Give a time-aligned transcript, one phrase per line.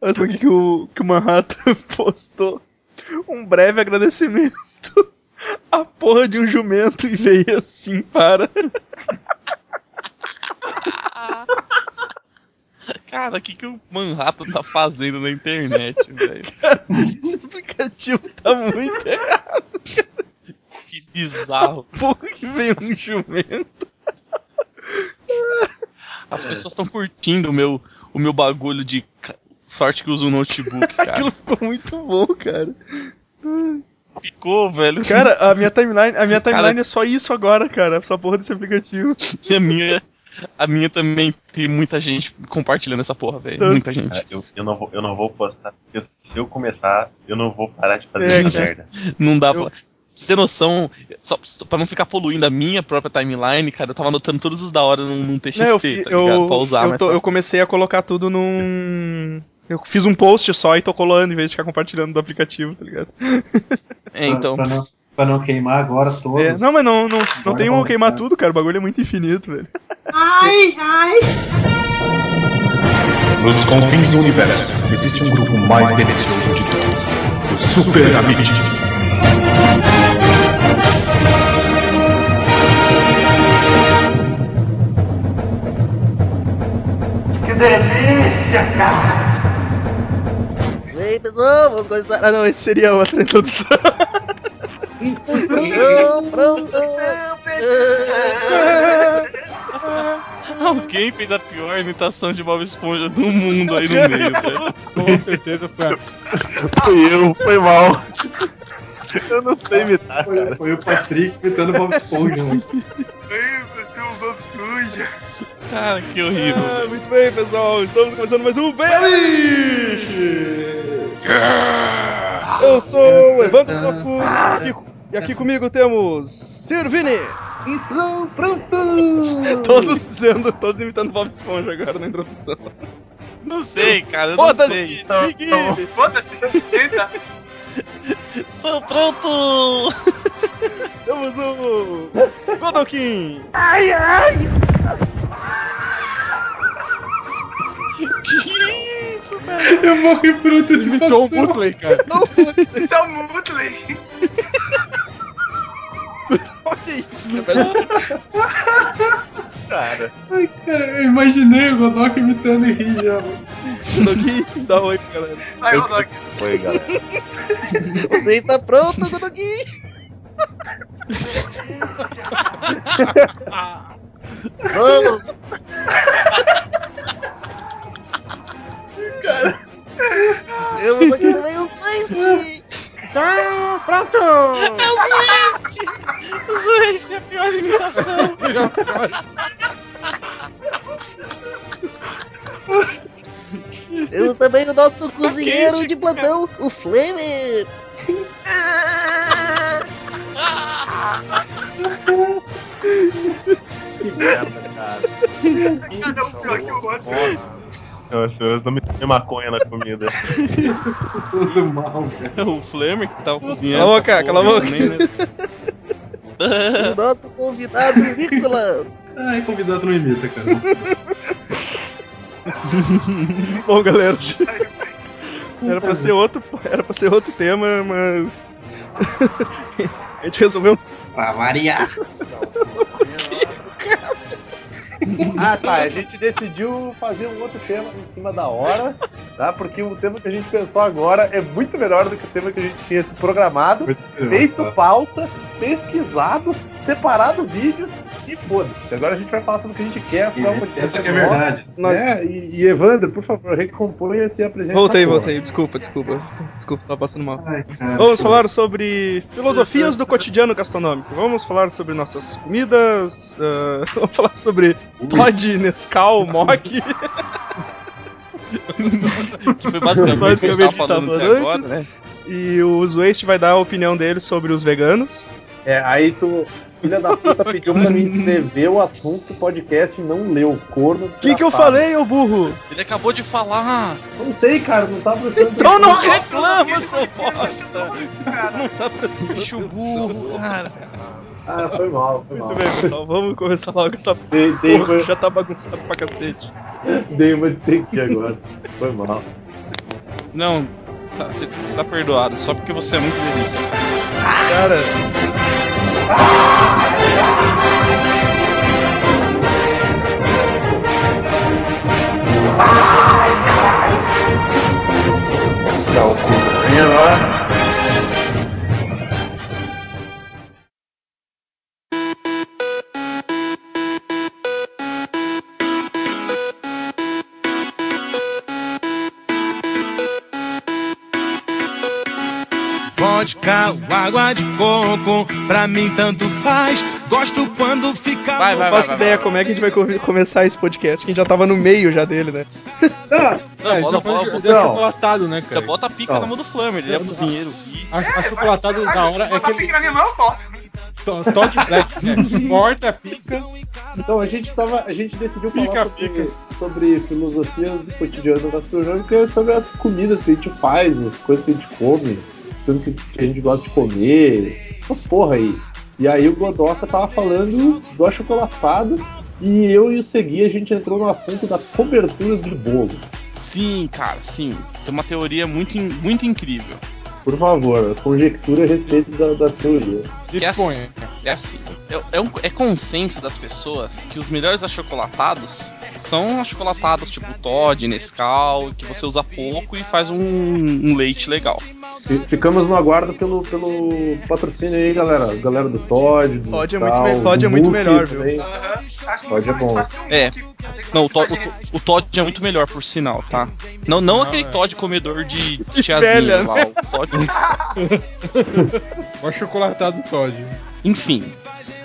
[0.00, 2.60] Olha só o que, o, que o Manhattan postou.
[3.28, 5.12] Um breve agradecimento.
[5.70, 8.48] A porra de um jumento e veio assim para.
[13.10, 16.44] Cara, o que, que o Manhattan tá fazendo na internet, velho?
[17.22, 19.80] Esse aplicativo tá muito errado.
[20.88, 21.84] Que bizarro.
[21.98, 23.88] Porra que veio um jumento.
[26.30, 27.80] As pessoas estão curtindo o meu,
[28.12, 29.04] o meu bagulho de
[29.74, 31.12] sorte que usa um notebook, cara.
[31.12, 32.74] Aquilo ficou muito bom, cara.
[34.20, 35.04] Ficou, velho.
[35.04, 37.96] Cara, a minha timeline, a minha timeline Cara- é só isso agora, cara.
[37.96, 39.14] Essa porra desse aplicativo.
[39.50, 40.02] E a minha,
[40.58, 43.58] a minha também tem muita gente compartilhando essa porra, velho.
[43.58, 43.72] Tanto.
[43.72, 44.08] Muita gente.
[44.10, 45.74] Cara, eu, eu, não vou, eu não vou postar.
[45.92, 46.02] Se
[46.38, 48.64] eu começar, eu não vou parar de fazer É, essa cara.
[48.66, 48.86] merda.
[49.18, 49.70] Não dá Eu- pra.
[49.70, 50.88] Pra você ter noção,
[51.20, 54.62] só, só pra não ficar poluindo a minha própria timeline, cara, eu tava anotando todos
[54.62, 56.12] os da hora num, num TXT, Não, eu, tá ligado?
[56.12, 59.42] eu, pra usar eu, tô- pra- eu comecei a colocar tudo num.
[59.68, 62.74] Eu fiz um post só e tô colando em vez de ficar compartilhando do aplicativo,
[62.74, 63.08] tá ligado?
[64.16, 64.54] É, então.
[64.54, 66.40] Pra, pra não, pra não queimar agora todos.
[66.40, 68.16] É, não, mas não, não, não tem como vamos queimar lá.
[68.16, 68.52] tudo, cara.
[68.52, 69.66] O bagulho é muito infinito, velho.
[73.42, 77.64] Nos confins do universo, existe um grupo mais delicioso de todos.
[77.64, 78.48] Os Super Amigos.
[88.52, 89.23] E
[91.14, 92.24] aí, pessoal, vamos começar.
[92.24, 93.78] Ah, não, esse seria outra introdução.
[95.00, 96.72] Introdução, pronto.
[100.60, 104.74] Alguém fez a pior imitação de Bob Esponja do mundo aí no meio, velho.
[104.94, 105.96] Com certeza foi a
[106.84, 108.02] Fui eu, foi mal.
[109.30, 110.56] Eu não sei imitar, Foi, cara.
[110.56, 112.42] foi o Patrick imitando o Bob Esponja.
[112.42, 112.60] né?
[115.70, 116.62] Cara, que horrível.
[116.64, 117.82] Ah, muito bem, pessoal.
[117.82, 120.08] Estamos começando mais um Bem Amish!
[122.62, 124.20] Eu sou o Evandro Tofu.
[124.22, 124.74] Aqui,
[125.12, 127.10] e aqui comigo temos Sirvini.
[127.66, 129.62] Estou pronto.
[129.64, 132.56] Todos dizendo, todos imitando Bob Esponja agora na introdução.
[133.44, 135.02] Não sei, cara, eu não sei.
[135.04, 135.88] Foda-se, seguir.
[135.94, 137.10] Foda-se, tenta.
[138.36, 139.92] Estou pronto!
[141.04, 142.10] Temos o
[142.58, 143.42] Godokin.
[148.22, 148.36] Que
[149.18, 149.62] isso, cara?
[149.74, 150.96] Eu morri por antecipação.
[150.96, 152.04] imitou o Mutley, cara.
[152.74, 153.98] Esse é o Mutley.
[156.64, 157.28] Olha isso.
[159.68, 163.14] Cara, Ai, cara, eu imaginei o Godok imitando e ri já.
[163.14, 163.46] mano.
[164.04, 165.38] Godokin, dá oi pra galera.
[165.58, 166.08] Vai, Rodok.
[166.36, 166.84] foi, galera.
[168.10, 169.84] Você está pronto, Godogui?
[180.78, 182.64] Temos aqui também os Waste.
[183.10, 184.16] Então, pronto!
[184.18, 185.78] É o Zwist!
[186.58, 188.36] Zwist é a pior imitação!
[194.10, 197.66] Temos também o nosso cozinheiro de plantão, o Flamer.
[203.98, 205.00] Que merda, cara.
[206.02, 207.64] Cada um pior que o outro.
[208.10, 210.06] Eu acho que eu não me tomei maconha na comida.
[211.30, 212.48] Tudo mal, cara.
[212.48, 213.84] o Flamer que tava cozinhando.
[213.84, 214.66] Cala a boca, cala a boca.
[214.66, 214.98] também, né?
[216.40, 218.98] O nosso convidado, Nicolas.
[219.16, 220.46] Ai, convidado não imita, cara.
[223.66, 224.16] Bom, galera.
[225.62, 228.60] Era pra ser outro, era pra ser outro tema, mas
[230.20, 230.78] a gente resolveu
[231.14, 231.88] Pra variar.
[235.38, 235.74] Ah, tá.
[235.74, 238.96] A gente decidiu fazer um outro tema em cima da hora,
[239.36, 239.52] tá?
[239.52, 242.50] Porque o tema que a gente pensou agora é muito melhor do que o tema
[242.50, 243.86] que a gente tinha se programado,
[244.16, 245.28] feito pauta,
[245.58, 247.98] pesquisado, separado vídeos
[248.28, 248.94] e foda-se.
[248.94, 250.26] Agora a gente vai falar sobre o que a gente quer.
[250.26, 251.30] é podcast Essa que é nosso.
[251.30, 251.66] verdade.
[251.76, 254.74] Nós- É, e, e Evandro, por favor, recomponha-se e apresente.
[254.74, 255.40] Voltei, voltei.
[255.40, 256.20] Desculpa, desculpa.
[256.54, 257.42] Desculpa, estava passando mal.
[257.46, 257.96] Ai, cara.
[257.96, 261.14] Vamos falar sobre filosofias do cotidiano gastronômico.
[261.14, 263.38] Vamos falar sobre nossas comidas.
[263.40, 264.74] ah, vamos falar sobre
[265.08, 266.80] Todd, Nescau, Mock.
[269.58, 271.38] Que foi basicamente, Basicamente o que a gente o que tava falando até antes.
[271.40, 271.86] agora, né?
[272.26, 275.32] E o Waste vai dar a opinião dele sobre os veganos.
[275.66, 276.46] É, aí tu,
[276.80, 280.58] filha da puta, pediu pra mim escrever o assunto do podcast e não leu.
[280.70, 282.52] Corno O que, que eu falei, ô burro?
[282.70, 283.96] Ele acabou de falar.
[284.18, 287.92] Não sei, cara, não tá prestando Então não reclama, seu bosta!
[288.58, 290.72] Não tá prestando Bicho burro, cara.
[291.46, 292.48] Ah, foi mal, foi mal.
[292.48, 293.06] Muito bem, pessoal.
[293.06, 296.52] Vamos começar logo essa Dei, dei, porra uma, já tá bagunçado pra cacete.
[297.10, 298.38] dei uma de agora.
[298.78, 299.22] Foi mal.
[300.32, 300.66] Não,
[301.16, 303.58] tá, você tá perdoado, só porque você é muito delícia.
[304.48, 304.78] Cara,
[315.94, 317.43] Dá
[333.24, 336.84] Vodka ou água de coco, pra mim tanto faz.
[337.08, 338.36] Gosto quando fica.
[338.38, 338.82] Vai, vai, não vai.
[338.82, 341.22] faço ideia como é que a gente vai co- começar esse podcast, que a gente
[341.22, 342.46] já tava no meio já dele, né?
[343.10, 343.92] Não, É, é Não.
[344.68, 345.60] chocolatado, né, cara?
[345.62, 347.50] bota a pica na mão do Flammer, ele é cozinheiro.
[347.90, 349.54] A, a chocolatada da hora é corto.
[351.04, 352.16] to- Todd Black, né?
[352.48, 353.42] Corta, pica.
[353.96, 354.84] Então a gente tava.
[354.86, 356.28] A gente decidiu falar Pica, sobre, pica.
[356.58, 361.44] sobre filosofia do cotidiano gastronômico e sobre as comidas que a gente faz, as coisas
[361.44, 362.18] que a gente come,
[362.64, 365.54] coisas que que a gente gosta de comer, essas porra aí.
[365.98, 368.98] E aí o Godoka tava falando do achocolatado
[369.40, 372.90] e eu e o Segui a gente entrou no assunto da coberturas de bolo.
[373.36, 374.50] Sim, cara, sim.
[374.84, 376.76] Tem uma teoria muito, muito incrível.
[377.24, 380.02] Por favor, conjectura a respeito da, da teoria.
[380.40, 380.88] É assim,
[381.24, 381.58] é assim.
[381.88, 387.88] É, é um- é consenso das pessoas que os melhores achocolatados são achocolatados tipo Todd,
[387.88, 391.60] Nescau, que você usa pouco e faz um, um leite legal.
[392.02, 393.88] Fi- Ficamos no aguardo pelo, pelo
[394.28, 395.34] patrocínio aí, galera.
[395.36, 396.38] Galera do Todd.
[396.38, 398.22] Do Todd é muito me- Todd do é muito melhor, viu?
[398.22, 399.78] que Pode é bom.
[400.10, 400.30] É.
[400.92, 401.48] Não, o, Todd- gente.
[401.72, 403.48] o, o Todd é muito melhor, por sinal, tá?
[403.86, 407.10] Não, não aquele Todd comedor de, de tiazinha velha, lá, o Todd.
[409.22, 410.34] O achocolatado Todd.
[410.84, 411.24] Enfim.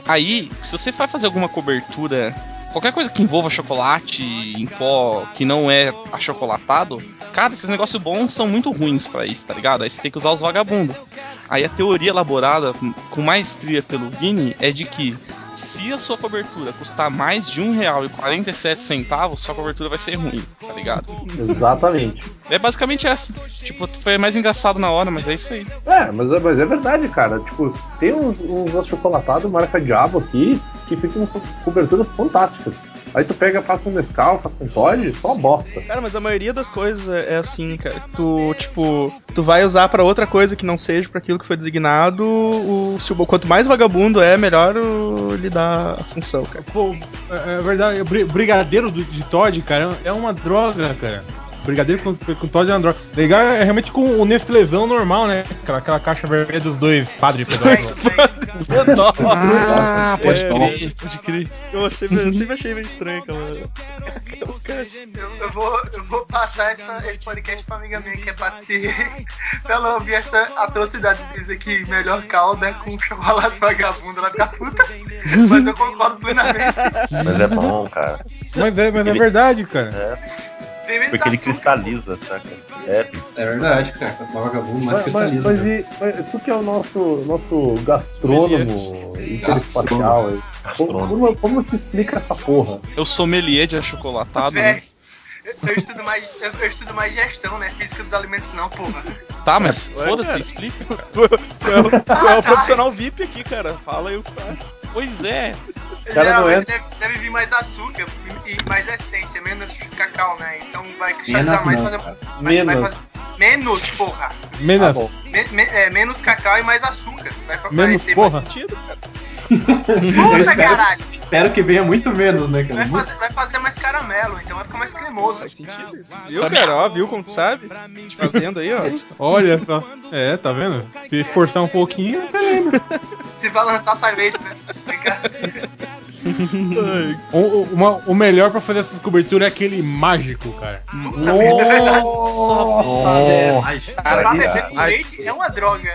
[0.07, 2.33] Aí, se você vai fazer alguma cobertura,
[2.71, 6.97] qualquer coisa que envolva chocolate em pó que não é achocolatado,
[7.33, 9.83] cara, esses negócios bons são muito ruins pra isso, tá ligado?
[9.83, 10.95] Aí você tem que usar os vagabundos.
[11.49, 12.73] Aí a teoria elaborada
[13.09, 15.17] com maestria pelo Vini é de que
[15.53, 21.07] se a sua cobertura custar mais de R$1,47, sua cobertura vai ser ruim, tá ligado?
[21.37, 22.31] Exatamente.
[22.49, 23.33] É basicamente essa.
[23.63, 25.65] Tipo, foi mais engraçado na hora, mas é isso aí.
[25.85, 27.39] É, mas, é- mas é verdade, cara.
[27.39, 32.73] Tipo, tem uns, uns achocolatados marca Diabo aqui que ficam com coberturas fantásticas.
[33.13, 35.81] Aí tu pega, faz com Nescau, faz com Todd, só bosta.
[35.81, 37.95] Cara, mas a maioria das coisas é é assim, cara.
[38.15, 41.57] Tu, tipo, tu vai usar pra outra coisa que não seja pra aquilo que foi
[41.57, 42.23] designado.
[42.25, 46.63] O, se o, quanto mais vagabundo é, melhor o, lhe dá a função, cara.
[46.71, 46.95] Pô,
[47.29, 51.23] é, é verdade, o bri- brigadeiro do, de Todd, cara, é uma droga, cara.
[51.65, 52.97] Brigadeiro com, com Todd é droga.
[53.15, 55.43] Legal é realmente com o Nestlezão normal, né?
[55.63, 57.99] Aquela, aquela caixa vermelha dos dois padres pedófilos.
[59.29, 60.49] Ah, pode É.
[60.49, 61.49] crer, pode crer.
[61.71, 63.51] Eu, achei, eu sempre achei meio estranho aquela.
[63.51, 64.81] aquela-
[65.15, 68.51] Eu, eu vou, eu vou passar essa, esse podcast pra amiga minha que é pra
[68.51, 68.89] se.
[69.63, 74.29] pra ela ouvir essa atrocidade de dizer que melhor calda é com chocolate vagabundo, ela
[74.29, 74.83] fica puta.
[75.49, 76.75] Mas eu concordo plenamente.
[77.11, 78.25] Mas é bom, cara.
[78.55, 79.91] Mas é, mas é verdade, cara.
[79.91, 80.58] Menos
[81.09, 82.49] Porque ele cristaliza, saca?
[82.87, 83.05] É,
[83.35, 84.15] É verdade, cara.
[84.33, 85.49] O vagabundo mais Mas, mas, cristaliza.
[85.49, 85.79] mas né?
[85.79, 90.41] e, mas tu que é o nosso, nosso gastrônomo interespacial aí.
[90.75, 92.79] Como, como, se explica essa porra?
[92.97, 94.73] Eu sou sommelier de achocolatado, né?
[94.73, 94.83] Véi,
[95.67, 97.69] eu, estudo mais, eu, eu estudo mais gestão, né?
[97.69, 99.03] Física dos alimentos não, porra.
[99.45, 100.39] Tá, mas Ué, foda-se, cara.
[100.41, 100.85] explica.
[101.13, 103.73] Tu, tu é, o- tu é o profissional VIP aqui, cara.
[103.73, 104.65] Fala aí o que acha.
[104.93, 105.55] Pois é.
[106.05, 108.05] Cara não Geralmente é- deve, deve vir mais açúcar
[108.45, 110.59] e, mais essência, menos cacau, né?
[110.69, 112.17] Então vai cristalizar Menos mais não, fazer.
[112.41, 112.81] Menos.
[112.81, 114.29] fazer- menos, porra.
[114.59, 114.97] Menos.
[114.97, 115.09] Tá.
[115.25, 117.31] Me- me- é, menos cacau e mais açúcar.
[117.47, 118.31] Vai, Menos ter porra.
[118.31, 118.99] mais Sentido, cara.
[119.49, 121.01] Puta espero, caralho!
[121.11, 122.85] espero que venha muito menos, né, cara?
[122.85, 125.39] Vai fazer, vai fazer mais caramelo, então vai ficar mais cremoso.
[125.39, 126.15] Faz sentido isso.
[126.27, 126.75] Viu, cara?
[126.75, 127.67] Ó, viu como tu sabe?
[128.07, 128.81] Te fazendo aí, ó.
[129.17, 129.83] Olha só.
[130.11, 130.87] É, tá vendo?
[131.09, 132.71] Se forçar um pouquinho, tá vendo?
[133.39, 134.55] Se vai lançar, sai leite, né?
[137.31, 140.83] O, o- uma- o melhor pra fazer essa cobertura é aquele mágico, cara.
[140.93, 141.39] Nossa,
[143.21, 143.61] É,
[143.95, 144.85] Pra Cara, cara.
[144.85, 145.93] leite é uma droga.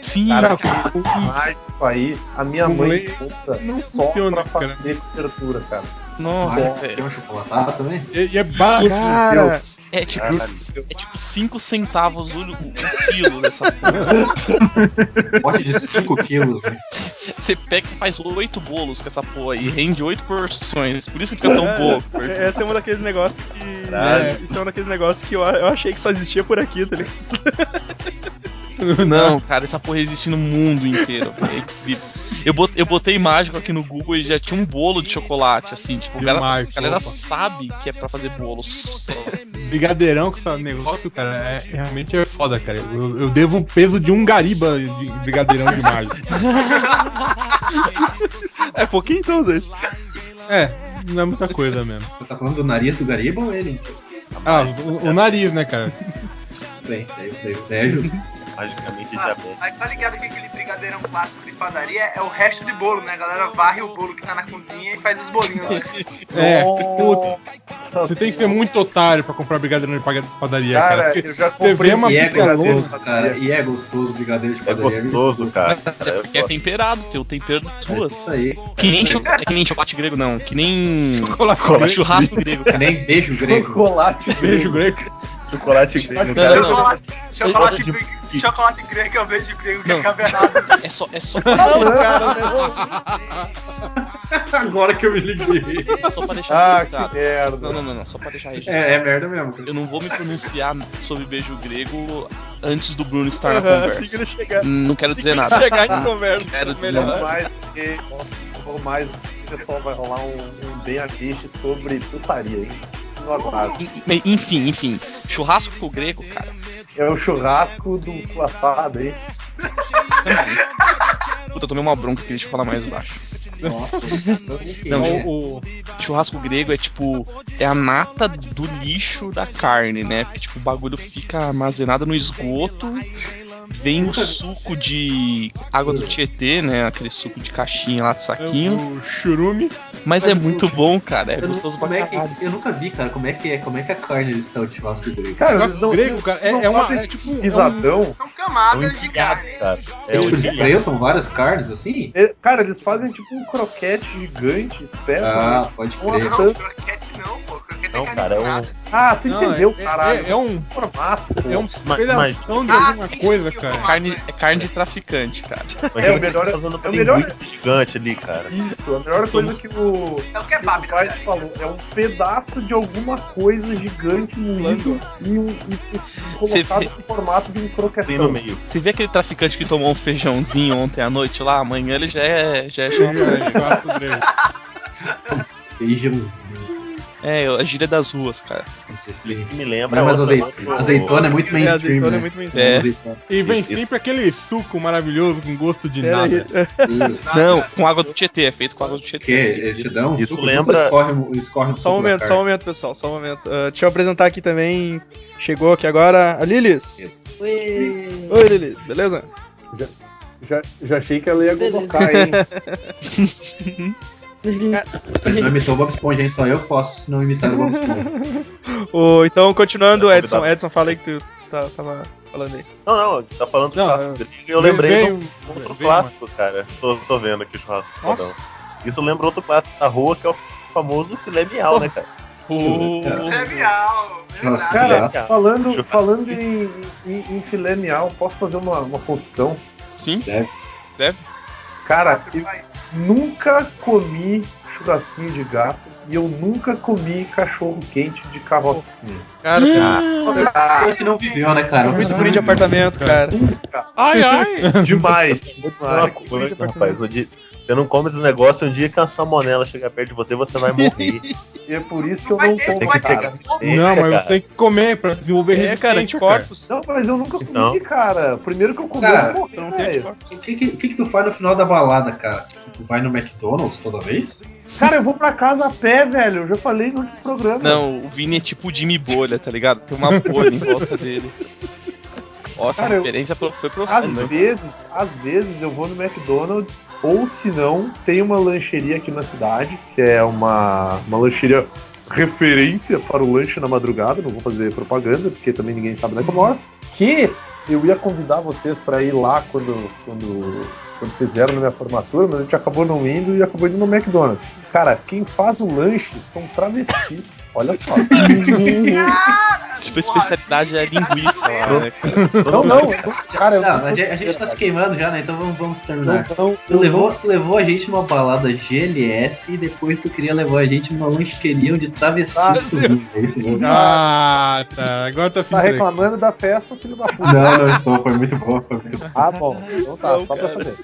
[0.00, 1.20] sim, Cara, cara, esse sim.
[1.20, 4.74] mágico aí, a minha Com mãe compra não só funciona, pra cara.
[4.74, 5.82] fazer cobertura, cara.
[6.18, 7.04] Nossa, Tem velho.
[7.06, 8.02] um chocolatado também?
[8.12, 8.88] E, e é barato.
[8.88, 9.60] Cara,
[9.92, 12.72] É tipo, é tipo 5 centavos o, o,
[13.12, 14.32] quilo dessa porra.
[15.42, 16.78] Pote de 5 quilos, né?
[17.36, 21.06] Você pega e faz 8 bolos com essa porra e rende 8 porções.
[21.06, 22.22] Por isso que fica tão pouco.
[22.22, 23.90] É, Esse é um daqueles negócios que.
[23.90, 24.24] Caralho.
[24.24, 26.86] É, isso é um daqueles negócios que eu, eu achei que só existia por aqui,
[26.86, 27.12] tá ligado?
[29.06, 31.34] Não, cara, essa porra existe no mundo inteiro.
[31.38, 31.52] velho.
[31.52, 32.21] É incrível.
[32.44, 35.72] Eu bot- eu botei mágico aqui no Google e já tinha um bolo de chocolate,
[35.74, 38.62] assim, tipo, a De galera, mágico, a galera sabe que é pra fazer bolo
[39.70, 42.78] brigadeirão com esse negócio, cara, é, realmente é foda, cara.
[42.78, 46.10] Eu, eu devo o peso de um gariba de brigadeirão de malho.
[48.74, 49.58] É pouquinho então, Zé.
[50.48, 50.70] É,
[51.10, 52.06] não é muita coisa mesmo.
[52.18, 53.80] Você tá falando do nariz do Gariba ou ele?
[54.46, 55.92] Ah, o, o nariz, né, cara?
[56.88, 58.16] Bem, daí, daí, daí é justo.
[58.56, 59.56] Magicamente Ah, diabetes.
[59.60, 63.12] mas tá ligado que aquele brigadeirão clássico de padaria é o resto de bolo, né?
[63.12, 65.82] A galera varre o bolo que tá na cozinha e faz os bolinhos, né?
[66.34, 66.64] É,
[67.92, 70.02] você tem que ser muito otário pra comprar brigadeiro de
[70.40, 71.02] padaria, cara.
[71.12, 73.36] Cara, eu já comprei uma E é gostoso, cara.
[73.36, 75.02] E é gostoso o brigadeiro de É padaria.
[75.02, 75.78] gostoso, cara.
[75.84, 78.12] Mas é porque é temperado, tem o tempero das É ruas.
[78.18, 78.54] isso aí.
[78.76, 80.38] Que nem, é que nem chocolate grego, não.
[80.38, 82.64] Que nem Chocolate churrasco grego.
[82.64, 83.68] Que nem beijo grego.
[83.68, 84.98] Chocolate Beijo grego.
[85.52, 86.34] Chocolate grego.
[86.34, 86.64] Não, não, não.
[86.64, 88.06] chocolate, chocolate, grego,
[88.40, 90.00] chocolate grego eu vejo grego que Não.
[90.00, 90.80] acaba errado.
[90.82, 93.50] É só, é só, Não, cara,
[94.52, 95.84] Agora que eu me liguei.
[96.02, 97.14] é só pra deixar Ah, registrado.
[97.14, 97.56] merda.
[97.58, 98.82] Não, não, não, não, só pra deixar registrado.
[98.82, 99.52] É, é merda mesmo.
[99.52, 99.68] cara.
[99.68, 102.28] Eu não vou me pronunciar sobre beijo grego
[102.62, 104.16] antes do Bruno estar na Aham, assim que conversa.
[104.16, 104.64] ele chegar.
[104.64, 105.62] Não quero dizer Assim que nada.
[105.62, 106.46] chegar, gente conversa.
[106.50, 107.06] Quero dizer Melhor.
[107.06, 107.22] nada.
[107.22, 107.46] mais
[108.82, 110.98] mais o pessoal vai rolar um, um bem
[111.60, 112.68] sobre putaria, hein?
[113.24, 113.82] No aguardo.
[114.08, 115.00] En- Enfim, enfim.
[115.28, 116.54] Churrasco com o grego, cara.
[116.96, 119.14] É o churrasco do assado, hein?
[120.24, 120.56] Também.
[121.52, 123.20] Puta, eu tomei uma bronca que deixa eu falar mais baixo.
[123.60, 124.00] Nossa.
[124.46, 124.58] Não,
[125.02, 125.60] Então, o,
[126.00, 127.26] Churrasco grego é tipo.
[127.58, 130.24] É a nata do lixo da carne, né?
[130.24, 132.92] Porque tipo, o bagulho fica armazenado no esgoto.
[133.72, 136.86] Vem o suco de água do Tietê, né?
[136.86, 138.76] Aquele suco de caixinha lá de saquinho.
[138.76, 139.70] o churume.
[140.04, 141.32] Mas é muito bom, cara.
[141.34, 142.36] É Eu, gostoso pra como é caralho.
[142.40, 144.66] eu nunca vi, cara, como é que é, como é que a carne eles estão
[144.66, 145.34] de churrasco grego.
[145.36, 148.02] Cara, eles não, grego, cara, é- é uma- é tipo- é um- pisadão.
[148.02, 149.50] São É um camadas de carne.
[149.58, 149.78] cara.
[150.08, 150.20] É
[150.56, 152.10] freio são várias carnes assim?
[152.14, 155.24] É, Cara, eles fazem tipo um croquete gigante, espesso.
[155.24, 155.72] Ah, né?
[155.76, 156.36] pode Nossa.
[156.36, 156.46] crer.
[156.46, 157.52] Não, croquete não, pô.
[157.60, 158.62] Croquete Não, é cara, é um-.
[158.94, 160.26] Ah, tu Não, entendeu, é- caralho.
[160.26, 161.34] É, é um, formato.
[161.50, 163.78] é um Mas- pedação de Ah, alguma sim, coisa, sim, sim, cara.
[163.78, 165.62] Carne, é carne de traficante, cara.
[165.94, 168.44] Mas É, o você melhor- tá fazendo é o melhor- gigante ali, cara.
[168.50, 171.24] Isso, a melhor coisa que o, É o que kebab, o na Vaz verdade.
[171.24, 171.52] falou.
[171.60, 177.02] É um pedaço de alguma coisa gigante moído e, um, e, e colocado vê- no
[177.04, 178.31] formato de um Tem no croquetão.
[178.32, 178.58] Meio.
[178.64, 181.58] Você vê aquele traficante que tomou um feijãozinho ontem à noite lá?
[181.58, 183.12] Amanhã ele já é, já é grego.
[185.78, 186.71] Feijãozinho.
[187.22, 188.64] É, a gíria das ruas, cara.
[189.54, 190.00] Me lembra.
[190.00, 192.16] Não, mas outra- azeitona é muito É, mainstream, azeitona né?
[192.16, 192.66] é muito mainstream.
[193.06, 193.16] É.
[193.30, 196.30] E vem sempre aquele suco maravilhoso com gosto de Pera aí.
[196.32, 196.68] nada.
[197.36, 199.32] Não, com água do Tietê, é feito com água do Que Tietê.
[199.32, 202.64] eles te dão um suco, lembra- suco escorre, escorre Só um momento, só um momento,
[202.64, 203.48] pessoal, só um momento.
[203.52, 205.00] Ah, deixa eu apresentar aqui também.
[205.38, 207.20] Chegou aqui agora a Lilis.
[207.38, 208.08] Oi.
[208.30, 209.24] Oi, Lilis, beleza?
[210.42, 212.30] Já, já achei que ela ia colocar, hein?
[215.24, 216.28] Mas não imitou o Bob Esponja, hein?
[216.28, 218.86] Só eu posso não imitar o Bob Esponja.
[218.92, 220.44] Ô, então, continuando, É, Edson.
[220.44, 222.64] Edson, fala aí que tu, tu tá- tava falando aí.
[222.86, 225.18] Não, não, a gente tá falando do Não, churrasco é- grego e eu lembrei Veio-
[225.18, 226.66] de um outro veio clássico, cara.
[226.80, 228.26] Tô, tô vendo aqui o churrasco fodão.
[228.26, 228.42] Nossa.
[228.84, 230.36] Isso lembra outro clássico da rua, que é o
[230.72, 232.06] famoso filé miau, né, cara?
[232.48, 234.88] Churrasco verdade.
[234.88, 235.12] grego.
[235.12, 236.70] Cara, falando, falando em,
[237.06, 239.56] em, em filé miau, posso fazer uma, uma confissão?
[239.98, 240.48] Sim, Deve.
[240.98, 241.18] deve.
[241.84, 242.44] Cara, eu
[242.94, 244.42] nunca comi
[244.76, 249.20] churrasquinho de gato e eu nunca comi cachorro quente de carrocinha.
[249.42, 249.64] Cara,
[250.52, 251.88] Cara que não viveu, né, cara?
[251.90, 253.30] muito guri de apartamento, cara.
[253.96, 254.82] Ai, ai.
[254.82, 255.42] Demais.
[255.56, 256.14] Demais.
[256.30, 257.28] moleque, rapaz, dia-
[257.72, 260.58] você não come esse negócio, um dia que a salmonela chegar perto de você, você
[260.58, 261.20] vai morrer.
[261.68, 263.34] E é por isso que eu não como, que cara.
[263.62, 266.68] Não, mas você tem que comer pra desenvolver É, cara, anticorpos.
[266.68, 267.78] Não, mas eu nunca comi, Então.
[267.80, 268.36] cara.
[268.36, 270.32] Primeiro que eu comi, Cara, eu morri, não tem anticorpos.
[270.32, 272.46] O que, que, que que tu faz no final da balada, cara?
[272.76, 274.42] Tu vai no McDonald's toda vez?
[274.76, 276.42] Cara, eu vou pra casa a pé, velho.
[276.42, 277.60] Eu já falei no último programa.
[277.62, 279.80] Não, o Vini é tipo o Jimmy Bolha, tá ligado?
[279.82, 281.30] Tem uma bolha em volta dele.
[282.56, 284.20] Nossa, Cara, a eu- referência pro- foi Às profunda.
[284.22, 284.26] hein?
[284.26, 289.22] vezes, às vezes eu vou no McDonald's, ou se não, tem uma lancheria aqui na
[289.22, 291.66] cidade, que é uma, uma lancheria
[292.10, 296.22] referência para o lanche na madrugada, não vou fazer propaganda, porque também ninguém sabe onde
[296.22, 296.58] é que eu moro,
[296.96, 297.30] que
[297.68, 300.66] eu ia convidar vocês para ir lá quando, quando,
[301.02, 303.76] quando vocês vieram na minha formatura, mas a gente acabou não indo e acabou indo
[303.76, 304.46] no McDonald's.
[304.72, 307.94] Cara, quem faz o lanche são travestis, olha só.
[309.82, 311.90] Tipo, a especialidade é linguiça lá, né?
[311.90, 312.50] cara?
[312.52, 312.88] Não, não,
[313.32, 315.20] cara, eu Não, não a gente, a gente tá se queimando já, né?
[315.20, 316.24] Então vamos, vamos terminar.
[316.38, 320.32] Não, não, Tu levou, tu levou a gente numa balada GLS e depois tu queria
[320.32, 323.02] levar a gente numa lancheria onde travestis Ah, cozinham.
[323.12, 323.66] É isso mesmo?
[323.66, 325.06] Ah, tá.
[325.06, 327.32] Agora tá Tá reclamando da festa, filho da puta.
[327.32, 328.02] Não, não estou.
[328.02, 328.60] Foi muito bom.
[328.60, 329.10] Foi muito bom.
[329.16, 329.62] Ah, bom.
[329.68, 330.74] Então tá, Não, só pra saber.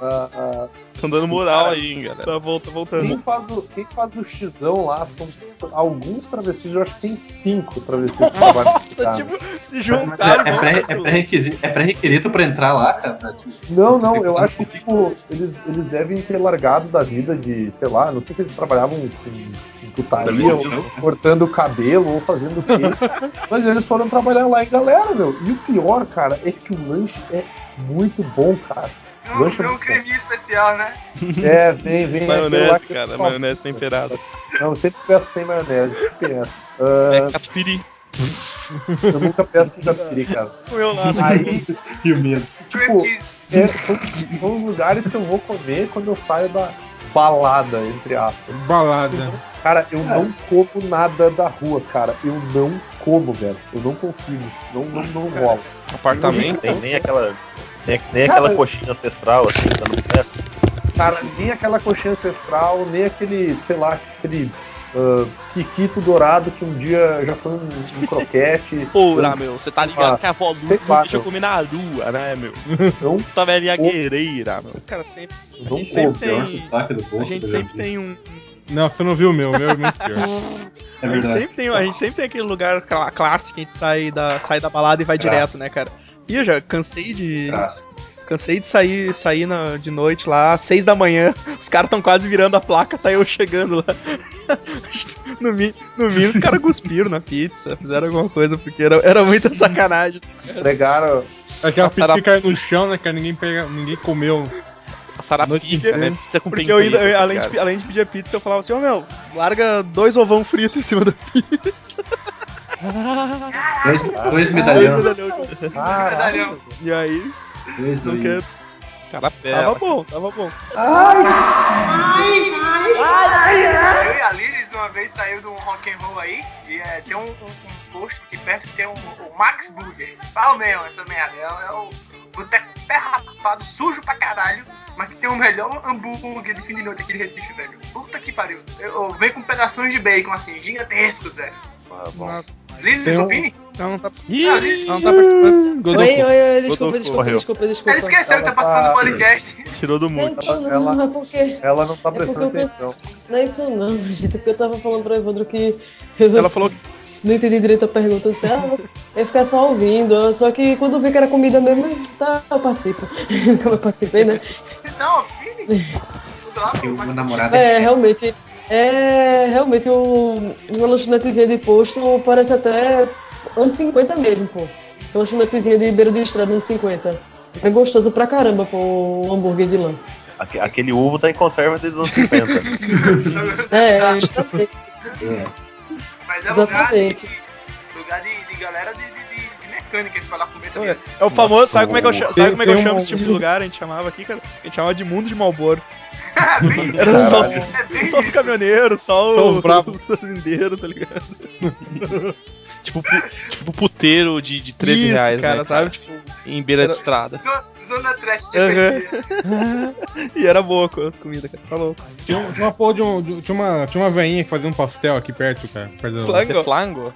[0.00, 0.68] Ah, ah,
[1.00, 2.24] Tão dando moral aí, hein, galera.
[2.24, 3.18] Tá volta, quem, voltando.
[3.18, 7.18] faz o, quem faz o Xão lá são, são alguns travestis, eu acho que tem
[7.18, 10.46] cinco travestis que trabalham Nossa, tipo, se Mas juntaram.
[10.46, 13.32] é, é, pré, é, pré-requisito, é pré-requisito pra entrar lá, cara?
[13.34, 17.70] Tipo, Não, não, eu acho que, tipo, eles, eles devem ter largado da vida de,
[17.70, 22.20] sei lá, não sei se eles trabalhavam com, com putaria, ou cortando o cabelo, ou
[22.20, 22.74] fazendo o quê.
[23.50, 25.36] Mas eles foram trabalhar lá em galera, meu.
[25.42, 27.42] E o pior, cara, é que o lanche é
[27.78, 28.90] muito bom, cara.
[29.28, 29.78] Um, Lanche é um bom.
[29.78, 30.92] creminho especial, né?
[31.42, 32.26] É, vem, vem.
[32.26, 34.18] Maionese, cara, maionese temperada.
[34.60, 36.52] Não, eu sempre peço sem maionese, sempre peço.
[36.78, 37.80] É Ah, catupiry.
[39.12, 40.46] eu nunca peço com catupiry, cara.
[40.68, 41.26] Comeu nada.
[41.26, 41.64] Aí,
[42.02, 42.46] que medo.
[42.68, 43.02] tipo,
[43.52, 43.98] é, são,
[44.32, 46.70] são os lugares que eu vou comer quando eu saio da
[47.14, 48.54] balada, entre aspas.
[48.66, 49.16] Balada.
[49.62, 52.14] Cara, eu não como nada da rua, cara.
[52.22, 53.56] Eu não como, velho.
[53.72, 54.44] Eu não consigo.
[54.72, 55.60] Não, não, não rola.
[55.92, 56.60] Apartamento.
[56.60, 57.34] Tem nem aquela,
[57.86, 60.24] nem, nem aquela Cara, coxinha ancestral, assim, tá no pé.
[60.96, 64.50] Cara, nem aquela coxinha ancestral, nem aquele, sei lá, aquele
[64.94, 67.68] ah, quiquito dourado que um dia já foi um,
[68.02, 68.86] um croquete.
[68.92, 71.40] Porra, Eu- meu, você tá ligado Ah, que a avó Lu lá, deixa eu comer
[71.40, 72.52] na rua, né, meu?
[73.00, 74.72] Não, Tá velhinha guerreira, meu.
[74.86, 75.36] Cara, sempre.
[75.64, 76.40] A gente sempre tem.
[76.72, 77.76] A gente sempre exemplo.
[77.76, 78.16] tem um.
[78.70, 80.76] Não, você não viu o meu, o meu é muito pior.
[81.02, 83.74] É A gente, tem, a gente sempre tem aquele lugar clá- clássico que a gente
[83.74, 85.92] sai da, sai da balada e vai direto, né, cara?
[86.26, 87.48] E eu já cansei de.
[87.50, 87.94] Clássico.
[88.26, 92.26] Cansei de sair, sair na- de noite lá, seis da manhã, os caras tão quase
[92.30, 93.84] virando a placa, tá eu chegando lá.
[95.38, 99.22] No, mi- no mínimo, os caras cuspiram na pizza, fizeram alguma coisa, porque era, era
[99.22, 100.20] muita sacanagem.
[100.62, 101.24] Pregaram.
[101.62, 103.14] Aquela Passaram pizza caiu no chão, né, cara?
[103.14, 104.48] Ninguém, pega, ninguém comeu.
[105.16, 105.96] Passaram a inteira.
[105.96, 106.10] né?
[106.10, 108.40] Pizza com Porque eu ainda, eu- tá além, de, além de pedir a pizza, eu
[108.40, 109.04] falava assim, ô meu,
[109.34, 112.02] larga dois ovão fritos em cima da pizza.
[113.84, 115.04] Dois, dois Dois medalhões.
[115.04, 115.72] medalhões.
[115.72, 116.60] Caralho.
[116.82, 117.32] E aí,
[117.78, 118.20] Dois não aí.
[118.22, 118.42] quer.
[119.10, 120.50] Cara Tava bom, tava bom.
[124.06, 127.00] Eu e a Lilis uma vez saiu de um rock and roll aí e é,
[127.02, 130.16] tem um, um, um posto aqui perto que tem um, o Max Burger.
[130.34, 131.34] Fala mesmo essa merda.
[131.36, 131.90] É, é o
[132.34, 134.64] boteco pé rapado, sujo pra caralho,
[134.96, 137.78] mas que tem o melhor hambúrguer de fim de noite aqui de Recife, velho.
[137.92, 138.58] Puta que pariu.
[138.80, 141.52] Eu, eu venho com pedaços de bacon assim, gigantescos, velho.
[141.90, 142.26] Ah, bom.
[142.26, 143.30] Nossa, Lilis, Tem um-
[143.78, 145.86] ela não tá, ela não tá participando.
[145.86, 147.90] Oi, oi, oi, desculpa, desculpa, desculpa, desculpa.
[147.90, 149.64] Ela esqueceu que tá Ela participando tá- do podcast.
[149.78, 150.44] Tirou do Não é mundo.
[150.44, 151.58] não, Ela- é porque...
[151.62, 152.94] Ela não tá É prestando atenção.
[153.28, 155.76] Não é isso não, gente, porque eu tava falando pro Evandro que
[156.18, 156.76] Ela falou que
[157.26, 158.78] não entendi direito a pergunta, eu disse, ah, eu
[159.16, 161.84] ia ficar só ouvindo, só que quando vi que era comida mesmo,
[162.18, 163.06] tá, eu participo.
[163.62, 164.40] Como eu participei, né?
[164.98, 165.84] Não, opine.
[166.44, 168.34] Tudo lá, Que o mas- meu namorado É, realmente,
[168.70, 173.08] é, realmente o, uma lanchonetezinha de posto parece até
[173.56, 174.60] anos 50 mesmo, pô.
[174.60, 177.20] Uma lanchonetezinha de beira de estrada anos 50.
[177.62, 179.94] É gostoso pra caramba, pô, o hambúrguer de lã.
[180.38, 183.66] Aque- Aquele uvo tá em conserva desde os anos 50.
[183.74, 184.70] É, justamente.
[186.36, 187.28] Mas é lugar de, Exatamente.
[187.96, 190.90] lugar de, de galera de, de, de, de mecânica que vai lá comer também.
[190.90, 192.76] É, é o famoso, Nossa, sabe como é que eu, sabe como é que eu
[192.78, 193.60] chamo um- esse tipo de lugar?
[193.60, 194.40] A gente chamava aqui, cara?
[194.60, 195.80] A gente chamava de mundo de Malboro.
[196.36, 196.98] É.
[197.00, 199.90] Era só, os- É só os caminhoneiros, só os, bravo.
[199.92, 201.24] os fazendeiros, tá ligado?
[202.82, 205.90] Tipo, pu- tipo puteiro de, de 13 Isso, reais, cara, né, sabe?
[205.90, 206.12] Tipo,
[206.46, 207.40] Em beira Era- de estrada.
[207.84, 209.24] Zona, trash de energia.
[210.34, 211.62] e era boa com as comidas, cara.
[211.68, 212.00] Tá louco.
[212.24, 213.22] Tinha, um- tinha uma porra de um.
[213.22, 215.90] de- Tinha uma, tinha uma veinha que fazia um pastel aqui perto, cara.
[216.00, 217.12] perto do- Flango.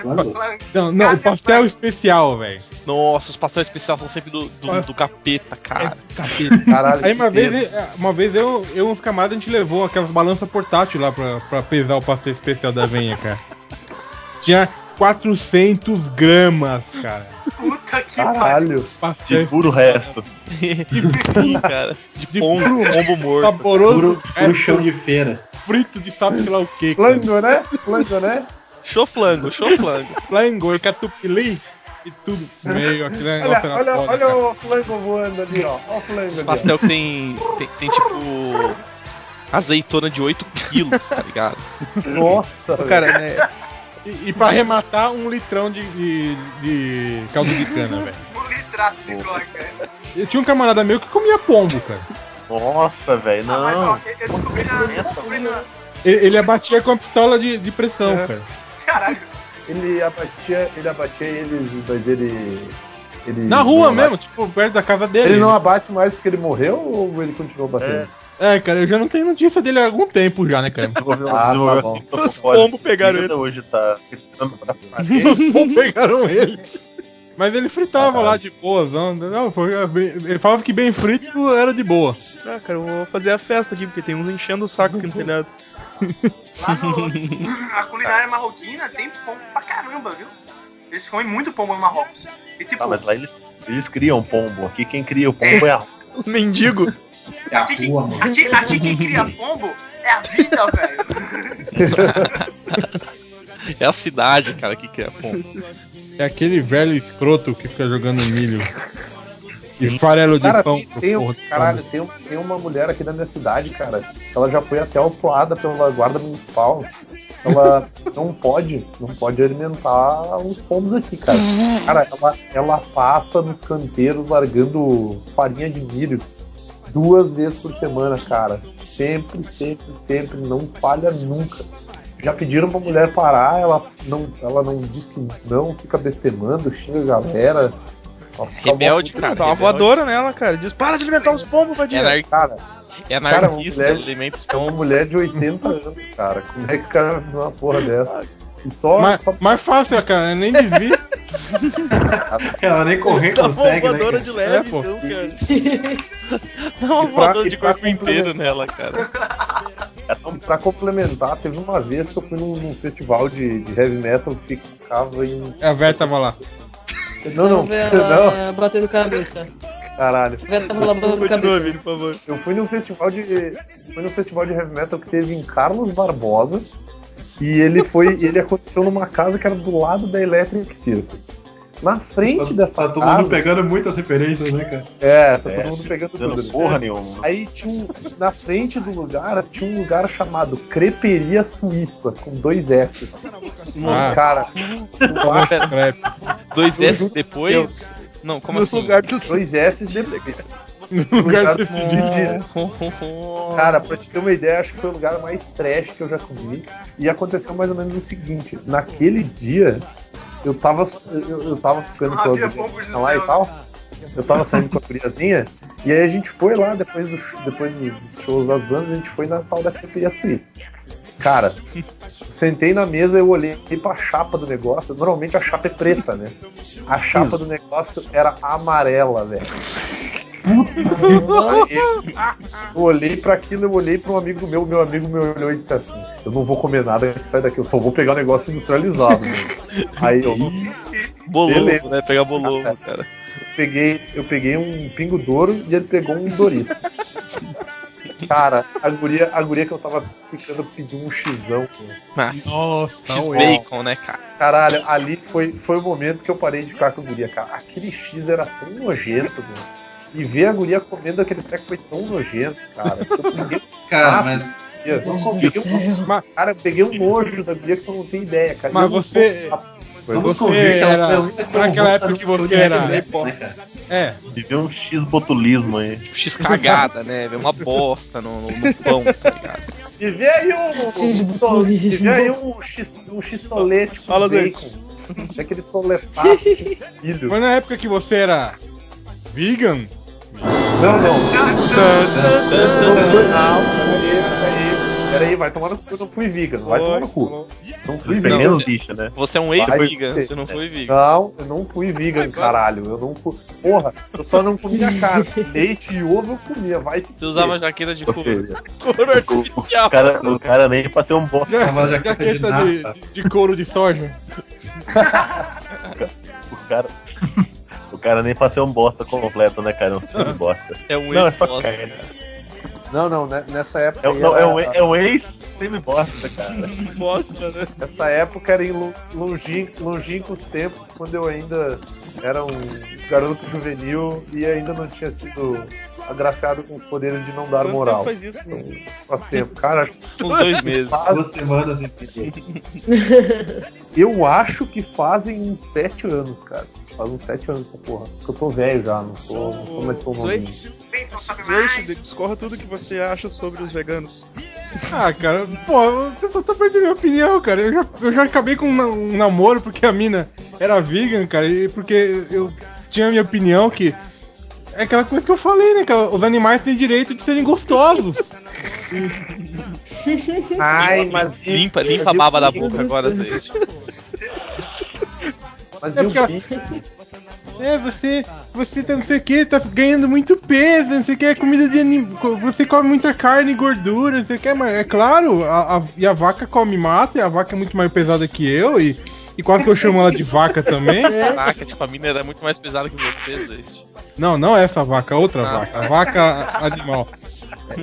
[0.00, 0.58] Flango?
[0.72, 2.58] Não, não, o pastel especial, velho.
[2.86, 5.94] Nossa, os pastéis especiais são sempre do, do, do capeta, cara.
[6.64, 7.04] Caralho.
[7.04, 10.48] Aí uma vez, uma vez eu, eu e uns camaradas, a gente levou aquelas balanças
[10.48, 13.38] portátil lá pra, pra pesar o pastel especial da venha, cara.
[14.40, 17.26] Tinha 400 gramas, cara.
[17.58, 18.14] Puta que.
[18.16, 18.84] Caralho.
[19.28, 20.22] De puro resto.
[21.32, 21.96] Sim, cara.
[22.16, 23.42] De de pombo, puro, pombo morto.
[23.46, 25.40] saboroso, Puro, puro chão de feira.
[25.66, 26.94] frito de sabe sei lá o que.
[26.94, 27.62] Flango, né?
[27.84, 28.46] Flango, né?
[28.82, 30.08] Show flango, show flango.
[30.28, 31.60] Flango e catupiry
[32.04, 32.48] e tudo.
[32.64, 35.78] Meio aquele Olha, negócio olha, foda, olha o flango voando ali, ó.
[35.88, 36.46] Olha o flango Esse ali.
[36.46, 38.74] pastel que tem, tem, tem tipo
[39.52, 41.56] azeitona de 8 quilos, tá ligado?
[42.06, 43.48] Nossa, cara, né?
[44.06, 48.16] E, e pra arrematar, um litrão de, de, de caldo de cana, velho.
[48.36, 49.88] Um litraço de cara.
[50.14, 52.00] Eu tinha um camarada meu que comia pombo, cara.
[52.48, 54.00] Nossa, velho, Ah, mas ó, não.
[54.04, 54.80] eu descobri na.
[54.82, 55.62] Eu descobri na.
[56.04, 58.26] Ele, ele abatia com a pistola de, de pressão, É.
[58.26, 58.42] cara.
[58.84, 59.16] Caralho.
[59.66, 62.68] Ele abatia, ele abatia eles, mas ele.
[63.26, 65.30] ele Na rua não mesmo, tipo, perto da casa dele.
[65.30, 67.92] Ele não abate mais porque ele morreu ou ele continuou batendo?
[68.02, 68.06] É,
[68.64, 70.88] cara, eu já não tenho notícia dele há algum tempo já, né, cara?
[70.88, 73.32] Desenvolveu, Ah, tá desenvolveu Os pombos pegaram ele.
[73.32, 73.96] Hoje tá.
[74.40, 76.60] Não pegaram ele.
[77.36, 81.52] Mas ele fritava lá de boa, não, não, foi bem- ele falava que bem frito
[81.52, 82.16] era de boa.
[82.46, 85.08] Ah, cara, eu vou fazer a festa aqui, porque tem uns enchendo o saco aqui
[85.08, 85.48] no telhado.
[86.00, 90.28] Lá no, a culinária marroquina tem pombo pra caramba, viu?
[90.92, 92.24] Eles comem muito pombo no Marrocos.
[92.60, 93.28] E tipo, Ah, mas lá eles,
[93.66, 94.66] eles criam pombo.
[94.66, 95.82] Aqui quem cria o pombo é a
[96.14, 96.94] Os mendigos.
[97.50, 98.22] É a aqui, rua, mano.
[98.22, 99.70] aqui, aqui quem cria pombo
[100.02, 101.04] é a vida, velho.
[103.80, 105.44] É a cidade, cara, que cria pombo.
[106.18, 108.60] É aquele velho escroto que fica jogando milho.
[109.80, 113.02] E farelo de Cara, pão tem, tem, porra caralho, tem, um- tem uma mulher aqui
[113.02, 114.02] da minha cidade, cara.
[114.34, 116.84] Ela já foi até autuada pela guarda municipal.
[117.44, 121.38] Ela não pode, não pode alimentar os pombos aqui, cara.
[121.86, 126.20] Cara, ela, ela passa nos canteiros largando farinha de milho
[126.94, 128.60] duas vezes por semana, cara.
[128.76, 131.58] Sempre, sempre, sempre, não falha nunca.
[132.22, 137.00] Já pediram pra mulher parar, ela não, ela não diz que não, fica bestemando, xinga
[137.00, 137.72] a galera.
[138.38, 139.34] Ela fica Rebelde, cara.
[139.34, 139.60] dá uma rebelde.
[139.78, 140.56] voadora nela, cara.
[140.56, 142.00] Diz, para de alimentar os pombos, É, vadia.
[142.00, 142.22] anar...
[142.22, 142.56] Cara,
[143.10, 144.86] é Cara, anarquista, uma mulher- alimenta os É uma pombos.
[144.86, 146.42] mulher de 80 anos, cara.
[146.42, 148.20] Como é que o cara vai fazer uma porra dessa?
[148.64, 148.98] E só.
[149.00, 149.34] Mais, só...
[149.40, 150.98] mais fácil, cara, nem desvia.
[152.62, 154.80] Ela nem correr Dá uma consegue, né, voadora de leve, É, pô.
[154.80, 155.30] então, cara.
[156.80, 159.10] Dá uma pra- voadora de corpo inteiro nela, cara.
[160.06, 163.96] Então, pra complementar, teve uma vez que eu fui num, num festival de, de heavy
[163.96, 165.54] metal que ficava em.
[165.62, 166.34] A velha tava lá.
[167.34, 169.48] Não, não, não, ela batendo cabeça.
[169.96, 170.38] caralho.
[170.42, 171.60] A Vera tava lá batendo Continua, cabeça.
[171.60, 172.16] Vini, por favor.
[172.28, 173.54] Eu fui num festival de.
[173.94, 176.60] Fui num festival de heavy metal que teve em Carlos Barbosa.
[177.40, 178.08] E ele foi.
[178.24, 181.30] ele aconteceu numa casa que era do lado da Electric Circus.
[181.82, 183.18] Na frente dessa Tá todo casa.
[183.22, 184.84] mundo pegando muitas referências, né, cara?
[185.00, 186.44] É, tá É, todo mundo pegando tudo.
[186.44, 187.18] porra nenhuma.
[187.20, 192.70] Aí tinha um, na frente do lugar, tinha um lugar chamado Creperia Suíça, com dois
[192.70, 193.28] S.
[193.84, 194.12] Ah.
[194.14, 194.46] Cara,
[195.68, 196.00] crepe.
[196.54, 197.92] Dois S depois.
[198.22, 198.80] Não, como No assim?
[198.80, 200.36] lugar do dois S depois.
[200.90, 202.40] No lugar do desse dia.
[203.56, 206.08] Cara, pra te ter uma ideia, acho que foi o lugar mais trash que eu
[206.08, 206.64] já comi.
[206.98, 209.80] E aconteceu mais ou menos o seguinte: naquele dia,
[210.44, 213.48] eu tava, eu, eu tava ficando com a lá e tal.
[214.14, 215.44] Eu tava saindo com a guriazinha.
[215.84, 219.10] E aí a gente foi lá, depois, do, depois dos shows das bandas, a gente
[219.10, 220.50] foi na tal da creperia suíça.
[221.18, 221.54] Cara,
[222.30, 224.94] sentei na mesa, eu olhei pra chapa do negócio.
[224.94, 226.26] Normalmente a chapa é preta, né?
[226.86, 229.42] A chapa do negócio era amarela, velho.
[232.74, 235.56] Eu olhei pra aquilo, eu olhei pra um amigo meu, meu amigo me olhou e
[235.56, 238.16] disse assim: Eu não vou comer nada que sai daqui, eu só vou pegar um
[238.16, 239.20] negócio industrializado.
[239.20, 240.36] mano." Aí eu
[241.26, 241.88] Bolovo, Beleza.
[241.88, 242.02] né?
[242.02, 243.06] Pegar bolovo, cara.
[243.56, 246.76] peguei, eu peguei um pingo douro e ele pegou um Doritos.
[248.28, 251.66] Cara, a guria, a guria que eu tava ficando pediu um xizão.
[252.16, 252.32] mano.
[252.46, 254.18] Nossa, Nossa, X-Bacon, né, cara?
[254.38, 257.54] Caralho, ali foi, foi o momento que eu parei de ficar com a guria, cara.
[257.54, 259.83] Aquele X era tão nojento, mano.
[260.14, 262.98] E ver a guria comendo aquele treco foi tão nojento, cara.
[263.10, 264.42] Eu peguei, Cara, mas
[264.86, 268.54] eu peguei um, cara, eu peguei um nojo da guria que eu não tenho ideia,
[268.54, 268.72] cara.
[268.72, 269.50] Mas você-
[270.06, 271.20] vamos Você era-
[271.52, 273.02] naquela época que você era- né?
[273.90, 275.96] É, Viveu um X botulismo aí.
[275.96, 277.28] Tipo, X cagada, né?
[277.28, 279.62] Vê uma bosta no, no, no pão, tá ligado?
[280.00, 280.88] E vê aí um.
[280.88, 282.04] Um botulismo.
[282.04, 284.68] vê aí um, X, um xistolete com Fala, bacon.
[285.36, 285.62] É aquele
[287.02, 287.28] filho.
[287.28, 288.54] foi na época que você era
[289.32, 289.86] vegan?
[290.84, 291.18] Não, não.
[291.18, 294.94] Não, peraí, peraí.
[295.14, 296.58] Peraí, vai tomar no cu, eu não fui vegan.
[296.64, 297.46] Vai tomar no cu.
[297.86, 298.38] Não fui Não, vegan.
[298.38, 299.12] menos você- bicha, né?
[299.14, 300.92] Você é um ex-vegan, você não foi vegan.
[300.92, 302.84] Não, eu não fui vegan, caralho.
[302.84, 303.38] Eu não fui.
[303.62, 305.26] Porra, eu só não comia carne.
[305.54, 306.80] Leite e ovo eu comia.
[306.80, 308.30] Vai se Você usava jaqueta de Ou couro.
[308.80, 309.86] Couro artificial.
[309.86, 311.56] o cara, o cara nem pra ter um bosta.
[311.90, 312.82] Jaqueta de,
[313.22, 314.10] de couro de soja.
[316.52, 316.88] O cara.
[317.94, 319.96] O cara nem pra ser um bosta completo, né, cara?
[319.96, 320.74] Um bosta.
[320.88, 322.24] É um Não, é só ex-bosta, cara.
[322.92, 324.06] Não, não, né, nessa época.
[324.08, 325.22] É, aí não, é, era- um, é um ex
[325.58, 326.54] semi-bosta, cara.
[326.94, 327.66] Bosta, né?
[327.80, 331.80] Essa época era em lo- longin- longínquos tempos, quando eu ainda
[332.22, 332.50] era um
[333.10, 335.66] garoto juvenil e ainda não tinha sido
[336.08, 337.94] agraciado com os poderes de não dar Quanto moral.
[337.94, 338.40] tempo faz isso?
[338.46, 338.76] Então,
[339.08, 339.54] faz tempo.
[339.60, 339.88] Cara,
[340.22, 340.90] Uns dois meses.
[340.90, 341.80] Duas semanas
[343.96, 346.66] e eu acho que fazem uns sete anos, cara.
[346.96, 348.06] Faz uns sete anos essa porra.
[348.18, 350.38] Porque eu tô velho já, não sou, não sou mais tão Zoe?
[350.38, 350.72] novinho.
[350.94, 351.72] Então sabe mais.
[351.72, 354.32] Zoe, discorra tudo que você acha sobre os veganos.
[354.92, 357.60] Ah, cara, pô, você só tá perdendo minha opinião, cara.
[357.62, 360.28] Eu já, eu já acabei com um, na- um namoro porque a mina
[360.60, 362.52] era vegan, cara, e porque eu
[362.90, 363.94] tinha a minha opinião que.
[364.76, 366.08] É aquela coisa que eu falei, né, cara?
[366.10, 368.16] Os animais têm direito de serem gostosos.
[370.58, 371.44] Ai, mas.
[371.46, 373.24] Limpa, limpa a baba da boca agora, Zé.
[375.84, 376.42] Mas É o pingo?
[377.60, 378.22] É, você.
[378.54, 381.34] Você tá não sei o que, tá ganhando muito peso, não sei o que, é
[381.34, 382.04] comida de anim...
[382.40, 385.82] Você come muita carne e gordura, não sei o que, mas é claro, a, a-
[385.96, 388.96] e a vaca come mato, e a vaca é muito mais pesada que eu, e,
[389.36, 391.02] e quase que eu chamo ela de vaca também.
[391.34, 393.84] Caraca, tipo, a mina era muito mais pesada que vocês, Waste.
[394.16, 397.06] Não, não essa vaca, outra Ah, vaca, a vaca animal.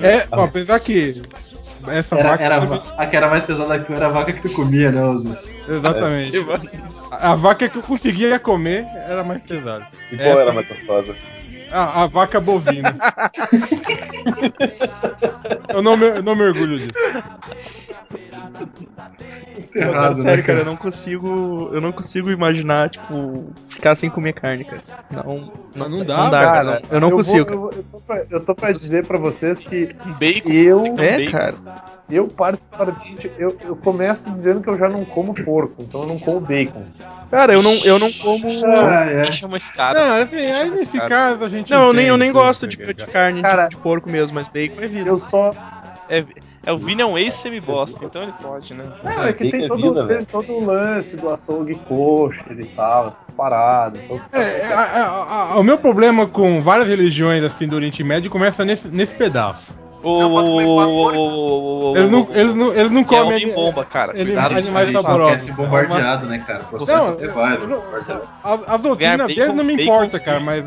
[0.01, 1.21] É, ó, apesar que
[1.87, 2.43] essa Era, vaca.
[2.43, 2.57] era
[2.97, 5.49] a, que era mais pesada que tu era a vaca que tu comia, né, Osus?
[5.67, 6.37] Exatamente.
[7.12, 9.86] A, a vaca que eu conseguia comer era mais pesada.
[10.10, 11.13] E qual era mais gostosa?
[11.69, 12.95] A, a vaca bovina.
[15.67, 16.91] eu, não eu não me orgulho disso.
[18.12, 21.69] Pô, cara, sério, cara, eu não consigo.
[21.71, 24.82] Eu não consigo imaginar, tipo, ficar sem comer carne, cara.
[25.12, 25.52] Não.
[25.76, 26.63] Não, não dá, não dá, cara.
[26.63, 26.82] não.
[26.91, 27.50] Eu não vou- consigo.
[27.52, 30.52] eu, eu tô pra, eu tô pra dizer pra vocês que Bacon.
[30.52, 31.56] eu, É, cara.
[32.10, 36.19] eu particularmente, eu, eu começo dizendo que eu já não como porco, então eu não
[36.19, 36.84] como bacon.
[37.30, 38.45] Cara, eu não, eu não como.
[38.65, 39.32] Ah, é.
[39.32, 40.00] Chama esse cara?
[40.08, 41.10] Não, aí nesse cara?
[41.10, 41.71] caso a gente.
[41.71, 43.12] Não, eu nem, eu nem gosto de, né, de cara?
[43.12, 45.10] carne Cara, de, de porco mesmo, mas bacon é vida.
[45.10, 45.52] Eu só.
[46.10, 46.26] É,
[46.63, 48.86] é o Vini é um ex-semi-bosta, então ele pode, né?
[49.04, 52.65] Não, é que tem é todo, vida, tem todo o lance do açougue kosher e
[52.67, 54.02] tal, essas paradas.
[54.04, 58.04] Então, É, que- a- a- a- o meu problema com várias religiões assim do Oriente
[58.04, 59.74] Médio começa nesse, nesse pedaço.
[60.04, 63.24] Não, Eles não, eles não, eles não é comem.
[63.24, 64.13] homem bomba, cara.
[64.15, 65.32] ele- Cuidado, animais a não saborosos.
[65.41, 66.63] quer ser bombardeado, né, cara?
[66.63, 67.84] O processo Não.
[68.43, 70.65] As, as doutrinas Ganhar deles não me importa, cara, mas.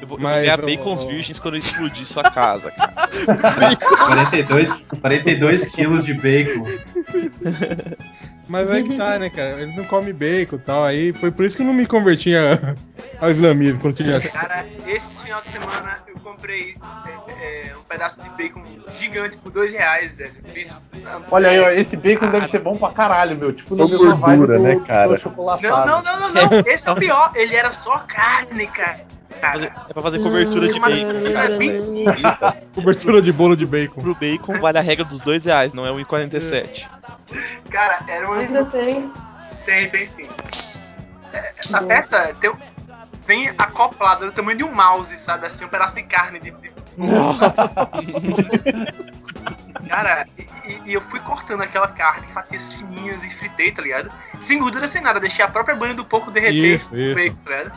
[0.00, 3.08] Eu vou, eu vou Mas, ganhar bacons virgens quando eu explodir sua casa, cara.
[4.06, 6.66] 42, 42 quilos de bacon.
[8.48, 9.60] Mas é que tá, né, cara?
[9.62, 10.84] Eles não comem bacon e tal.
[10.84, 12.74] Aí foi por isso que eu não me converti a-
[13.20, 14.20] ao islamismo quando tinha.
[14.20, 16.74] Cara, esse final de semana eu comprei
[17.06, 18.62] é, é, um pedaço de bacon
[18.98, 20.32] gigante por dois reais, velho.
[20.52, 20.74] Fiz-
[21.30, 23.52] Olha aí, ó, esse bacon deve ser bom pra caralho, meu.
[23.52, 25.14] Tipo, Só vibe gordura, do, né, cara?
[25.62, 26.60] Não, não, não, não, não.
[26.66, 27.30] Esse é o pior.
[27.36, 29.04] Ele era só carne, cara.
[29.40, 31.38] Cara, É pra fazer cobertura de bacon.
[31.38, 32.04] era bem-
[32.74, 34.00] Cobertura de bolo de bacon.
[34.02, 36.86] Pro bacon vale a regra dos dois reais, não é 1,47.
[37.70, 38.38] cara, era uma.
[38.38, 39.10] Ainda tem.
[39.64, 40.26] Tem, tem sim.
[41.32, 42.52] É, a peça tem,
[43.26, 45.46] vem acoplada do tamanho de um mouse, sabe?
[45.46, 46.50] Assim, um pedaço de carne de.
[46.50, 46.70] de-
[49.88, 50.46] Cara, e,
[50.86, 54.10] e- eu fui cortando aquela carne, fatias fininhas e fritei, tá ligado?
[54.40, 57.14] Sem gordura, sem nada, deixei a própria banha do porco derreter Isso, isso.
[57.14, 57.72] bacon, tá ligado?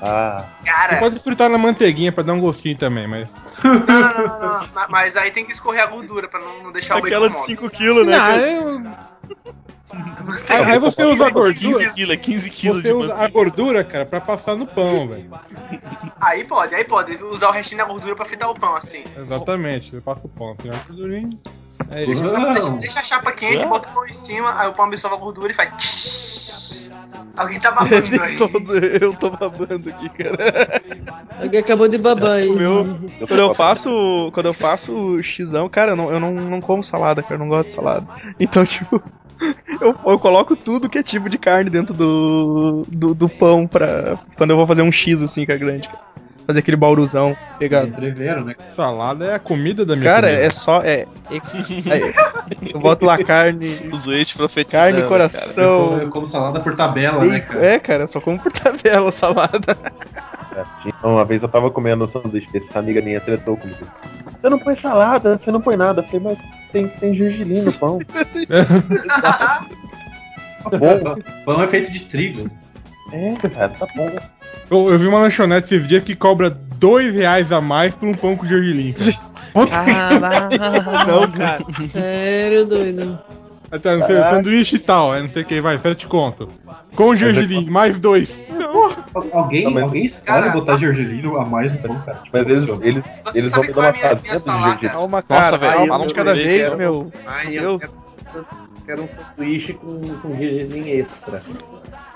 [0.00, 3.28] Ah, Você Cara, pode fritar na manteiguinha pra dar um gostinho também, mas.
[3.62, 6.72] não, não, não, não, não, ma- mas aí tem que escorrer a gordura pra não,
[6.72, 7.70] deixar o Aquela bacon de mole.
[7.70, 8.16] 5kg, né?
[8.18, 9.12] Não, eu-
[10.48, 11.54] Aí, aí você usa a gordura.
[11.54, 13.32] 15 quilos, 15 quilos Você de usa a manteiga.
[13.32, 15.28] gordura, cara, pra passar no pão, velho.
[16.18, 19.04] Aí pode, aí pode usar o restinho da gordura pra fritar o pão, assim.
[19.16, 20.56] Exatamente, você passa o pão.
[20.56, 21.28] Tem uma gordurinha.
[21.90, 22.34] É Deixa- isso.
[22.52, 25.20] Deixa, deixa a chapa quente, bota o pão em cima, aí o pão absorve a
[25.20, 25.70] gordura e faz.
[27.36, 28.36] Alguém tá babando aí.
[28.36, 30.82] Todo- eu tô babando aqui, cara.
[31.40, 32.48] Alguém acabou de babar aí.
[32.48, 32.84] Meu,
[33.26, 37.22] quando eu faço, quando eu faço xizão, cara, eu não, eu não, não como salada,
[37.22, 38.06] cara, eu não gosto de salada.
[38.38, 39.02] Então, tipo,
[39.80, 44.16] eu, eu coloco tudo que é tipo de carne dentro do, do, do pão pra
[44.36, 45.88] quando eu vou fazer um X assim, que é grande.
[45.88, 46.00] cara.
[46.46, 47.88] Fazer aquele bauruzão pegado.
[47.88, 48.54] Entreveram, né?
[48.74, 50.44] Salada é a comida da minha Cara, comida.
[50.44, 50.80] é só.
[50.82, 54.82] É, é- é- eu boto lá carne, Os Waste profetizando.
[54.84, 55.98] carne, Eu como, coração.
[56.00, 57.64] eu como salada por tabela, né, cara?
[57.66, 59.76] É, cara, eu só como por tabela salada.
[60.56, 63.86] é, tinha- uma vez eu tava comendo um sanduíche desse, essa amiga minha tretou comigo.
[64.40, 66.00] Você não põe salada, você não põe nada.
[66.00, 66.38] Eu falei, mas
[66.72, 68.00] tem, tem gergelim no pão.
[69.20, 69.60] Tá
[70.78, 71.16] bom.
[71.44, 72.50] Pão é feito de trigo.
[73.12, 74.10] É, cara, tá bom.
[74.70, 78.14] Eu, eu vi uma lanchonete esses dias que cobra dois reais a mais por um
[78.14, 78.94] pão com gergelim.
[79.68, 80.48] cara.
[81.06, 81.64] Não, cara.
[81.88, 83.18] Sério, doido.
[83.70, 86.46] Até, não sei, sanduíche e tal, é não sei o que, vai, sete conto.
[86.94, 88.30] Com gergelim, mais dois.
[88.50, 88.92] Al-
[89.32, 92.18] Alguém, Não, alguém Cara, botar gergelino a mais no pão, cara.
[92.18, 92.86] Tipo, Mas eles, funciona.
[92.86, 94.88] eles, Você eles vão me dar é uma a minha, minha fazenda de gergelim.
[94.92, 95.40] Calma, cara.
[95.40, 97.12] Nossa, velho, fala de cada vez, meu.
[97.26, 97.96] Ai, Meu eu Deus.
[98.32, 98.46] quero,
[98.86, 101.42] quero um sanduíche com, com gergelim extra.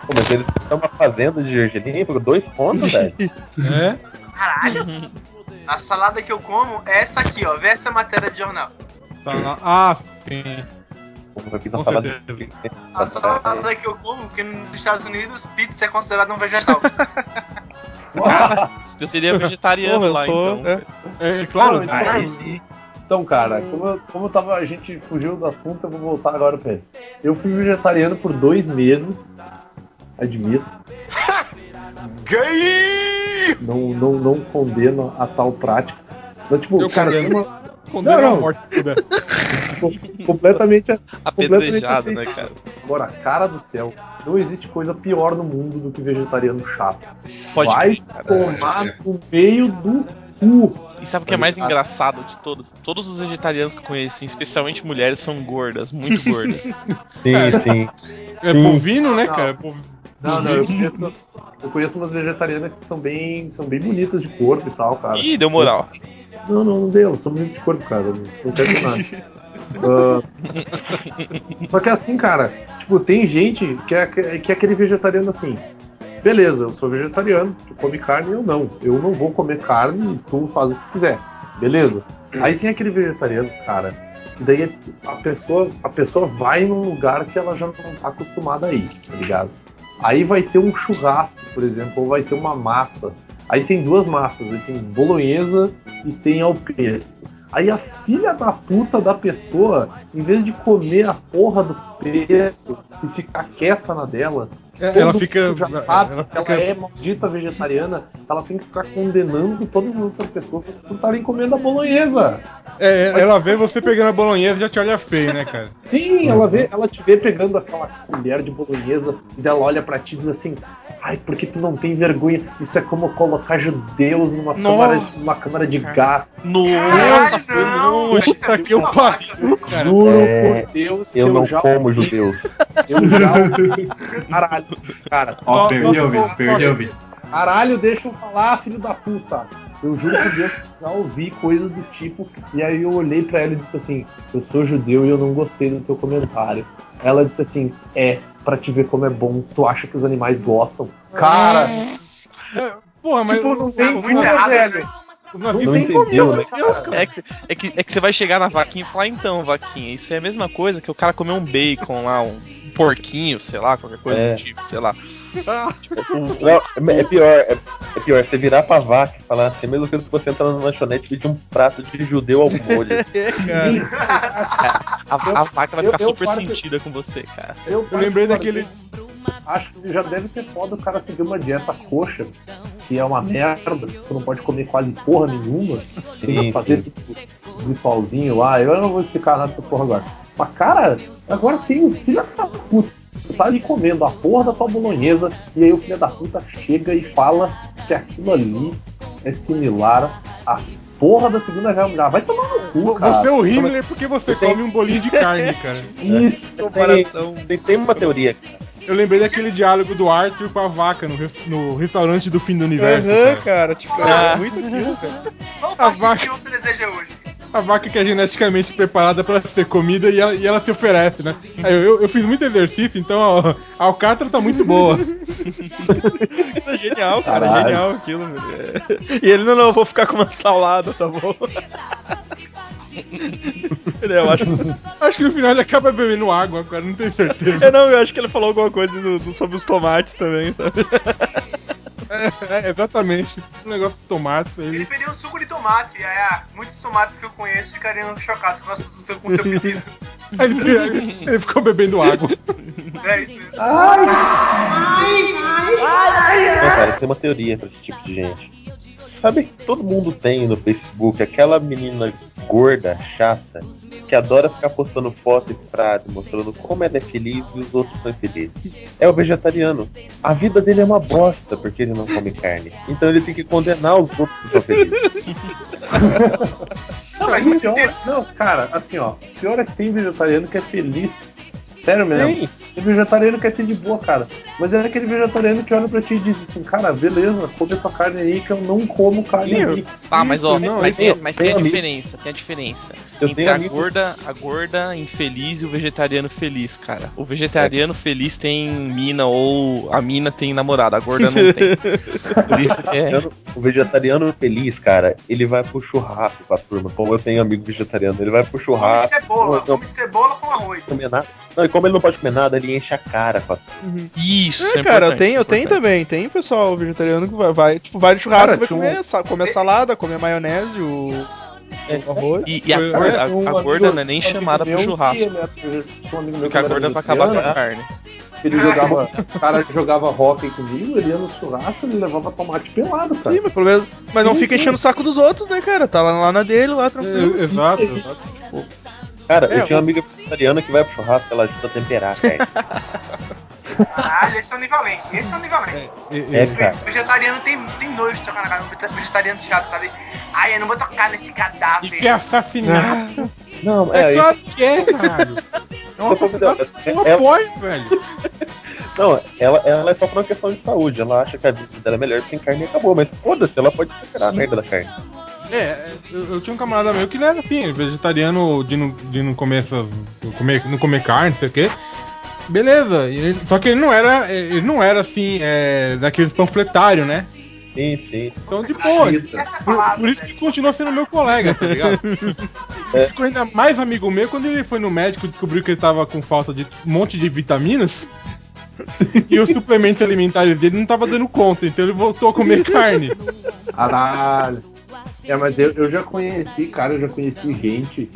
[0.06, 3.12] Pô, mas eles têm uma fazenda de gergelim por dois pontos, velho.
[3.58, 3.96] É?
[4.36, 5.10] Caralho.
[5.66, 7.56] A salada que eu como é essa aqui, ó.
[7.56, 8.70] Vê essa matéria de jornal.
[9.24, 9.58] Tá lá.
[9.62, 9.96] Ah,
[10.28, 10.64] sim.
[11.84, 12.48] Salada de
[12.94, 16.80] A salada que eu como, porque nos Estados Unidos pizza é considerada um vegetal.
[18.98, 20.86] Eu seria vegetariano Porra, eu lá, sou, então.
[21.20, 21.42] é.
[21.42, 21.84] É, claro.
[21.84, 22.18] Não, Ah,
[23.04, 26.34] Então, cara, como, eu- como eu tava, a gente fugiu do assunto, eu vou voltar
[26.34, 26.84] agora pra ele.
[27.22, 29.36] Eu fui vegetariano por dois meses,
[30.18, 30.64] admito.
[33.60, 35.98] Não, não, não condeno a tal prática.
[36.50, 37.42] Mas, tipo, Eu cara, condeno.
[37.42, 38.40] uma, Condena Não, a não.
[38.40, 38.96] morte se puder.
[40.26, 42.50] completamente, Apedrejado, né, cara?
[42.84, 43.92] Agora, cara do céu,
[44.26, 47.06] não existe coisa pior no mundo do que vegetariano chato.
[47.54, 48.24] Pode Vai cara.
[48.24, 50.04] tomar no meio do
[50.40, 50.86] cu.
[51.00, 52.74] E sabe o que é mais engraçado de todos?
[52.82, 56.76] Todos os vegetarianos que eu conheci, especialmente mulheres, são gordas, muito gordas.
[57.22, 57.88] Sim, sim.
[58.42, 59.34] É bovino, né, Não.
[59.34, 59.58] cara?
[60.26, 61.14] Não, não, eu conheço,
[61.62, 65.18] eu conheço umas vegetarianas que são bem, são bem bonitas de corpo e tal, cara.
[65.18, 65.88] Ih, deu moral.
[66.48, 68.02] Não, não, não deu, são bonitas de corpo, cara.
[68.44, 69.36] Não, quero dizer nada.
[69.82, 70.22] Ah,
[71.68, 75.58] só que assim, cara, tipo, tem gente que é, que é aquele vegetariano assim.
[76.22, 78.68] Beleza, eu sou vegetariano, tu come carne, eu não.
[78.82, 81.18] Eu não vou comer carne e tu faz o que tu quiser.
[81.58, 82.04] Beleza?
[82.40, 83.92] Aí tem aquele vegetariano, cara,
[84.36, 88.66] que daí a pessoa, a pessoa vai num lugar que ela já não tá acostumada
[88.66, 89.50] a ir, tá ligado?
[90.00, 93.12] Aí vai ter um churrasco, por exemplo, ou vai ter uma massa.
[93.48, 95.72] Aí tem duas massas, aí tem bolonhesa
[96.04, 97.26] e tem ao pesto.
[97.52, 102.76] Aí a filha da puta da pessoa, em vez de comer a porra do pesto
[103.02, 106.74] e ficar quieta na dela, todo ela fica- já ela sabe que fica- ela é
[106.74, 111.58] maldita vegetariana, ela tem que ficar condenando todas as outras pessoas por estarem comendo a
[111.58, 112.40] bolonhesa.
[112.78, 115.70] É, ela vê você pegando a bolonhesa e já te olha feio, né, cara?
[115.76, 119.98] Sim, ela vê, ela te vê pegando aquela colher de bolonhesa e ela olha pra
[119.98, 120.56] ti e diz assim:
[121.02, 122.42] Ai, porque tu não tem vergonha?
[122.60, 126.34] Isso é como colocar judeus numa, câmara, numa câmara de gás.
[126.44, 128.34] Nossa, foi não, longe.
[128.34, 129.84] Puta que eu pariu, cara.
[129.84, 132.36] Juro É, por Deus que Eu eu, não já como judeus.
[132.88, 133.32] Eu já.
[134.30, 134.65] Caralho,
[135.10, 135.36] cara.
[135.44, 136.96] Ó, Ó, perdeu, ó, perdeu, Vitor.
[137.30, 139.46] Caralho, deixa eu falar, filho da puta.
[139.82, 142.28] Eu juro por Deus que já ouvi coisas do tipo.
[142.54, 145.34] E aí eu olhei pra ela e disse assim: Eu sou judeu e eu não
[145.34, 146.66] gostei do teu comentário.
[147.02, 149.42] Ela disse assim: É, pra te ver como é bom.
[149.54, 150.88] Tu acha que os animais gostam?
[151.12, 151.68] Cara,
[153.02, 153.32] Porra, mas.
[153.38, 154.88] tipo, não tem muito errado, velho.
[155.34, 156.44] Não, Não entendeu, né?
[156.92, 159.92] É que, é, que, é que você vai chegar na vaquinha e falar, então, vaquinha,
[159.92, 162.38] isso é a mesma coisa que o cara comer um bacon lá, um
[162.76, 164.32] porquinho, sei lá, qualquer coisa É.
[164.32, 164.94] do tipo, sei lá.
[166.40, 167.52] Não, é pior, é,
[167.96, 171.06] é pior, você virar pra vaca e falar assim, coisa que você entrar na lanchonete
[171.06, 172.88] e pedir um prato de judeu ao molho.
[173.16, 173.78] É.
[175.08, 177.56] A, a vaca vai eu- ficar eu super parto- sentida com você, cara.
[177.66, 178.68] Eu, Eu lembrei particularmente,
[179.46, 182.26] Acho que já deve ser foda o cara seguir uma dieta coxa,
[182.88, 183.76] que é uma merda,
[184.08, 185.78] tu não pode comer quase porra nenhuma.
[186.20, 186.82] Tem que Sim, fazer sim.
[186.90, 188.60] tipo, ritualzinho lá.
[188.60, 190.04] Eu não vou explicar nada dessas porra agora.
[190.36, 192.90] Mas, cara, agora tem um filho da puta.
[193.26, 196.42] Tu tá ali comendo a porra da tua bolonhesa, e aí o filho da puta
[196.46, 197.50] chega e fala
[197.86, 198.74] que aquilo ali
[199.24, 200.60] é similar à
[200.98, 202.10] porra da Segunda Guerra Mundial.
[202.10, 203.20] Vai tomar no cu, cara.
[203.20, 205.78] Você é o Himmler porque você come um bolinho de carne, cara.
[206.02, 207.34] Isso, Comparação.
[207.46, 208.36] Tem, tem uma teoria.
[208.86, 212.64] Eu lembrei daquele diálogo do Arthur com a vaca no, no restaurante do fim do
[212.64, 213.08] universo.
[213.08, 213.42] Aham, cara.
[213.42, 214.32] cara, tipo, Ah.
[214.32, 215.22] é muito aquilo, cara.
[215.60, 217.10] Qual A parte vaca- que você deseja hoje?
[217.52, 221.22] A vaca que é geneticamente preparada pra ser comida e ela, e ela se oferece,
[221.22, 221.34] né?
[221.64, 224.98] Eu, eu, eu fiz muito exercício, então a alcatra tá muito boa.
[226.66, 227.68] É genial, cara, Caralho.
[227.68, 228.82] genial aquilo, velho.
[228.90, 229.18] É.
[229.26, 231.34] E ele, não, não, eu vou ficar com uma salada, tá bom?
[234.02, 234.74] É, eu acho que.
[235.00, 237.64] Acho que no final ele acaba bebendo água, cara, não tenho certeza.
[237.64, 240.52] É, não, eu acho que ele falou alguma coisa do- do- sobre os tomates também,
[240.54, 240.86] sabe?
[242.48, 243.36] É, exatamente.
[243.64, 244.50] Um negócio de tomate.
[244.58, 244.86] Ele Ele...
[244.86, 246.00] pediu um suco de tomate.
[246.00, 249.32] E aí, ah, muitos tomates que eu conheço ficariam chocados com, o seu, com o
[249.34, 249.82] seu pedido.
[250.38, 252.28] Ele, ele- ele ficou bebendo água.
[253.04, 253.50] É isso mesmo.
[253.56, 254.06] Não,
[256.70, 258.55] cara, tem uma teoria pra esse tipo de gente.
[259.26, 262.12] Sabe que todo mundo tem no Facebook aquela menina
[262.46, 263.60] gorda, chata,
[264.06, 268.00] que adora ficar postando foto e frase, mostrando como ela é feliz e os outros
[268.02, 268.72] são infelizes.
[269.00, 269.88] É o vegetariano.
[270.22, 272.70] A vida dele é uma bosta porque ele não come carne.
[272.88, 275.34] Então ele tem que condenar os outros que são felizes.
[277.18, 281.32] Não, mas pior, não, cara, assim, ó, pior é que tem vegetariano que é feliz.
[281.86, 282.34] Sério mesmo.
[282.34, 282.48] Sim.
[282.74, 284.26] Tem vegetariano que é ter de boa, cara.
[284.58, 287.76] Mas é aquele vegetariano que olha pra ti e diz assim, cara, beleza, come a
[287.76, 289.86] tua carne aí que eu não como carne Sim, aí.
[290.10, 292.92] Tá, mas ó, não, mas, tem, mas tem a diferença, tem a diferença.
[293.20, 297.12] Eu entre a amigo- gorda, a gorda infeliz e o vegetariano feliz, cara.
[297.16, 301.76] O vegetariano feliz tem mina ou a mina tem namorada, a gorda não tem.
[302.48, 303.22] Por isso que é.
[303.54, 306.90] O vegetariano feliz, cara, ele vai pro churrasco com a turma.
[306.90, 309.14] Como eu tenho amigo vegetariano, ele vai pro Come churrasco.
[309.14, 310.84] cebola, não, não come cebola com arroz.
[311.56, 314.10] Não, e como ele não pode comer nada, ele enche a cara com turma.
[314.16, 316.04] Isso, É, é cara, eu tenho, isso é eu tenho também.
[316.04, 319.02] Tem pessoal vegetariano que vai, vai, tipo, vai de churrasco Cara, vai tinha um- comer,
[319.04, 321.12] sa- comer salada, comer maionese, o,
[321.88, 322.42] É, o arroz.
[322.46, 325.30] E, e a Foi- gorda, a, um a gorda não é nem chamada pro churrasco.
[325.30, 325.48] meu
[326.32, 327.84] Porque que a gorda vai acabar com a carne.
[328.44, 333.14] Ele jogava, o cara jogava hockey comigo, ele ia no churrasco, ele levava tomate pelado,
[333.16, 333.34] cara.
[333.34, 334.60] Sim, mas, pelo menos, mas não Sim, fica sim.
[334.60, 335.88] enchendo o saco dos outros, né, cara?
[335.88, 337.40] Tá lá, lá na dele, lá tranquilo.
[337.40, 337.94] É, exato, Isso
[338.52, 338.64] aí.
[339.28, 342.12] Cara, É, eu tinha uma amiga vegetariana que vai pro churrasco, ela ajuda a temperar
[342.12, 343.86] a carne.
[343.94, 344.94] Caralho, esse é o nível além.
[344.94, 345.90] Esse é o nível além.
[346.32, 346.72] É, cara.
[346.84, 348.62] Vegetariano tem, tem nojo de tocar na cara.
[348.90, 349.90] Vegetariano chato, sabe?
[350.32, 351.86] Ai, eu não vou tocar nesse cadáver.
[351.86, 353.30] E que assassinato.
[353.62, 354.56] Não, É, é, claro isso.
[354.56, 355.34] que é, caralho.
[355.98, 358.02] É um assassinato que eu É- apoio, velho.
[358.98, 361.02] Não, ela, ela é só por uma questão de saúde.
[361.02, 362.94] Ela acha que a vida dela é melhor sem carne e acabou.
[362.94, 364.88] Mas foda-se, ela pode temperar a merda da carne.
[365.50, 369.22] É, eu, eu tinha um camarada meu que ele era assim, vegetariano de não, de
[369.22, 369.88] não comer essas.
[370.36, 371.70] Comer, não comer carne, não sei o quê.
[372.48, 374.32] Beleza, ele- só que ele não era.
[374.32, 377.24] Ele não era assim, é, daqueles panfletários, né?
[377.74, 378.32] Sim, sim.
[378.46, 379.12] Então, de boa.
[379.64, 382.00] Por, por isso que continua sendo meu colega, tá ligado?
[382.94, 383.06] É.
[383.06, 386.06] Ficou ainda mais amigo meu quando ele foi no médico e descobriu que ele tava
[386.06, 388.06] com falta de um monte de vitaminas.
[389.28, 393.10] e os suplementos alimentares dele não tava dando conta, então ele voltou a comer carne.
[393.74, 394.62] Caralho.
[395.26, 398.08] É, mas eu, eu já conheci, cara, eu já conheci gente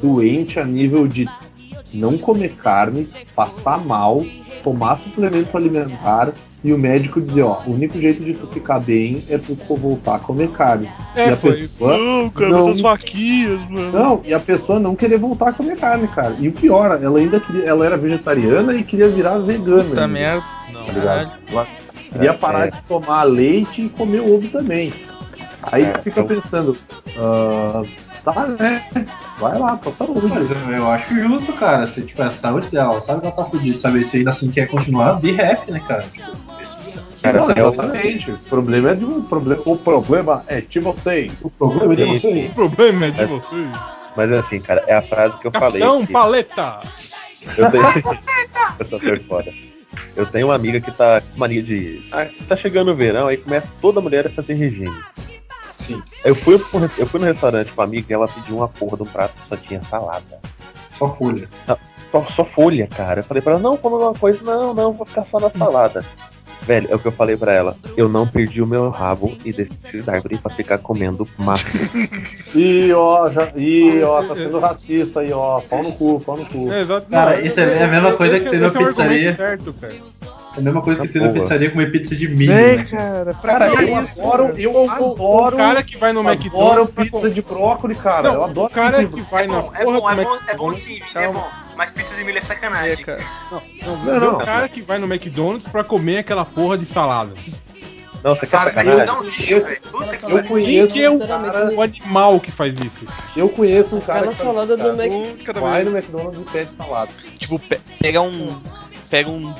[0.00, 1.28] doente a nível de
[1.94, 4.24] não comer carne, passar mal,
[4.62, 6.32] tomar suplemento alimentar
[6.64, 10.16] e o médico dizer, ó, o único jeito de tu ficar bem é tu voltar
[10.16, 10.90] a comer carne.
[11.14, 11.96] É, e a pessoa.
[11.96, 12.58] Não, cara, Não.
[12.58, 13.92] essas vaquinhas, mano.
[13.92, 16.34] Não, e a pessoa não querer voltar a comer carne, cara.
[16.40, 19.84] E o pior, ela ainda queria, ela era vegetariana e queria virar vegana.
[19.84, 20.44] Puta ainda, merda.
[20.72, 21.32] Tá ligado?
[21.50, 21.66] Ela
[22.12, 22.70] queria parar É.
[22.72, 24.92] de tomar leite e comer ovo também.
[25.72, 26.76] Aí É, fica então- pensando,
[27.18, 27.82] ah,
[28.24, 28.86] tá, né?
[29.38, 30.26] Vai lá, tua saúde.
[30.28, 31.86] Mas eu, eu acho justo, cara.
[31.86, 34.04] Se, tipo, é a saúde dela, ela sabe que ela tá fudida, sabe?
[34.04, 36.02] Se ainda assim quer continuar, be happy, né, cara?
[36.02, 36.76] Tipo, isso-
[37.22, 38.30] Cara, Não, é exatamente.
[38.30, 39.62] O problema é de um problema.
[39.66, 41.32] O problema é de vocês.
[41.42, 42.50] o problema é de Sim, vocês.
[42.52, 43.26] O problema é de É.
[43.26, 43.68] vocês.
[44.16, 45.80] Mas assim, cara, é a frase que eu falei.
[45.80, 46.80] Capitão que Paleta!
[47.56, 47.84] eu tenho.
[48.78, 49.52] eu tô por fora.
[50.14, 52.00] Eu tenho uma amiga que tá com mania de.
[52.12, 54.94] Ah, tá chegando o verão, aí começa toda mulher a fazer regime.
[55.86, 56.02] Sim.
[56.24, 56.54] Eu fui,
[56.98, 59.34] eu fui no restaurante com uma amiga e ela pediu uma porra de um prato
[59.34, 60.40] que só tinha salada.
[60.98, 61.48] Só folha.
[62.10, 63.20] Só, só folha, cara.
[63.20, 64.42] Eu falei pra ela, não, come alguma coisa.
[64.42, 66.04] Não, não, vou ficar só na salada.
[66.62, 67.76] Velho, é o que eu falei pra ela.
[67.96, 71.78] Eu não perdi o meu rabo e desci da árvore pra ficar comendo maço.
[72.56, 75.60] Ih, ó, já, ih, ó, tá sendo racista aí, ó.
[75.60, 76.72] Pau no cu, pau no cu.
[76.72, 77.08] É, exato.
[77.08, 79.36] Cara, Não, isso é a mesma coisa que tem na é pizzaria.
[79.36, 79.94] certo, cara.
[80.56, 82.84] É a mesma coisa que Ah, tem na pizzaria comer pizza de milho, É, né?
[82.84, 84.22] cara, pra Cara, que eu isso?
[84.22, 84.60] adoro, cara?
[84.60, 85.56] eu O adoro.
[85.56, 86.94] cara que vai no adoro McDonald's.
[86.94, 88.22] pra pizza com- de brócolis, cara.
[88.28, 90.10] Não, eu adoro o cara pizza que de vai É na bom, é porra bom,
[90.10, 90.82] é bom, é bom McDonald's.
[90.82, 91.46] sim, é bom.
[91.76, 93.04] Mas pizza de milho é É, sacanagem.
[93.04, 93.22] cara.
[93.52, 94.34] Não, não, Não, não.
[94.36, 97.32] o cara que vai no McDonald's pra comer aquela porra de salada.
[98.24, 99.80] É um velho.
[99.92, 100.44] Puta que Eu pariu.
[100.48, 103.06] conheço Quem é o, sinceramente, o animal que faz isso?
[103.36, 104.96] Eu conheço um cara Aquela que faz salada isso, do
[105.44, 105.60] cara.
[105.60, 105.70] Mac.
[105.70, 107.10] Vai no McDonald's e pede salada.
[107.38, 108.60] Tipo, pe- pega um.
[109.10, 109.54] Pega um,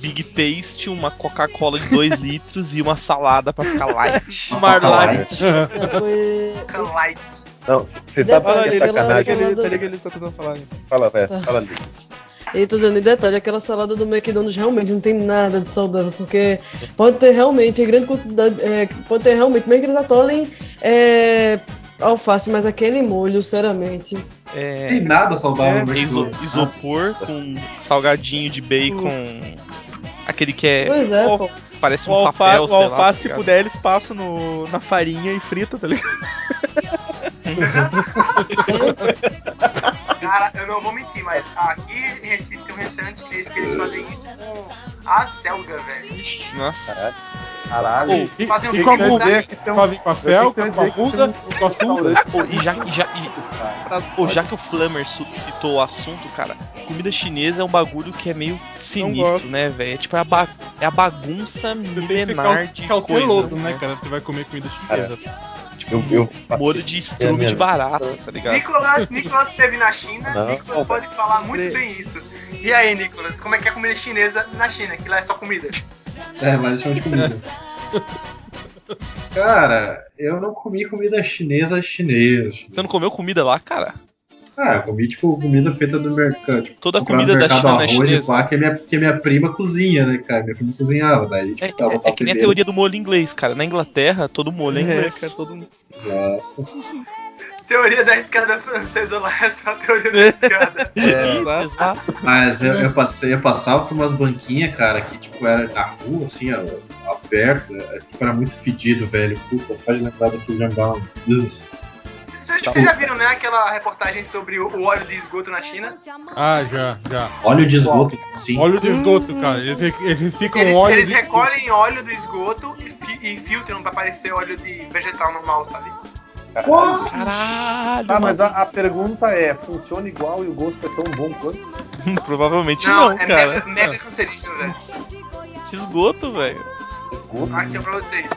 [0.00, 4.22] Big Taste, uma Coca-Cola de 2 litros e uma salada pra ficar light.
[5.98, 6.54] Foi.
[6.68, 7.18] Então, Light.
[7.68, 9.24] Não, você sabe Fala que é peraí sacanagem?
[9.24, 10.56] que ele, salada- peraí que ele está tentando falar.
[10.88, 11.40] Fala, velho, Tá.
[11.42, 11.68] fala ali.
[12.54, 16.12] E tô dando em detalhe, aquela salada do McDonald's realmente não tem nada de saudável,
[16.18, 16.58] porque
[16.96, 20.50] pode ter realmente em grande quantidade, é, pode ter realmente, mesmo que eles atolem
[20.82, 21.58] é,
[22.00, 24.18] alface, mas aquele molho, sinceramente.
[24.54, 29.56] Não É, tem nada saudável no iso- isopor com salgadinho de bacon.
[30.26, 30.86] Aquele que é.
[30.86, 31.50] Pois é, o- pô.
[31.80, 32.84] Parece O, um alfa, papel, o sei lá.
[32.84, 36.08] alface, tá se puder, eles passam no, na farinha e frita, tá ligado?
[40.20, 41.92] Cara, eu não vou mentir, mas aqui
[42.22, 44.68] em Recife tem um restaurante que eles, que eles fazem isso com
[45.06, 46.24] a selga, velho.
[46.56, 47.12] Nossa.
[47.72, 48.30] Caralho.
[48.38, 50.52] E, Fazem um e bico como de dizer que tem um- com a eu fel,
[50.52, 54.56] tenho com a tem com a e já, e já, e- pô, já que o
[54.58, 56.54] Flammer citou o assunto, cara,
[56.86, 59.94] comida chinesa é um bagulho que é meio sinistro, né, velho?
[59.94, 60.48] É tipo é a, ba-
[60.80, 63.78] é a bagunça que milenar de cauteloso, coisas, né, né?
[63.78, 63.94] cara?
[63.94, 65.18] Você vai comer comida chinesa.
[65.78, 68.52] Tipo, Eu, eu, molho de estrume de barata, tá ligado?
[68.52, 72.22] Nicolas, Nicolas esteve na China, Não, Nicolas pode falar muito bem isso.
[72.52, 74.96] E aí, Nicolas, como é que é a comida chinesa na China?
[74.96, 75.68] Que lá é só comida.
[76.40, 77.36] É, mas chama de comida.
[79.34, 82.56] Cara, eu não comi comida chinesa chinesa.
[82.70, 83.94] Você não comeu comida lá, cara?
[84.56, 86.62] Ah, eu comi, tipo, comida feita do mercado.
[86.64, 88.32] Tipo, Toda no comida da China é arroz e chinesa?
[88.32, 90.42] pá, que, a minha, que a minha prima cozinha, né, cara?
[90.42, 92.94] Minha prima cozinhava, daí, tipo, É, ela é- é que nem a teoria do molho
[92.94, 93.54] inglês, cara.
[93.54, 95.18] Na Inglaterra, todo molho é inglês.
[95.18, 95.66] cara, todo.
[95.96, 96.66] Exato.
[97.66, 100.92] Teoria da escada francesa lá é só a teoria da escada.
[100.96, 102.14] É, Isso, exato.
[102.22, 106.26] Mas eu, eu passei, eu passava por umas banquinhas, cara, que tipo era na rua,
[106.26, 106.60] assim, ó,
[107.12, 109.38] aberto, é, tipo, era muito fedido, velho.
[109.50, 110.02] Puta, só de
[110.48, 111.02] lembrar um.
[111.28, 111.50] Ugh.
[112.42, 115.96] Vocês vocês já viram, né, aquela reportagem sobre o, óleo de esgoto na China?
[116.34, 117.30] Ah, já, já.
[117.44, 118.58] Óleo de esgoto, assim.
[118.58, 119.60] Óleo de esgoto, cara.
[119.60, 123.92] Eles, eles ficam Eles, óleo eles de recolhem óleo do esgoto e, e filtram pra
[123.92, 125.90] parecer óleo de vegetal normal, sabe?
[126.54, 131.30] Caralho, Tá, mas a, a pergunta é: funciona igual e o gosto é tão bom
[131.34, 131.58] quanto?
[132.26, 133.46] Provavelmente Não, não, é cara.
[133.46, 134.74] mega, mega cancerígeno, velho.
[135.68, 136.60] Que esgoto, velho.
[137.54, 138.28] Aqui é pra vocês.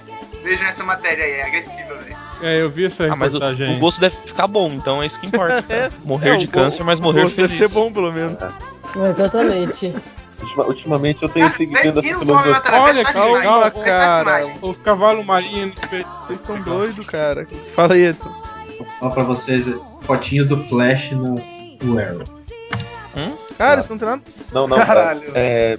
[0.44, 2.16] Vejam essa matéria aí, é agressiva, velho.
[2.42, 5.20] É, eu vi essa Ah, mas o, o gosto deve ficar bom, então é isso
[5.20, 5.64] que importa.
[5.64, 5.92] cara.
[6.04, 7.58] Morrer É, de o câncer, mas o morrer gosto feliz.
[7.58, 8.40] Deve ser bom, pelo menos.
[9.10, 9.94] Exatamente.
[10.46, 12.62] Ultima- ultimamente eu tenho seguido essa filosofia.
[12.74, 14.22] Olha, calma, calma, cara.
[14.42, 14.58] imagem.
[14.62, 15.74] Os cavalos marinhos.
[16.24, 17.48] Vocês estão doidos, cara.
[17.70, 18.30] Fala aí, Edson.
[18.78, 19.70] Vou falar pra vocês
[20.02, 21.44] fotinhos do Flash nas
[21.80, 22.24] do Arrow.
[23.58, 24.22] Cara, isso não tem nada.
[24.52, 24.78] Não, não.
[24.78, 25.22] Caralho.
[25.34, 25.76] É,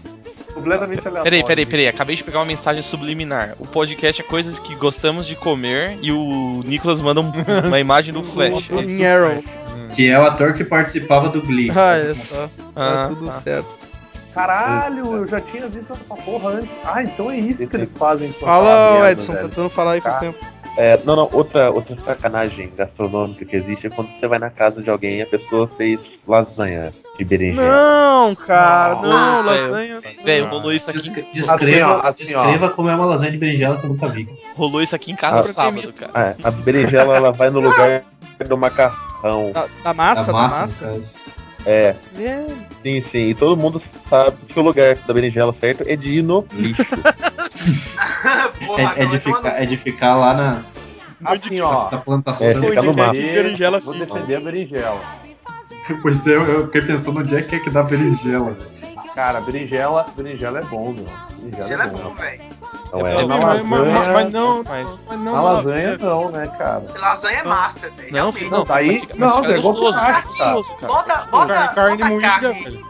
[0.54, 1.24] Completamente aleatório.
[1.24, 1.88] Peraí, peraí, peraí.
[1.88, 3.54] Acabei de pegar uma mensagem subliminar.
[3.58, 7.30] O podcast é coisas que gostamos de comer e o Nicolas manda um-
[7.66, 8.70] uma imagem do Flash.
[8.70, 9.02] é isso?
[9.02, 9.44] Em Arrow.
[9.94, 11.70] Que é o ator que participava do Glee.
[11.76, 12.46] Ah, é só.
[12.46, 13.32] Tá Ah, tudo tá.
[13.32, 13.68] certo.
[14.36, 16.70] Caralho, eu já tinha visto essa porra antes.
[16.84, 18.30] Ah, então é isso que eles fazem.
[18.30, 19.44] Fala, merda, Edson, velho.
[19.44, 20.20] tá tentando falar aí faz Tá.
[20.20, 20.38] tempo.
[20.76, 21.28] é, não, não.
[21.32, 25.22] Outra, outra sacanagem gastronômica que existe é quando você vai na casa de alguém e
[25.22, 27.66] a pessoa fez lasanha de berinjela.
[27.66, 29.02] Não, cara, Não,
[29.42, 29.62] não, velho.
[29.68, 30.00] lasanha.
[30.22, 30.98] Velho, rolou isso aqui,
[31.32, 32.42] Descreva, Assim, ó, assim, ó.
[32.42, 34.28] descreva como é uma lasanha de berinjela que eu nunca vi.
[34.54, 36.12] rolou isso aqui em casa Ah, sábado, cara.
[36.14, 38.02] Ah, a berinjela ela vai no lugar
[38.46, 39.50] do macarrão.
[39.54, 40.86] Da, da massa, Da da massa, massa.
[40.88, 41.35] no caso.
[41.66, 42.46] É, É.
[42.82, 43.18] sim, sim.
[43.30, 46.82] E todo mundo sabe que o lugar da berinjela certo é de ir no lixo.
[48.66, 50.62] Porra, É, é de ficar, é de ficar lá na,
[51.24, 51.90] Assim, ó.
[51.90, 52.46] na plantação.
[52.46, 53.12] É, fica no mato.
[53.12, 54.06] berinjela Vou fica.
[54.06, 55.00] defender a berinjela.
[56.02, 58.56] Pois é, eu, fiquei pensando onde é que é que dá berinjela.
[59.14, 61.06] Cara, berinjela, berinjela é bom, meu.
[61.40, 61.98] Berinjela é é bom.
[62.02, 62.42] bom, velho.
[62.98, 63.26] Não é.
[63.26, 64.62] Mas, mas- lasanha- mas não.
[64.64, 66.82] Mas, Mas não Na lasanha não, né, cara?
[66.98, 68.12] Lasanha é massa, velho.
[68.12, 70.86] não, filho, não, daí- mas fica, mas não, fica é gostoso, cara.
[70.86, 72.86] Bota, bota, Carne, carne bota moída, carne, velho.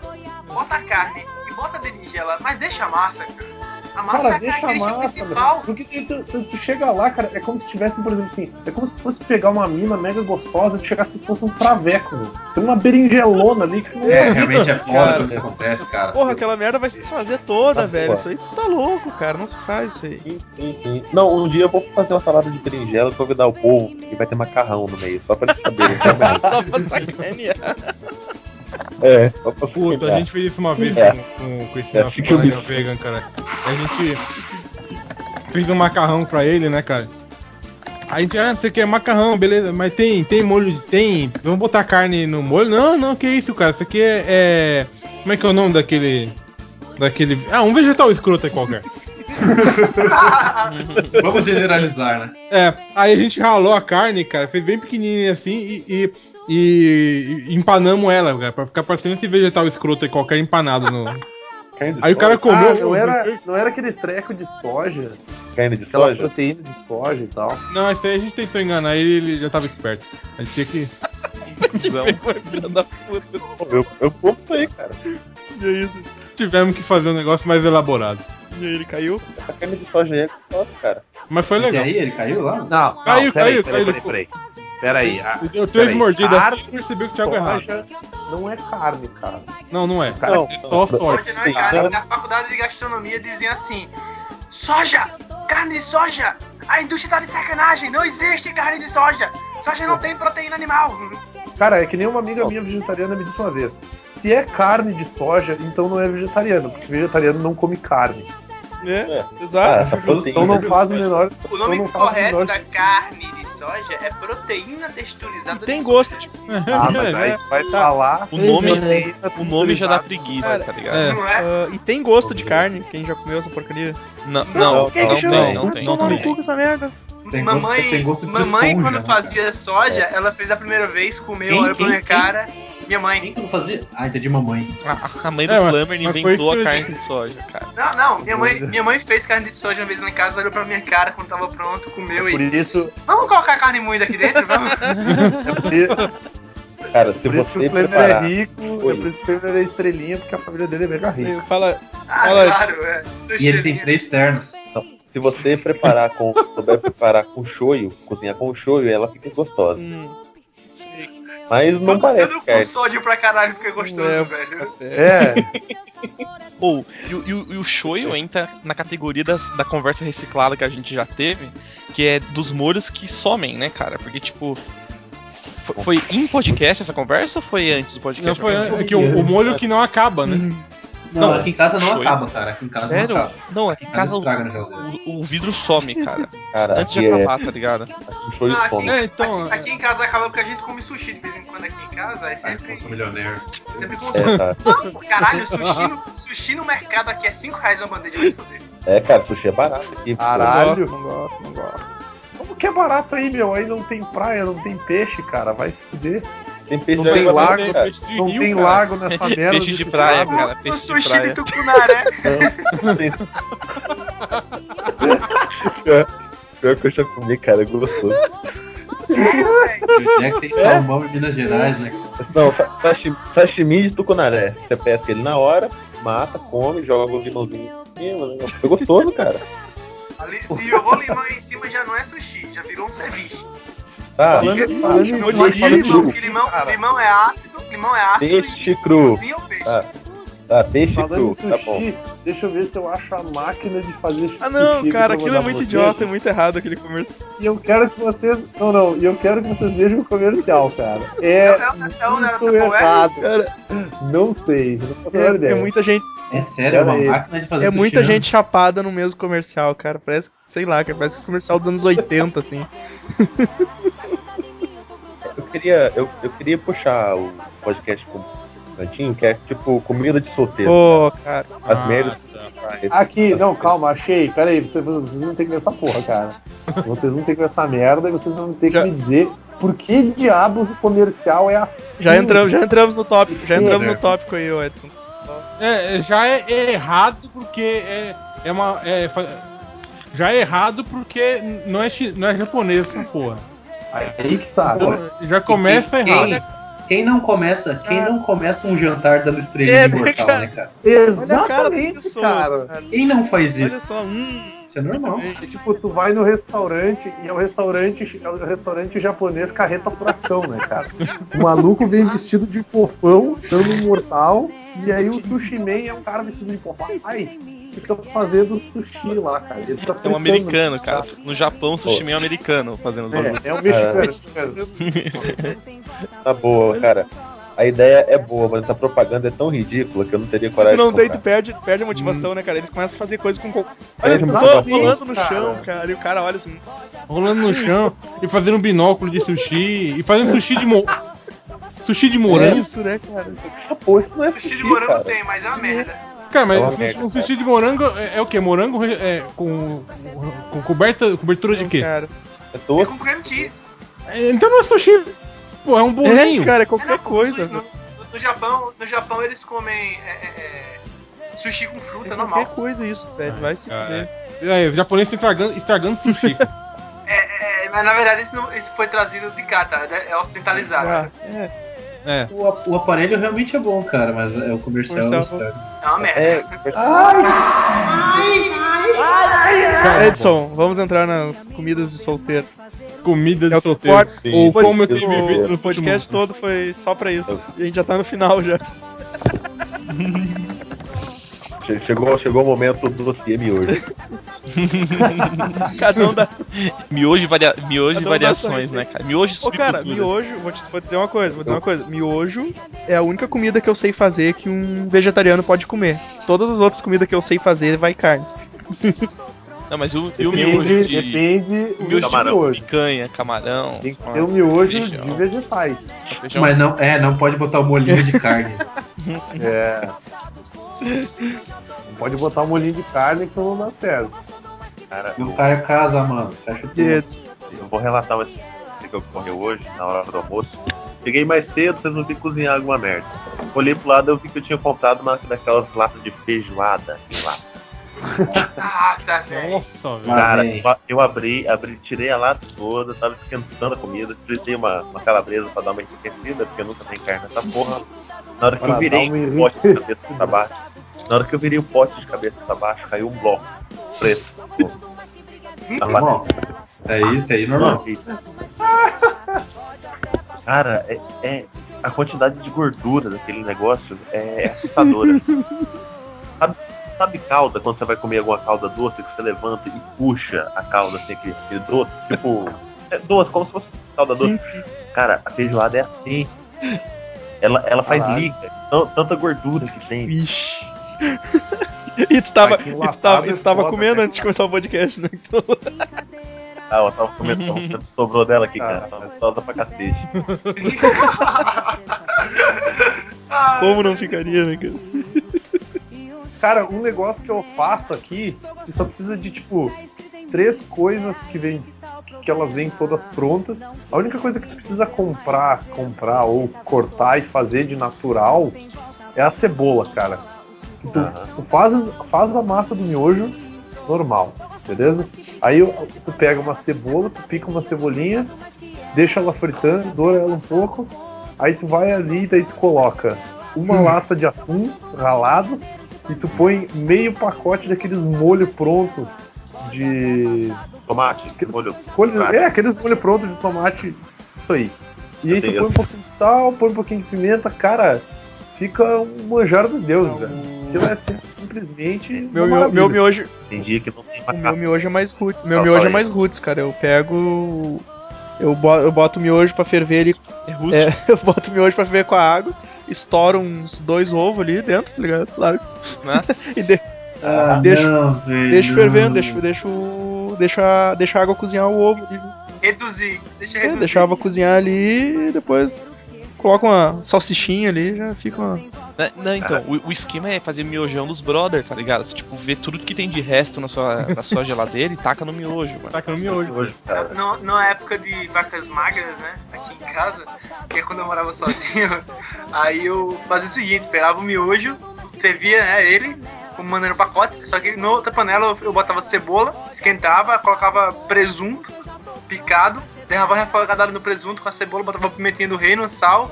[0.49, 3.56] bota a carne e bota a berinjela, mas deixa a massa, cara.
[3.97, 5.63] A massa é Cara, a deixa a massa, principal.
[5.65, 8.71] Porque tu, tu- tu chega lá, cara, é como se tivesse, por exemplo, assim, é
[8.71, 12.15] como se fosse pegar uma mina mega gostosa e tu chegasse e fosse um traveco,
[12.17, 12.31] meu.
[12.55, 15.13] Tem uma berinjelona ali que não É, realmente é foda Cara.
[15.17, 16.13] quando isso acontece, cara.
[16.13, 18.15] Porra, aquela merda vai se desfazer toda, Ah, velho.
[18.15, 19.39] Isso aí tu tá louco, cara.
[19.39, 20.19] Não se faz isso aí.
[20.21, 21.03] Sim, sim, sim.
[21.13, 24.15] Não, um dia eu vou fazer uma salada de berinjela e convidar o povo e
[24.15, 25.97] vai ter macarrão no meio, só pra eles saberem.
[26.01, 27.77] Só pra sacanear.
[29.03, 30.19] É, Puta, a sacanear.
[30.19, 31.11] gente fez isso uma vez É.
[31.13, 33.23] com, com, com esse É, nosso vegan, cara.
[33.67, 34.19] A gente
[35.53, 37.09] fez um macarrão pra ele, né, cara?
[38.09, 41.31] A gente, ah, você quer macarrão, beleza, mas tem, tem molho, de- tem.
[41.43, 42.71] Vamos botar carne no molho?
[42.71, 43.73] Não, não, que isso, cara.
[43.73, 44.25] Isso aqui é.
[44.29, 44.87] é-
[45.23, 46.31] como é que é o nome daquele.
[46.99, 47.39] Daquele.
[47.51, 48.81] Ah, um vegetal escroto aí qualquer.
[51.23, 52.31] Vamos generalizar, né?
[52.51, 56.13] É, aí a gente ralou a carne, cara, fez bem pequenininha assim e, e,
[56.49, 61.05] e- e empanamos ela, cara, pra ficar parecendo esse vegetal escroto aí qualquer empanado no.
[61.79, 62.71] Carne Aí o cara comeu.
[62.71, 65.11] Ah, não era, não era aquele treco de soja,
[65.55, 66.17] Carne de aquela soja?
[66.17, 67.55] proteína de soja e tal.
[67.73, 70.07] Não, isso aí a gente tentou enganar ele ele já tava esperto.
[70.39, 70.89] A gente tinha que.
[73.71, 74.91] Eu, eu aí, cara.
[75.05, 76.03] E é isso.
[76.37, 78.19] Tivemos que fazer um negócio mais elaborado.
[78.59, 79.21] E aí ele caiu.
[79.49, 81.03] A carne de soja aí é gostosa, cara.
[81.29, 81.85] Mas foi E legal.
[81.85, 82.57] aí, ele caiu lá?
[82.57, 84.03] Não, não, Caiu, peraí, caiu, peraí, caiu.
[84.03, 84.29] peraí,
[84.81, 85.17] peraí.
[85.17, 85.95] Peraí, a- Eu três peraí.
[85.95, 87.61] mordidas Carne e percebi que o Thiago é errado.
[87.61, 87.87] soja
[88.31, 89.41] não é carne, cara.
[89.71, 90.13] Não, não é.
[90.13, 91.33] Cara, Não, É só soja.
[91.33, 91.89] Não é carne.
[91.91, 93.89] Na faculdade de gastronomia diziam assim:
[94.51, 95.07] soja!
[95.49, 96.37] Carne de soja!
[96.69, 97.91] A indústria tá de sacanagem!
[97.91, 99.31] Não existe carne de soja!
[99.63, 100.93] Soja não tem proteína animal!
[101.59, 104.93] Cara, é que nem uma amiga minha vegetariana me disse uma vez: se é carne
[104.93, 108.29] de soja, então não é vegetariano, porque vegetariano não come carne.
[108.85, 109.21] É, É.
[109.21, 109.81] Ah, exato.
[109.81, 110.31] essa proteína.
[110.31, 111.31] Então não faz o menor.
[111.51, 116.19] O nome então correto menor da carne de soja é proteína texturizada Tem de gosto,
[116.19, 116.37] tipo.
[116.49, 118.29] Ah, mas aí tu vai falar.
[118.31, 118.71] O nome,
[119.39, 120.97] o nome já dá preguiça, tá ligado?
[120.97, 121.13] É.
[121.13, 121.37] Não é?
[121.39, 123.95] ah, e tem gosto de carne, quem já comeu essa porcaria?
[124.27, 125.85] Não, Não, não, não, que tem, não Vai tem.
[125.85, 126.25] tomar não no tem.
[126.25, 126.93] cu com essa merda.
[127.31, 130.57] Tem gosto- mamãe, tem gosto de mamãe esponja, quando né, fazia soja, ela fez a
[130.57, 132.17] primeira vez, comeu, Quem, olhou pra quem, minha quem?
[132.17, 132.47] cara.
[132.87, 133.21] Minha mãe.
[133.21, 133.81] Quem que não fazia?
[133.97, 134.69] Ah, entendi, mamãe.
[134.87, 137.67] A, a mãe do É, Flammer inventou a eu carne de soja, cara.
[137.77, 140.39] Não, não, minha mãe, minha mãe fez carne de soja uma vez lá em casa,
[140.39, 142.57] olhou pra minha cara quando tava pronto, comeu Por e.
[142.57, 144.47] isso, Vamos colocar carne moída aqui dentro?
[144.47, 144.71] Vamos.
[144.79, 145.97] é por isso,
[146.93, 148.25] Cara, se por isso que você o Flamer é preparar.
[148.25, 148.97] rico, é Oi.
[148.97, 151.43] por isso que o Flamer é estrelinha, porque a família dele é mega rica.
[151.43, 153.03] Fala, Ah, Fala, claro, é.
[153.41, 154.53] E ele tem três ternos.
[155.17, 156.35] Se você preparar com.
[156.55, 159.81] souber preparar com shoyu, cozinhar com shoyu, ela fica gostosa.
[159.81, 160.15] hum,
[160.69, 161.09] sei.
[161.49, 162.65] Mas não Tudo, parece com carne.
[162.65, 164.73] sódio pra caralho, porque é gostoso, É, velho.
[164.81, 165.35] É,
[166.61, 170.55] Ou, e, o- e o- e o shoyu entra na categoria das, da conversa reciclada
[170.57, 171.49] que a gente já teve,
[171.95, 173.99] que é dos molhos que somem, né, cara?
[173.99, 174.55] Porque, tipo.
[175.65, 178.27] Foi, foi em podcast essa conversa ou foi antes do podcast?
[178.41, 180.55] Não, foi é que o, o molho que não acaba, né?
[181.21, 182.01] Não, aqui em casa não shoyu.
[182.03, 182.51] acaba, cara.
[182.53, 183.15] Aqui em casa Sério?
[183.15, 183.35] não acaba.
[183.51, 184.21] Não, aqui em Mas casa o,
[185.07, 186.29] o, o vidro some, cara.
[186.53, 187.87] Cara, Antes de aqui é- acabar, tá ligado?
[188.39, 188.89] Show Ah, aqui, some.
[188.89, 191.43] É, então, aqui, aqui em casa acaba porque a gente come sushi de vez em
[191.43, 193.41] quando aqui em casa, aí Ai, sempre, eu sou milionário.
[193.79, 194.39] sempre É, consumo.
[194.39, 194.57] tá.
[194.85, 198.35] Não, caralho, sushi no, sushi no mercado aqui é 5 reais uma bandeja, vai se
[198.35, 198.61] foder.
[198.87, 200.15] É, cara, sushi é barato aqui.
[200.17, 200.87] Caralho.
[200.87, 201.97] Não gosto, não gosto.
[202.39, 203.55] Como que é barato aí, meu?
[203.55, 205.53] Aí não tem praia, não tem peixe, cara.
[205.53, 206.23] Vai se fuder.
[206.69, 207.85] Tem peixe Não de tem lago, cara.
[207.85, 208.67] peixe de Não rio, tem cara.
[208.67, 209.51] lago nessa merda.
[209.51, 210.37] Peixe de praia, estado.
[210.37, 210.53] cara.
[210.53, 211.29] O Peixe de sushi praia.
[211.29, 212.05] de Tucunaré.
[215.85, 216.07] Pior-
[216.61, 218.15] Pior que eu já comi, cara, é gostoso.
[218.97, 220.17] Sério, velho?
[220.17, 221.91] O Jack tem salmão em Minas Gerais, né?
[221.91, 222.27] cara?
[222.35, 224.55] Não, sa- sashi- sashimi de tucunaré.
[224.67, 225.71] Você pesca ele na hora,
[226.03, 228.27] mata, come, joga um limãozinho em cima.
[228.29, 228.47] né?
[228.49, 229.39] Foi gostoso, cara.
[230.19, 233.45] Ali, se jogou limão em cima já não é sushi, já virou um ceviche.
[234.17, 235.13] Tá, Falando- falando de
[235.69, 239.11] limão, limão, limão é ácido, limão é ácido Peixe e cru.
[239.11, 239.69] cozinha o peixe.
[239.69, 239.85] Ah,
[240.49, 241.75] Tá, peixe Falando cru, tá bom.
[241.81, 244.39] sushi, deixa eu ver se eu acho a máquina de fazer sushi.
[244.41, 247.29] Ah não, cara, aquilo é muito idiota, é muito errado aquele comercial.
[247.41, 248.39] E eu quero que vocês.
[248.59, 251.01] Não, não, e eu quero que vocês vejam o comercial, cara.
[251.21, 251.57] É, É, é,
[252.01, 252.81] é o Nero muito Tupperware?
[252.81, 253.15] errado.
[253.21, 253.57] Cara,
[254.13, 255.57] Não sei, não faço a menor é, é ideia.
[255.57, 258.07] muita gente, É sério, é uma máquina de fazer é sushi, muita né?
[258.07, 259.99] gente chapada no mesmo comercial, cara.
[259.99, 262.65] Parece, sei lá, cara, parece comercial dos anos 80, assim.
[265.37, 267.33] Eu queria, eu, eu queria puxar o
[267.63, 268.23] podcast com
[268.77, 270.71] cantinho, que é tipo comida de solteiro.
[270.71, 271.47] Pô, cara.
[271.65, 272.19] As Ah, merdas.
[272.33, 272.99] tá.
[272.99, 274.31] Aqui, não, calma, achei.
[274.31, 276.29] Pera aí, vocês, vocês não tem que ver essa porra, cara.
[276.87, 279.29] Vocês não tem que ver essa merda e vocês vão ter que me dizer
[279.61, 281.83] por que diabos o comercial é assim.
[282.01, 283.95] Já entramos, já entramos no tópico, já entramos né?
[283.95, 284.89] no tópico aí, Edson.
[285.13, 288.15] Só- É, já é errado porque é,
[288.45, 288.81] é uma.
[288.85, 289.09] é,
[290.15, 293.37] já é errado porque não é, não é japonês essa porra.
[293.93, 294.75] Aí que tá.
[294.77, 296.43] Então, já começa quem, errado.
[296.89, 300.39] Quem não começa, quem não começa um jantar dando estrelinha É, de mortal, cara.
[300.41, 300.71] né, cara?
[300.85, 302.67] Olha Exatamente, pessoas, cara.
[302.67, 302.83] cara.
[302.83, 303.81] Quem não faz Olha isso?
[303.81, 304.41] só, hum.
[304.67, 305.21] Isso é normal.
[305.43, 309.91] É tipo, tu vai no restaurante e é o restaurante, é o restaurante japonês carreta
[309.91, 310.87] furacão, né, cara?
[311.35, 314.51] O maluco vem vestido de fofão, dando um mortal,
[314.85, 317.01] e aí o sushi man é um cara vestido de papai,
[317.81, 319.61] fica fazendo sushi lá, cara.
[319.61, 321.01] Ele tá É um americano, cara.
[321.25, 323.45] No Japão, o sushi é um americano fazendo os bagulhos.
[323.45, 324.69] É, é um mexicano.
[326.23, 327.07] Tá boa, cara.
[327.57, 330.55] A ideia é boa, mas essa propaganda é tão ridícula que eu não teria Se
[330.55, 332.59] coragem tu não de tu perde, tu perde a motivação, né, cara?
[332.59, 333.51] Eles começam a fazer coisa com.
[333.51, 333.65] co-
[334.03, 335.29] Olha as pessoas rolando no cara.
[335.29, 335.91] chão, cara.
[335.91, 336.59] E o cara olha assim.
[337.09, 340.85] Rolando no chão e fazendo um binóculo de sushi e fazendo sushi de mo...
[341.87, 342.59] Sushi de É morango.
[342.59, 343.33] isso, né, cara?
[343.85, 345.05] Pô, isso não é Sushi de sushi, morango cara.
[345.05, 345.95] tem, mas é uma merda.
[346.31, 348.41] Cara, mas É um, merda, um sushi de morango é, é o quê?
[348.41, 349.83] Morango é, com,
[350.51, 351.81] com coberta, cobertura de quê?
[351.81, 352.09] Cara.
[352.53, 353.63] É É com cream cheese.
[354.09, 355.05] É, Então não é sushi.
[355.65, 356.43] Pô, é um bolinho.
[356.43, 357.47] É, cara, é É, qualquer não, pô, coisa.
[357.47, 357.65] No, no-
[358.13, 360.79] no Japão, no Japão eles comem é, é,
[361.33, 362.47] é, sushi com É fruta qualquer normal.
[362.47, 363.35] coisa isso, velho.
[363.35, 364.09] Vai se fuder.
[364.43, 366.37] É, os japoneses estão estragando, estragando sushi.
[367.09, 369.87] É, mas na verdade isso, não- isso foi trazido de cá, tá?
[370.09, 370.89] É ocidentalizado.
[370.89, 371.51] Ah, é.
[372.07, 372.29] É.
[372.31, 375.03] O, o aparelho realmente é bom, cara, mas é o comercial.
[375.03, 375.23] Comercial.
[375.23, 375.55] estraga.
[375.83, 376.23] É uma merda.
[379.99, 382.47] É, Edson, vamos entrar nas comidas de solteiro.
[383.03, 384.11] Comida É de o que solteiro.
[384.33, 387.45] Ou O como eu tenho vivido O no podcast todo foi só pra isso.
[387.59, 388.59] E a gente já tá no final já.
[391.67, 393.83] che- chegou, chegou o momento do dossiê miojo.
[395.79, 396.29] Cada um dá.
[396.91, 397.55] Miojo e, varia...
[397.69, 399.05] Miojo e Cada um variações, sua né, cara?
[399.05, 401.85] Miojo e Ô, cara, miojo, vou te vou dizer uma coisa, vou dizer uma coisa.
[401.87, 402.53] Miojo
[402.87, 406.01] é a única comida que eu sei fazer que um vegetariano pode comer.
[406.27, 408.25] Todas as outras comidas que eu sei fazer vai carne.
[409.69, 411.03] Não, mas o, e o Depende, miojo de...
[411.03, 412.53] depende O o miojo de camarão.
[412.53, 413.79] picanha, camarão...
[413.83, 415.05] Tem que ser um miojo feijão.
[415.05, 415.79] de vegetais.
[416.41, 418.55] Mas não, é, não pode botar o molhinho de carne.
[419.41, 419.89] É.
[420.81, 424.11] Não pode botar um molinho de carne que senão não dá certo.
[424.89, 426.31] Cara, Não eu, cai a casa, mano.
[426.45, 426.75] Fecha tudo.
[427.53, 430.51] E eu vou relatar uma experiência que ocorreu hoje, na hora do almoço.
[431.03, 433.07] Cheguei mais cedo, resolvi cozinhar alguma merda.
[433.55, 436.99] Olhei pro lado eu vi que eu tinha comprado uma daquelas latas de feijoada.
[437.11, 437.37] sei lá.
[438.57, 439.65] Nossa, velho.
[440.17, 444.83] Cara, eu- eu abri, abri, tirei a lata toda, tava esquentando a comida, fritei uma,
[444.83, 447.81] uma calabresa pra dar uma enriquecida, porque nunca tem carne nessa porra.
[448.41, 450.55] Na hora que eu virei uma o pote de cabeça pra baixo,
[451.09, 453.45] na hora que eu virei o pote de cabeça pra baixo, caiu um bloco
[453.99, 454.37] preto.
[455.69, 456.27] Na Normal.
[456.85, 457.85] Até aí, normal.
[460.45, 461.45] Cara, é, é-
[461.83, 465.21] a quantidade de gordura daquele negócio é assustadora.
[466.39, 466.57] sabe,
[466.97, 470.63] sabe calda, quando você vai comer alguma calda doce, que você levanta e puxa a
[470.65, 472.49] calda assim, aquele, aquele doce, tipo,
[472.91, 473.67] é doce, como se fosse
[473.97, 474.37] calda doce.
[474.39, 474.63] sim,
[474.95, 476.27] Cara, a feijoada é assim.
[477.41, 478.35] Ela, ela faz Caralho.
[478.95, 480.07] tanta gordura que tem.
[480.07, 480.65] vixe.
[482.11, 484.51] E tu tava, e tu tava, e tu tava comendo né, antes de começar o
[484.51, 485.09] podcast, né?
[485.11, 485.43] Então,
[486.71, 488.81] Ah, eu tava comendo, comendo, sobrou dela aqui, cara.
[488.81, 489.97] Tava gostosa pra cacete.
[493.61, 494.75] como não ficaria, né, cara?
[496.41, 499.73] Cara, um negócio que eu faço aqui, que só precisa de, tipo,
[500.31, 501.65] três coisas que vem
[502.27, 503.63] que elas vêm todas prontas.
[503.63, 508.53] A única coisa que tu precisa comprar, comprar ou cortar e fazer de natural
[509.15, 510.19] é a cebola, cara.
[510.83, 511.73] Tu, tu faz,
[512.11, 513.33] faz a massa do miojo
[513.89, 514.35] normal,
[514.67, 515.07] beleza?
[515.41, 515.61] Aí
[516.05, 518.27] tu pega uma cebola, tu pica uma cebolinha,
[518.95, 520.87] deixa ela fritando, doura ela um pouco,
[521.39, 523.17] aí tu vai ali e daí tu coloca
[523.55, 525.61] uma lata de atum ralado
[526.11, 529.07] e tu põe meio pacote daqueles molho pronto
[529.71, 530.53] de
[530.87, 531.75] Tomate, Aqueles molho.
[531.97, 532.37] tomate.
[532.37, 533.95] é, aqueles molho pronto de tomate,
[534.35, 534.71] isso aí.
[535.25, 538.01] E aí tu põe um pouquinho de sal, põe um pouquinho de pimenta, cara,
[538.59, 540.57] fica um manjar dos deuses, velho.
[540.69, 544.43] Aquilo é sim- simplesmente uma Meu, meu, meu miojo, Tem dia que não tem o
[544.43, 545.45] meu miojo é mais roots.
[545.45, 546.61] Meu miojo é mais roots, cara.
[546.61, 547.81] Eu pego.
[548.39, 550.17] Eu boto, eu boto o miojo pra ferver ele.
[550.47, 550.91] É rústico.
[550.91, 552.53] É, eu boto o miojo pra ferver com a água,
[552.89, 555.27] estouro uns dois ovos ali dentro, tá ligado?
[555.29, 555.59] Claro.
[556.05, 556.33] Nossa.
[556.61, 556.81] E de-
[557.23, 558.51] Ah, Deixa- não, velho.
[558.51, 558.75] deixo não.
[558.77, 559.69] fervendo, deixo, deixo,
[560.37, 562.21] deixo, a, deixo a água cozinhar o ovo ali.
[562.63, 563.21] Reduzir.
[563.39, 563.79] Deixa É, reduzir.
[563.81, 565.85] deixa a água cozinhar ali e depois
[566.39, 568.57] coloca uma salsichinha ali já fica uma.
[568.99, 572.03] Né, Não, então, o, o esquema é fazer miojão dos brother, tá ligado?
[572.05, 575.23] Você, tipo, ver tudo que tem de resto na sua, na sua geladeira e taca
[575.25, 575.91] no miojo, mano.
[575.91, 576.53] Taca no miojo.
[577.15, 579.35] No, na época de vacas magras, né?
[579.53, 580.25] Aqui em casa,
[580.69, 581.91] que é quando eu morava sozinho,
[582.53, 584.77] aí eu fazia o seguinte, pegava o miojo,
[585.17, 586.21] fervia né, ele,
[586.57, 591.73] como mandando no pacote, só que na outra panela eu, botava cebola, esquentava, colocava presunto
[592.29, 596.31] picado, derrava refogada no presunto com a cebola, botava pimentinha do reino, sal,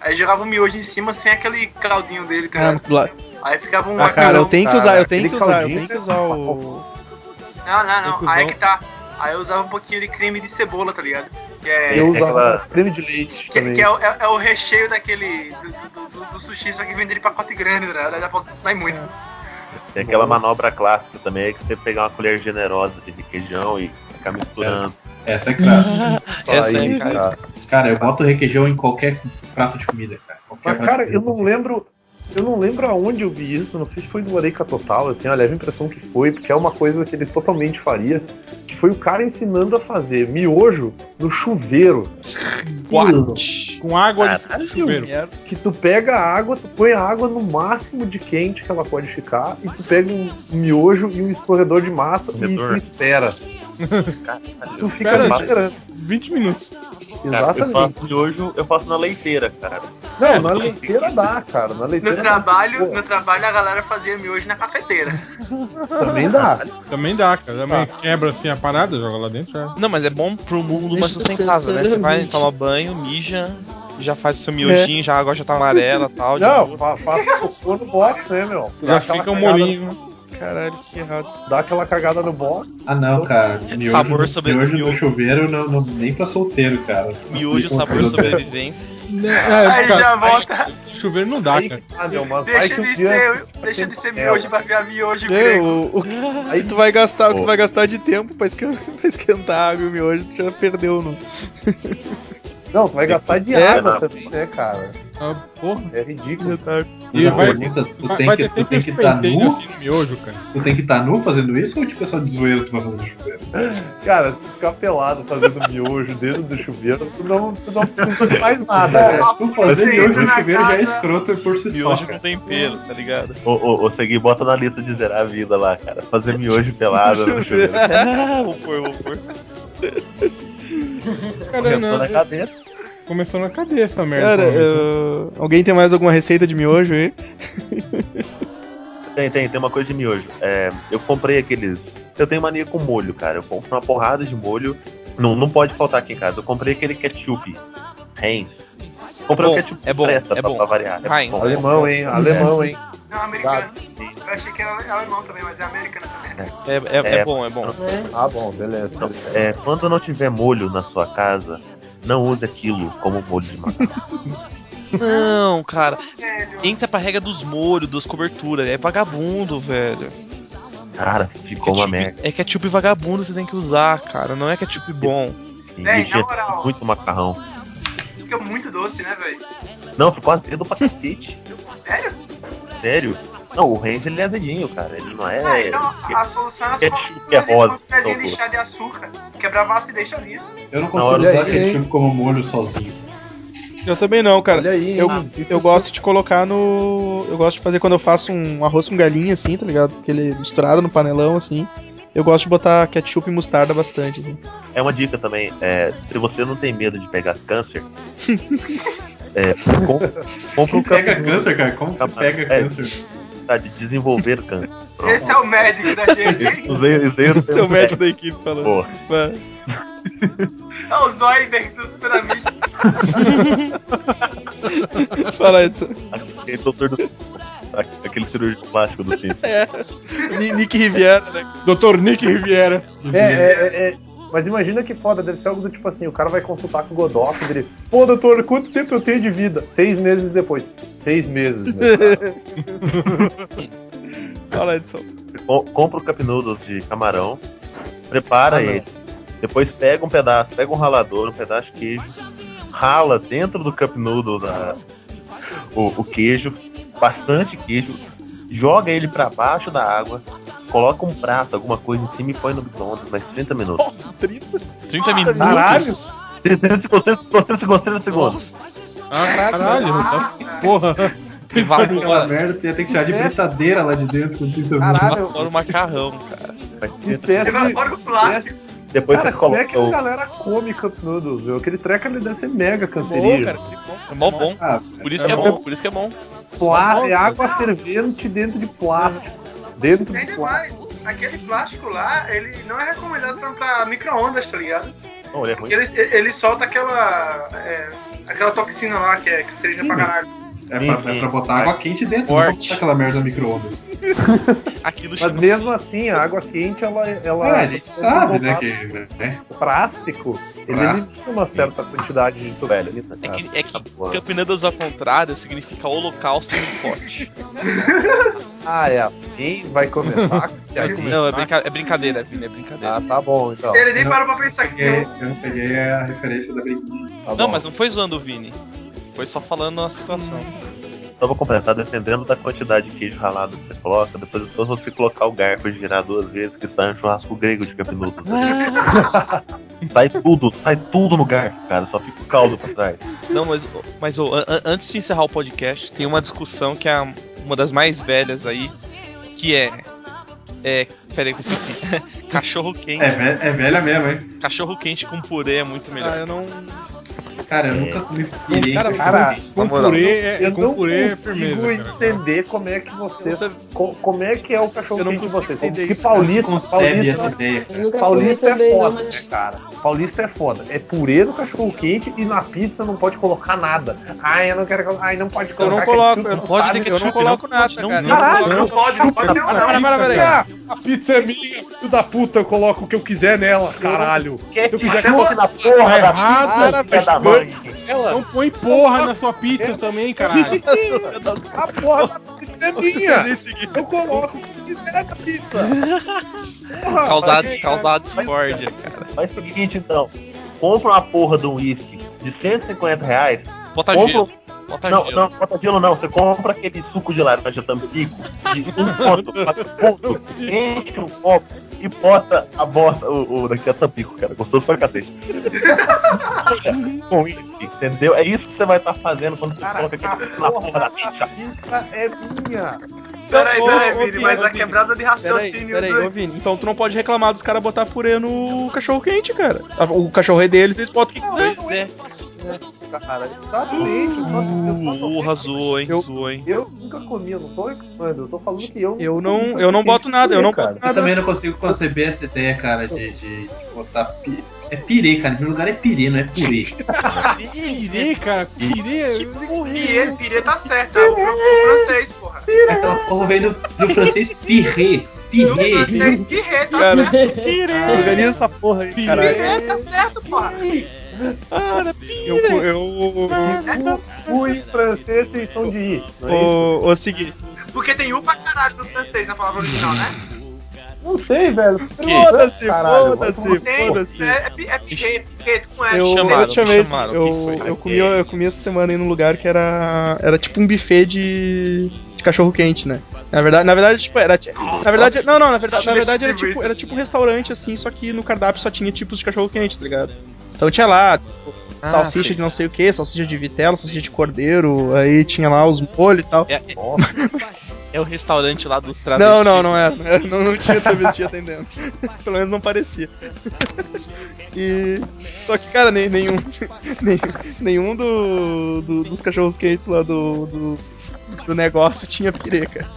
[0.00, 2.92] aí jogava o miojo em cima sem aquele caldinho dele, tá ligado?
[2.92, 3.08] lá-
[3.42, 5.68] Aí ficava um Ah, cara, eu tenho que cara, usar, eu tenho que usar, eu
[5.68, 6.84] tenho que usar o.
[7.64, 8.28] Não, não, não.
[8.28, 8.80] Aí é que tá.
[9.18, 11.30] Aí eu usava um pouquinho de creme de cebola, tá ligado?
[11.62, 13.74] Que é, Eu É usava aquela- creme de leite que, também.
[13.74, 15.50] que é, o- é- é o recheio daquele.
[15.50, 18.14] Do, do- do- do sushi, só que vende de pacote grande, tá ligado?
[18.14, 19.06] Aí dá pra sai muito.
[19.94, 20.40] Tem aquela Nossa.
[20.40, 24.94] manobra clássica também, é que você pegar uma colher generosa de requeijão e ficar misturando.
[25.24, 26.22] Essa é clássica.
[26.46, 27.38] Essa Aí, é, cara.
[27.68, 27.88] cara.
[27.88, 29.20] Eu boto requeijão em qualquer
[29.54, 30.38] prato de comida, cara.
[30.48, 31.86] Qualquer Mas, cara, eu não lembro.
[32.34, 35.14] Eu não lembro aonde eu vi isso, não sei se foi no Areca Total, eu
[35.14, 38.22] tenho a leve impressão que foi, porque é uma coisa que ele totalmente faria,
[38.66, 42.02] que foi o cara ensinando a fazer miojo no chuveiro.
[42.90, 43.78] What?
[43.80, 45.06] Com água de chuveiro.
[45.46, 48.84] Que tu pega a água, tu põe a água no máximo de quente que ela
[48.84, 52.70] pode ficar, e tu pega um miojo e um escorredor de massa e Escorredor.
[52.70, 53.36] tu espera.
[54.24, 54.78] Caralho.
[54.78, 55.74] Tu fica Cara, esperando.
[55.94, 56.68] 20 minutos.
[56.68, 56.86] Cara,
[57.24, 57.72] eu Exatamente.
[57.72, 59.80] faço miojo, eu faço na leiteira, cara.
[60.20, 61.68] Não, na leiteira dá, cara.
[61.74, 62.94] Na No leiteira trabalho, dá.
[62.96, 65.18] no trabalho a galera fazia miojo na cafeteira.
[65.88, 66.58] também dá.
[66.88, 67.58] Também dá, cara.
[67.58, 69.52] Também quebra assim a parada, joga lá dentro.
[69.52, 69.74] Já.
[69.78, 71.82] Não, mas é bom pro mundo mais Deixa eu sustentável, né?
[71.82, 73.50] Você vai tomar banho, mija,
[73.98, 76.38] já faz o seu miojinho, já a água já tá amarela e tal.
[76.38, 78.70] Não, faça cocô no box, né, meu?
[78.82, 80.15] Já aquela fica um molinho.
[80.38, 81.48] Caralho, que errado.
[81.48, 82.68] Dá aquela cagada no box.
[82.86, 83.58] Ah, não, cara.
[83.76, 84.98] Miojo, Sabor sobre- miojo do miojo.
[84.98, 87.10] chuveiro não, não- nem pra solteiro, cara.
[87.30, 88.94] Miojo, sabor, sobrevivência.
[89.24, 90.70] É, Aí cara, já volta.
[91.00, 91.82] Chuveiro não dá, Aí, cara.
[91.98, 94.60] ah, meu, mas vai Deixa que um de dia ser, deixa de ser miojo pra
[94.60, 96.04] virar miojo É, o, o,
[96.50, 99.56] aí tu vai gastar, o que tu vai gastar de tempo pra esquentar, pra esquentar
[99.58, 101.16] a água e o miojo, tu já perdeu no.
[102.72, 104.00] Não, tu vai gastar de É, água não.
[104.00, 104.88] também, né, cara?
[105.18, 105.82] Ah, porra.
[105.94, 106.58] É ridículo.
[107.14, 109.56] E E vai- pergunta, tu Vai, tem vai que tu tem que estar pentelho nu?
[109.56, 110.36] assim no miojo, cara.
[110.52, 112.80] Tu tem que estar nu fazendo isso ou tipo é só de zoeira tu vai
[112.82, 113.38] fazer no chuveiro?
[114.04, 118.26] Cara, se tu ficar pelado fazendo miojo dentro do chuveiro, tu não, tu não precisa
[118.26, 119.18] de mais nada, né?
[119.38, 121.76] Tu fazer miojo no chuveiro já é casa- escroto por si só.
[121.76, 123.34] Miojo com tempero, tá ligado?
[123.46, 126.02] Ô, ô, ô Segui, bota na lista de zerar a vida lá, cara.
[126.02, 127.72] Fazer miojo pelado no chuveiro.
[127.76, 129.18] Ah, vou pôr, vou pôr.
[131.52, 132.65] Cara, não, na cabeça.
[133.06, 134.28] Começou na cabeça a merda.
[134.28, 137.12] Cara, eu- alguém tem mais alguma receita de miojo aí?
[139.14, 140.24] Tem, tem, tem uma coisa de miojo.
[140.40, 141.78] É, eu comprei aqueles.
[142.18, 143.38] Eu tenho mania com molho, cara.
[143.38, 144.76] Eu compro uma porrada de molho.
[145.18, 146.40] Não, não pode faltar aqui em casa.
[146.40, 147.56] Eu comprei aquele ketchup.
[148.22, 148.48] Heinz.
[149.26, 150.56] Comprei Bom, o ketchup é bom, presta é pra, bom.
[150.58, 151.00] pra variar.
[151.18, 151.30] Heinz.
[151.30, 151.40] bom.
[151.40, 152.04] Alemão, hein?
[152.04, 152.76] Alemão, hein?
[153.10, 153.70] Não, americano.
[154.26, 156.46] Eu achei que era alemão também, mas é americano também.
[156.66, 157.24] É, é, é É.
[157.24, 157.68] bom, é bom.
[158.12, 158.90] Ah, bom, beleza.
[158.94, 159.38] Então, beleza.
[159.38, 161.58] é, quando não tiver molho na sua casa,
[162.06, 164.56] não use aquilo como molho de macarrão.
[164.92, 165.98] Não, cara.
[166.62, 168.68] Entra pra regra dos molhos, das coberturas.
[168.68, 170.08] É vagabundo, velho.
[170.94, 172.26] Cara, ficou uma merda.
[172.26, 174.34] é ketchup vagabundo que você tem que usar, cara.
[174.34, 175.34] Não é ketchup bom.
[175.74, 176.64] Tinha na moral.
[176.64, 177.36] muito macarrão.
[178.16, 179.44] Fica muito doce, né, velho?
[179.98, 181.38] Não, ficou azedo pra cacete.
[181.76, 182.12] Sério?
[182.80, 183.18] Sério?
[183.56, 184.96] Não, o Range ele é azedinho, cara.
[184.96, 185.42] Ele não é.
[185.44, 187.54] Ah, então a solução era só ketchup é rosa.
[187.72, 190.38] uma colherzinha de chá de açúcar, quebrava a acidez ali.
[190.70, 192.92] Eu não consigo usar ketchup como molho sozinho.
[193.86, 194.58] Eu também não, cara.
[194.58, 195.30] Olha aí, Eu, hein?
[195.48, 197.24] eu gosto de colocar no.
[197.28, 199.94] Eu gosto de fazer quando eu faço um arroz com galinha, assim, tá ligado?
[200.00, 201.66] Aquele misturado no panelão, assim.
[202.12, 204.36] Eu gosto de botar ketchup e mostarda bastante, assim.
[204.74, 205.52] É uma dica também.
[205.60, 207.82] É, se você não tem medo de pegar câncer,
[209.36, 209.54] é,
[209.86, 209.98] com-
[210.56, 211.72] compra um Pega câncer, cara?
[211.72, 213.06] Como você pega É, câncer?
[213.46, 214.68] Tá, de desenvolver câncer.
[214.96, 215.10] Pronto.
[215.14, 216.70] Esse é o médico da gente.
[216.70, 218.64] Usei, usei o médico da equipe falando.
[218.64, 218.88] Porra.
[220.88, 222.40] É o Zoidberg, seu super amigo.
[225.32, 225.88] Fala, Edson.
[226.12, 227.10] Aquele doutor do.
[228.04, 229.34] Aquele cirúrgico plástico do filme.
[229.42, 229.66] É.
[230.38, 231.52] Ni- Nick Riviera, né?
[231.66, 231.98] Dr.
[232.00, 232.84] Nick Riviera.
[233.12, 233.96] É, é, é, é.
[234.32, 236.94] Mas imagina que foda, deve ser algo do tipo assim, o cara vai consultar com
[236.94, 239.62] o Godot e ele, pô, doutor, quanto tempo eu tenho de vida?
[239.62, 240.68] Seis meses depois.
[240.92, 242.34] Seis meses, meu cara.
[244.50, 244.98] Fala, Edson.
[245.46, 247.38] Com- compra o cup noodles de camarão,
[248.08, 248.68] prepara Ah, não.
[248.70, 248.84] ele.
[249.40, 252.02] Depois pega um pedaço, pega um ralador, um pedaço de queijo,
[252.72, 254.74] rala dentro do cup noodle da,
[255.74, 256.52] o, o queijo,
[256.98, 257.94] bastante queijo,
[258.50, 260.22] joga ele pra baixo da água,
[260.70, 263.86] coloca um prato, alguma coisa em cima e põe no micro-ondas mais 30 minutos.
[263.86, 264.60] Nossa, 30.
[264.88, 265.38] 30 minutos.
[265.38, 265.84] caralho.
[266.42, 268.34] 30 segundos, 30 segundos, 30 segundos.
[268.34, 269.00] Nossa.
[269.08, 270.96] Caralho, tá- porra.
[271.56, 275.00] Aquela merda tem, tem que tirar de britadeira lá de dentro com 30 minutos.
[275.00, 276.54] Caralho, Fora o macarrão, cara.
[276.80, 278.02] Vai 30 espécie de...
[278.04, 278.66] Plástico.
[278.92, 281.56] Depois Cara, você como é que a galera come Cup Noodles, viu?
[281.56, 283.44] Aquele treco ele deve ser mega cancerígeno.
[283.44, 283.58] cara.
[284.10, 284.56] É mó bom.
[284.60, 285.50] Ah, Por isso que é bom.
[285.50, 286.10] bom, por isso que é bom.
[286.58, 289.26] Plá- é água fervente dentro de plástico.
[289.76, 290.88] Dentro de Ainda plástico.
[290.94, 294.92] mais, aquele plástico lá, ele não é recomendado pra, pra micro-ondas, tá ligado?
[295.32, 297.48] Não, ele é ele, ele solta aquela.
[297.54, 297.88] é,
[298.26, 300.45] aquela toxina lá que é cancerígena pra caralho.
[300.68, 302.62] É pra, é pra botar água quente dentro, não pra Forte.
[302.68, 303.84] botar aquela merda no micro-ondas.
[304.82, 307.08] Aquilo Mas mesmo assim, a água quente, ela.
[307.08, 308.54] ela Ah, a gente sabe, né?
[308.56, 308.72] Que,
[309.18, 309.40] né?
[309.48, 313.02] O plástico, ele elimina uma certa quantidade de toxina.
[313.22, 317.32] É que, é que Noodles ao contrário significa holocausto no pote.
[318.68, 319.64] Ah, é assim?
[319.72, 320.48] Vai começar?
[320.48, 321.08] com piadinha?
[321.08, 322.96] Não, é, brinca- é brincadeira, Vini, é brincadeira.
[322.96, 323.72] Ah, tá bom, então.
[323.76, 324.10] Ele nem Não.
[324.10, 324.92] parou pra pensar que não.
[325.20, 327.06] eu não peguei a referência da briguinha.
[327.24, 327.48] Tá Não, bom.
[327.48, 328.52] mas não foi zoando o Vini.
[329.16, 330.38] Foi só falando a situação.
[331.18, 334.64] Só vou completar, dependendo da quantidade de queijo ralado que você coloca, depois é só
[334.66, 338.22] você colocar o garfo e girar duas vezes, que sai um churrasco grego de capinudo.
[339.92, 342.96] sai tudo, sai tudo no garfo, cara, só fica o caldo pra trás.
[343.30, 343.66] Não, mas,
[343.98, 347.00] mas an- antes de encerrar o podcast, tem uma discussão que é
[347.44, 348.70] uma das mais velhas aí,
[349.34, 349.70] que é.
[350.64, 350.86] É.
[351.14, 352.00] Peraí que eu esqueci.
[352.28, 353.02] cachorro quente.
[353.04, 354.18] É, ve- é velha mesmo, hein?
[354.40, 356.18] Cachorro quente com purê é muito Ah, melhor.
[356.18, 356.44] eu não.
[357.48, 357.76] Cara, eu É.
[357.76, 358.74] nunca me virei.
[358.74, 359.36] Cara, com cara.
[359.54, 361.90] Com purê, é, Eu com não purê é consigo firmeza, cara.
[361.94, 363.40] entender como é que vocês.
[363.72, 365.62] co- Como é que é o cachorro Eu não quente de vocês.
[365.62, 367.66] entender Que paulista, Não concebe paulista, essa ideia.
[367.70, 369.20] Eu comi paulista é também, não, foda, mas.
[369.20, 369.58] cara?
[369.82, 370.64] Paulista é foda.
[370.68, 373.96] É purê no cachorro quente e na pizza não pode colocar nada.
[374.20, 375.06] Ai, eu não quero colocar.
[375.06, 375.76] Ai, não pode Eu colocar.
[375.76, 377.88] não coloco, ketchup, eu não pode ter Eu não ketchup, coloco não nada, pode, não
[377.90, 378.02] cara.
[378.02, 378.16] tem.
[378.16, 380.46] Caralho, Não pode, não pode Para, para, para.
[380.68, 384.38] A pizza é minha, filho da puta, eu coloco o que eu quiser nela, caralho.
[384.52, 387.54] Se eu quiser coloque na porra da errado, da mãe.
[387.88, 390.42] ela, Não põe porra na sua pizza também, caralho.
[391.54, 393.24] a porra da pizza é minha.
[393.74, 395.58] Eu coloco o que quiser na pizza.
[396.82, 399.06] Porra, mas- causar discórdia, cara.
[399.14, 400.08] Faz o seguinte então,
[400.60, 403.40] compra uma porra de um uísque de 150 reais,
[403.74, 404.28] Bota compra gelo.
[404.68, 405.20] Bota Não, gelo.
[405.20, 405.94] não, bota gelo não.
[405.94, 408.16] Você compra aquele suco de laranja tampico
[408.52, 411.46] de um ponto, quatro pontos, enche um copo
[411.80, 414.34] e bota a bosta, o, o daqui é tampico, cara.
[414.34, 415.12] Gostoso pra cacete.
[417.08, 418.14] Com isso, entendeu?
[418.14, 421.26] É isso que você vai estar fazendo quando você coloca aquele na porra da pizza.
[421.26, 422.08] pizza é
[422.48, 422.78] minha.
[423.28, 424.58] Peraí, peraí, Vini, Vini, mas ô, a Vini.
[424.60, 425.74] quebrada de Peraí, raciocínio.
[425.74, 426.36] peraí, do- ô Vini.
[426.36, 429.60] Então tu não pode reclamar dos caras botar purê no cachorro quente, cara.
[429.90, 431.54] O cachorro é deles, eles botam o que quiser.
[431.56, 431.88] Pois é.
[433.06, 434.18] Cara, exatamente.
[434.18, 435.86] eu eu só- Uh, arrasou, hein?
[435.88, 436.42] Eu- Zoou, hein?
[436.46, 438.96] Eu nunca comi, eu não tô reclamando, eu tô falando que eu.
[438.98, 440.68] Eu não, eu não boto nada, eu não cara.
[440.68, 440.94] boto Eu nada.
[441.00, 444.04] também não consigo conceber essa ideia, cara, de, de, de botar.
[444.04, 444.42] Pi...
[444.68, 445.34] É pirê, cara.
[445.34, 446.64] Em primeiro lugar é pirê, não é purê.
[447.52, 448.48] Pirê, cara.
[448.58, 449.10] Pirê.
[449.64, 452.42] Pirê, pirê tá certo, é o, fran- o francês, porra.
[452.68, 455.02] Aquela porra veio do, do francês pirê.
[455.26, 455.70] O Pirê.
[455.72, 457.40] francês pirê, tá Cara, certo.
[457.98, 459.34] Organiza essa porra aí, caralho.
[459.36, 460.52] Pirê tá certo, porra.
[462.26, 463.30] Eu, eu,
[464.28, 466.04] O em francês tem som de i.
[466.20, 466.50] Não é isso?
[466.50, 467.34] o, o seguinte,
[467.72, 470.36] Porque tem u pra caralho no francês na palavra original, né?
[471.06, 471.78] Não sei, velho.
[471.78, 474.22] foda-se, foda-se, foda-se.
[474.24, 475.98] é, é, é pirê, pirê com S.
[475.98, 479.08] Eu, chamaram, eu te chamei, chamaram, eu, eu, comi, eu comi essa semana aí num
[479.08, 483.00] lugar que era, era tipo um buffet de, de cachorro quente, né?
[483.30, 484.34] Na verdade, na verdade, tipo, era.
[484.34, 487.52] na verdade, Nossa, não, não, na verdade, na verdade era tipo, era tipo um restaurante
[487.52, 490.12] assim, só que no cardápio só tinha tipos de cachorro quente, tá ligado?
[490.56, 493.76] Então tinha lá, tipo, Ah, salsicha sei, de não sei o que, salsicha de vitela,
[493.76, 496.46] salsicha de cordeiro, aí tinha lá os molhos e tal.
[496.48, 496.60] É,
[497.92, 499.44] é o restaurante lá dos Não, travestis.
[499.44, 499.94] não, não era.
[500.20, 501.66] Não, não tinha travesti atendendo.
[502.24, 503.08] Pelo menos não parecia.
[504.56, 505.00] E.
[505.42, 506.36] Só que, cara, nem, nenhum.
[507.02, 507.18] nem-
[507.60, 510.78] nenhum do, do- dos cachorros quentes lá do, do,
[511.46, 512.90] do negócio tinha pirê, cara.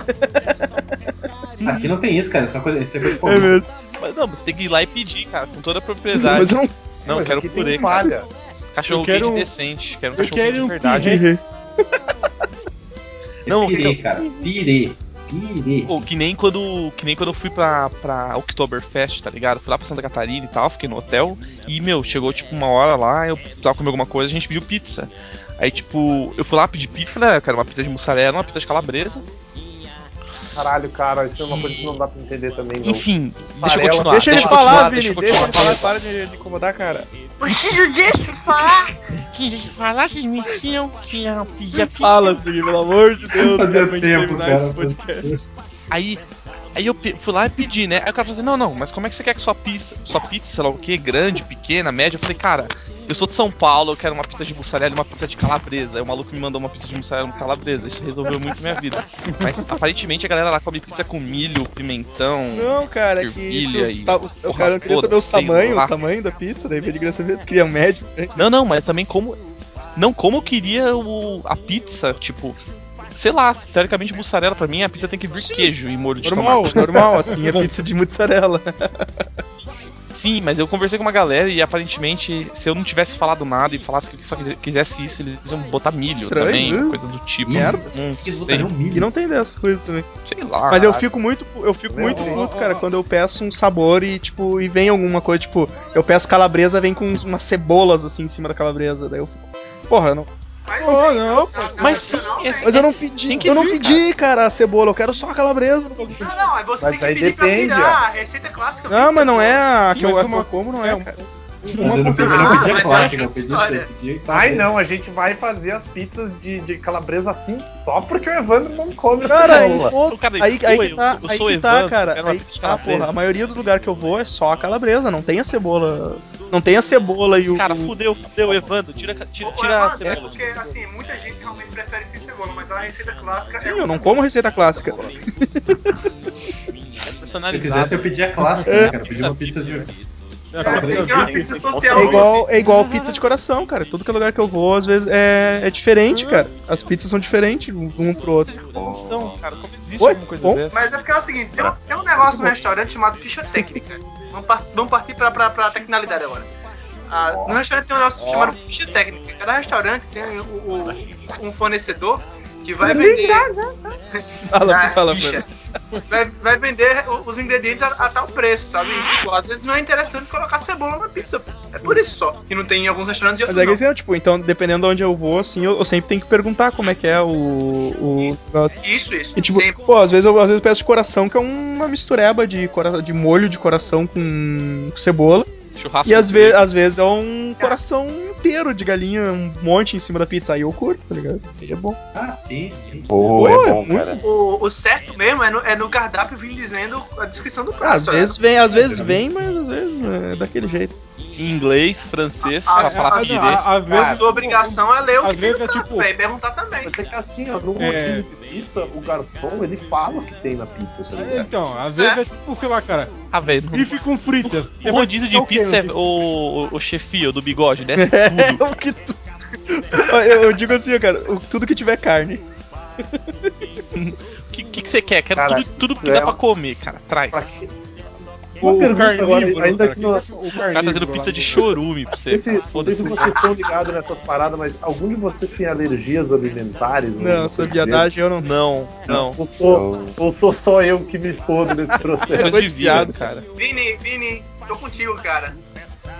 [1.67, 2.45] Aqui não tem isso, cara.
[2.45, 3.75] Isso é coisa, isso é coisa de É mesmo.
[4.01, 6.39] Mas não, você tem que ir lá e pedir, cara, com toda a propriedade.
[6.39, 6.69] Mas eu não.
[7.05, 7.87] Não, Mas quero tem purê, cara.
[8.03, 8.23] falha.
[8.75, 9.97] Cachorro quero quente decente.
[9.97, 11.09] Quero um eu cachorro quente de verdade.
[11.09, 11.37] pirê.
[13.47, 14.21] Não, pirê, então- cara.
[14.41, 14.91] Pirê.
[15.29, 15.83] Pirê.
[15.87, 19.59] Pô, que nem quando, que nem quando eu fui pra, pra Oktoberfest, tá ligado?
[19.59, 21.37] Fui lá pra Santa Catarina e tal, fiquei no hotel.
[21.67, 24.61] E, meu, chegou tipo uma hora lá, eu precisava comer alguma coisa, a gente pediu
[24.61, 25.09] pizza.
[25.59, 28.37] Aí, tipo, eu fui lá pedir pizza, falei, ah, eu quero uma pizza de mussarela,
[28.37, 29.21] uma pizza de calabresa.
[30.63, 32.79] Caralho, cara, isso é uma coisa que não dá pra entender também.
[32.81, 32.91] Não.
[32.91, 34.11] Enfim, deixa eu continuar.
[34.11, 35.07] Deixa ele eu falar, continuar, Vini.
[35.07, 35.63] eu Deixa ele continuar.
[35.63, 35.75] falar.
[35.75, 37.07] Para de, de incomodar, cara.
[37.39, 38.87] Preciso deixa eu falar.
[39.37, 43.61] Deixa eu falar, vocês me ensinam que a pizza Fala, Ziggy, pelo amor de Deus,
[43.61, 44.53] gente tempo, terminar cara.
[44.53, 45.47] esse podcast.
[45.89, 46.17] Aí,
[46.75, 47.97] aí eu fui lá e pedi, né?
[47.97, 49.55] Aí o cara falou assim: não, não, mas como é que você quer que sua
[49.55, 52.15] pizza, sua pizza, sei lá o quê, grande, pequena, média?
[52.15, 52.69] Eu falei, cara,
[53.07, 55.35] eu sou de São Paulo, eu quero uma pizza de mussarela e uma pizza de
[55.35, 55.97] calabresa.
[55.97, 57.87] Aí o maluco me mandou uma pizza de mussarela e calabresa.
[57.87, 59.03] Isso resolveu muito minha vida.
[59.39, 62.49] Mas aparentemente a galera lá come pizza com milho, pimentão.
[62.55, 63.39] Não, cara, é que.
[63.39, 66.31] Ervilha Tu, e os- o porra cara queria toda, saber os tamanhos, os tamanhos da
[66.31, 68.05] pizza, daí ele queria saber, tu queria médio.
[68.15, 68.27] né?
[68.35, 69.35] Não, não, mas também como.
[69.95, 72.55] Não, como eu queria o, a pizza, tipo.
[73.19, 76.29] Sei lá, teoricamente mussarela pra mim a pizza tem que vir queijo e molho de
[76.33, 76.77] Normal, tomate.
[76.77, 78.61] normal, assim, é pizza de mussarela.
[80.09, 83.75] Sim, mas eu conversei com uma galera e aparentemente, se eu não tivesse falado nada
[83.75, 86.87] e falasse que só quise- quisesse isso, eles iam botar milho Estranho, também, né?
[86.87, 87.51] coisa do tipo.
[87.51, 87.83] Merda.
[87.93, 88.95] Não Que sei, um milho.
[88.95, 90.05] E não tem dessas coisas também.
[90.23, 90.71] sei lá.
[90.71, 94.01] Mas eu fico muito, eu fico Não, muito puto, cara, quando eu peço um sabor
[94.01, 98.05] e, tipo, e vem alguma coisa, tipo, eu peço calabresa, vem com uns- umas cebolas,
[98.05, 99.43] assim, em cima da calabresa, daí eu fico...
[99.89, 100.38] Porra, eu não...
[100.69, 101.49] Mas, Oh, não,
[101.79, 104.49] Mas sim, esse- Mas eu não pedi, Tem que eu não vir, pedi, cara, a
[104.49, 105.89] cebola, eu quero só a calabresa.
[105.89, 106.15] no bagulho.
[106.19, 107.91] Não, não, aí você Mas tem aí que pedir depende, pra virar.
[107.91, 108.05] ó.
[108.05, 108.89] A receita clássica.
[108.89, 111.03] Não, mas não é a Sim, que eu, a que eu como, não é, é,
[111.03, 111.17] cara.
[111.61, 113.57] Mas eu não, eu não pedi Ah, é clássica, eu pedi eu
[113.99, 118.29] pedi Ai não, a gente vai fazer as pizzas de, de calabresa assim só porque
[118.29, 119.91] o Evandro não come Cara, aí, cebola.
[119.91, 121.89] pô, cara, aí, aí que eu tá, sou- eu aí sou que o tá, Evandro,
[121.89, 122.29] cara.
[122.29, 123.09] Aí que tá, porra.
[123.09, 126.17] A maioria dos lugares que eu vou é só a calabresa, não tem a cebola.
[126.51, 127.55] Não tem a cebola e o.
[127.57, 130.15] cara, fudeu, fudeu, Evandro, tira, tira, tira a cebola.
[130.17, 133.71] É porque, assim, muita gente realmente prefere sem cebola, mas a receita clássica Sim, é
[133.73, 134.91] eu não como receita clássica.
[134.91, 134.95] É
[136.99, 137.75] Se eu personalizado.
[137.75, 138.81] quisesse, eu pedia a clássica, É.
[138.83, 138.97] né, cara?
[139.03, 139.85] Eu pedi uma pizza de.
[140.51, 141.99] É, É, pizza social.
[141.99, 143.85] É igual, é igual pizza de coração, cara.
[143.85, 146.49] Todo que é lugar que eu vou, às vezes, é, é diferente, cara.
[146.67, 148.91] As pizzas são diferentes um um pro outro.
[148.91, 150.09] São, cara, como existe Oi?
[150.11, 150.55] alguma coisa Bom?
[150.55, 150.79] dessa?
[150.79, 153.43] Mas é porque é o seguinte, tem um, tem um negócio no restaurante chamado ficha
[153.43, 153.99] técnica.
[154.31, 156.43] Vamos, par- vamos partir pra, pra, pra tecnicalidade agora.
[157.11, 159.33] Ah, no restaurante tem um negócio chamado ficha técnica.
[159.39, 160.93] Cada restaurante tem o- o-
[161.47, 162.21] um fornecedor
[162.73, 163.27] que vai vender.
[164.49, 165.43] Fala, Ah, fala, ficha.
[166.09, 168.89] Vai, vai vender os ingredientes a, a tal preço, sabe?
[168.91, 171.41] E, tipo, às vezes não é interessante colocar cebola na pizza.
[171.71, 172.31] É por isso só.
[172.47, 173.73] Que não tem em alguns restaurantes e Mas é que não.
[173.73, 176.71] assim, tipo, então, dependendo de onde eu vou, assim, eu, eu sempre tenho que perguntar
[176.71, 178.37] como é que é o, o.
[178.83, 179.33] Isso, isso.
[179.37, 179.83] E tipo, Sempre.
[179.83, 183.01] pô, às vezes eu às vezes peço de coração, que é uma mistureba de, cora-
[183.01, 185.45] de molho de coração com cebola.
[185.79, 186.11] Churrasco.
[186.11, 190.19] E às, ve às vezes é um coração inteiro de galinha, um monte em cima
[190.19, 190.53] da pizza.
[190.53, 191.41] Aí eu curto, tá ligado?
[191.61, 191.95] Aí é bom.
[192.15, 193.01] Ah, sim, sim.
[193.07, 194.19] Pô, Pô, é é bom, muito cara.
[194.23, 197.95] O, o certo mesmo é no, é no cardápio vir dizendo a descrição do prato.
[197.95, 200.95] Às vezes vem, às vezes vem, mas às vezes é daquele jeito.
[201.37, 203.37] Em inglês, francês, Ah, pra ah, falar ah, pirê.
[203.37, 204.17] Às A vezes.
[204.17, 206.81] sua obrigação é ler o que tem no vezes é tipo- e perguntar também.
[206.83, 207.87] Mas é que assim, ó, no É.
[207.87, 211.45] rodízio de pizza, o garçom, ele fala o que tem na pizza, tá É, ligado?
[211.47, 213.69] Então, às vezes é tipo, sei lá, cara, Ah, velho.
[213.69, 214.65] bife com fritas.
[214.85, 218.65] O rodízio de É pizza é o, o, chefio do bigode, desce É tudo.
[218.65, 219.15] o que tu...
[220.11, 222.39] eu, eu digo assim, ó, cara, o- tudo que tiver carne.
[224.49, 225.21] O que, que, que você quer?
[225.21, 227.01] Quero Cara, tudo, tudo que dá é pra comer, cara.
[227.07, 227.65] Pra Traz.
[228.59, 228.65] Quê?
[228.65, 231.41] O, Uma pergunta agora, ainda cara, que não- o O cara tá fazendo pizza de
[231.41, 232.31] chorume pra você.
[232.31, 232.67] Não sei, cara.
[232.67, 236.31] se, não sei se vocês estão ligados nessas paradas, mas algum de vocês tem alergias
[236.31, 237.13] alimentares?
[237.15, 238.41] Não, essa viadagem eu não.
[238.41, 239.35] Não, não.
[239.37, 242.31] Ou sou, ou sou só eu que me fodo nesse Você processo?
[242.37, 243.13] gosta coisa de viado.
[243.13, 243.43] cara.
[243.55, 245.55] Vini, Vini, tô contigo, cara.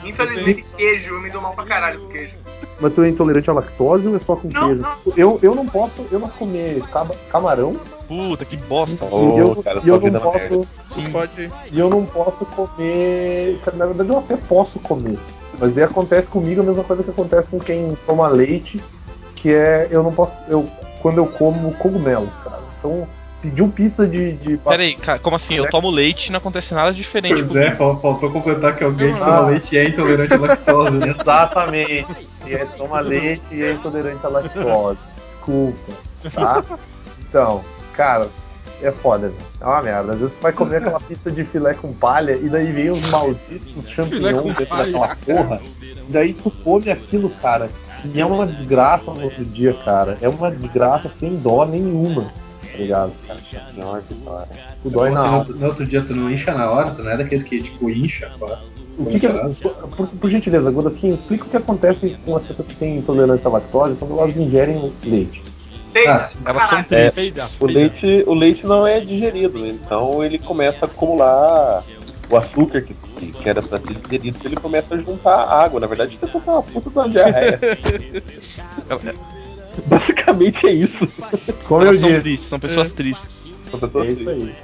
[0.04, 2.34] Infelizmente, queijo, eu me dou mal pra caralho com queijo.
[2.80, 4.82] Mas tu é intolerante à lactose ou é só com Não, queijo?
[4.82, 4.96] não.
[5.18, 6.82] Eu, eu não posso, eu não posso comer
[7.30, 7.76] camarão
[8.10, 9.06] Puta, que bosta.
[9.06, 10.68] E eu, cara, e sua eu não é posso.
[10.84, 11.12] Sim.
[11.12, 11.50] Pode.
[11.72, 13.60] E eu não posso comer.
[13.76, 15.20] Na verdade, eu até posso comer.
[15.60, 18.82] Mas daí acontece comigo a mesma coisa que acontece com quem toma leite,
[19.36, 20.34] que é eu não posso.
[20.48, 20.68] Eu,
[21.04, 22.60] quando eu como cogumelos, cara.
[22.80, 23.08] Então,
[23.44, 24.32] pediu pizza de.
[24.34, 25.54] de Pera aí, cara, como assim?
[25.54, 29.22] Eu tomo leite e não acontece nada diferente Pois é, faltou completar que alguém que
[29.22, 29.26] Ah.
[29.26, 30.98] toma leite é intolerante à lactose.
[30.98, 31.08] né?
[31.16, 32.28] Exatamente.
[32.48, 34.98] E é toma leite e é intolerante à lactose.
[35.22, 35.92] Desculpa,
[36.34, 36.64] tá?
[37.20, 37.64] Então,
[38.00, 38.28] cara,
[38.82, 39.40] é foda, velho.
[39.60, 40.14] É uma merda.
[40.14, 43.10] Às vezes tu vai comer aquela pizza de filé com palha e daí vem os
[43.10, 45.62] malditos champignons dentro daquela porra.
[45.82, 47.68] E daí tu come aquilo, cara.
[48.16, 50.18] E é uma desgraça no outro dia, cara.
[50.22, 52.32] É uma desgraça sem dó nenhuma.
[52.72, 53.12] Tá ligado?
[53.28, 53.40] Cara,
[53.76, 54.48] Nossa, cara.
[54.82, 57.12] Tu dói Então, na assim, no, outro- dia tu não incha na hora, tu não
[57.12, 58.32] é daqueles que tipo incha.
[58.40, 58.60] pá.
[58.98, 59.50] O que que é-
[59.98, 63.52] por, por gentileza, Godoquim, explica o que acontece com as pessoas que têm intolerância à
[63.52, 65.44] lactose quando elas ingerem leite.
[66.08, 66.30] Ah.
[66.46, 67.60] Elas são tristes.
[67.62, 71.84] O leite, o leite não é digerido, então ele começa a acumular
[72.30, 75.80] o açúcar que, que era pra ser digerido, ele começa a juntar água.
[75.80, 77.60] Na verdade, isso é uma puta de uma diarreia.
[79.86, 80.98] Basicamente é isso.
[81.68, 83.56] Como eu Elas são disse, tristes, são pessoas tristes.
[83.72, 84.56] São pessoas é isso aí.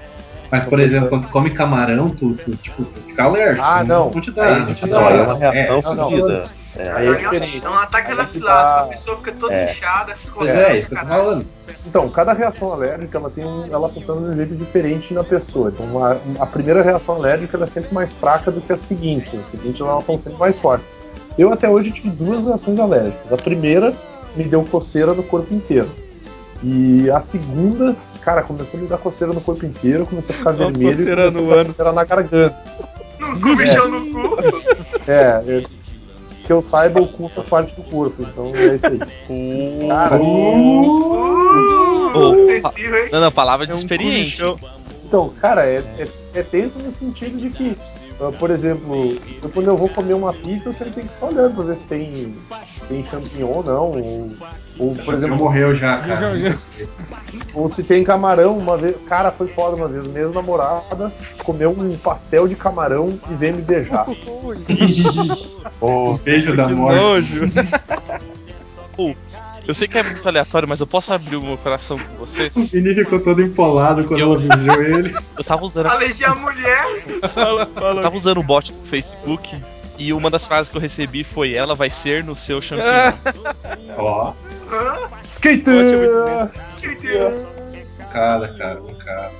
[0.51, 3.65] Mas, por exemplo, quando tu come camarão, tu, tu, tipo, tu fica alérgico.
[3.65, 4.09] Ah, não.
[4.11, 5.07] Não te dá, Aí não te Não, dá.
[5.07, 6.09] aí é uma reação não, não.
[6.11, 6.43] fodida.
[6.77, 6.91] É.
[6.91, 7.61] Aí é diferente.
[7.65, 9.63] É um ataque Aí anafilático, a pessoa fica toda É.
[9.65, 10.59] inchada, Pois escorrendo.
[10.61, 11.45] é, isso que eu tô falando.
[11.87, 15.69] Então, cada reação alérgica ela tem um, ela funciona de um jeito diferente na pessoa.
[15.73, 19.37] Então, uma- a primeira reação alérgica ela é sempre mais fraca do que a seguinte.
[19.37, 20.93] As seguintes elas são sempre mais fortes.
[21.37, 23.31] Eu até hoje tive duas reações alérgicas.
[23.31, 23.93] A primeira
[24.35, 25.89] me deu coceira no corpo inteiro.
[26.63, 30.51] E a segunda, cara, começou a me dar coceira no corpo inteiro, comecei a ficar
[30.51, 31.67] Uma vermelho coceira começou no a me dar ânus.
[31.77, 32.55] coceira na garganta.
[33.19, 34.37] No cu, bichão no cu.
[35.07, 35.63] É, é,
[36.45, 38.99] que eu saiba, o cu faz parte do corpo, então é isso aí.
[39.87, 43.09] Cara, Uh, Oh, sensível, hein?
[43.11, 44.41] Não, não, palavra de É um experiente.
[45.05, 47.77] Então, cara, é, é, é tenso no sentido de que,
[48.19, 51.27] ah, por exemplo, eu, quando eu vou comer uma pizza, eu sempre tenho que ficar
[51.27, 52.35] olhando pra ver se tem,
[52.65, 53.91] se tem champignon ou não.
[53.91, 54.31] Ou,
[54.79, 56.39] ou, por exemplo, morreu já, cara.
[56.39, 56.57] Já- já-
[57.53, 58.57] ou se tem camarão.
[58.57, 60.07] Uma vez, cara, foi foda uma vez.
[60.07, 61.11] Minha namorada
[61.43, 64.05] comeu um pastel de camarão e veio me beijar.
[65.81, 66.99] O beijo da Que morte.
[66.99, 67.45] nojo.
[69.67, 72.17] Eu sei que é muito aleatório, mas eu posso abrir o meu coração com O
[72.19, 72.71] vocês?
[72.71, 75.15] Vini ficou todo empolado quando Eu- ela beijou ele.
[75.37, 76.85] Eu tava usando, Alergia à mulher.
[77.33, 77.95] Fala, fala.
[77.95, 79.61] eu tava usando o bot do Facebook
[79.97, 83.13] e uma das frases que eu recebi foi ela vai ser no seu champignon.
[83.97, 84.33] Ó,
[84.71, 85.09] Hã?
[85.23, 86.49] Skater!
[88.11, 89.31] Cara, cara, cara.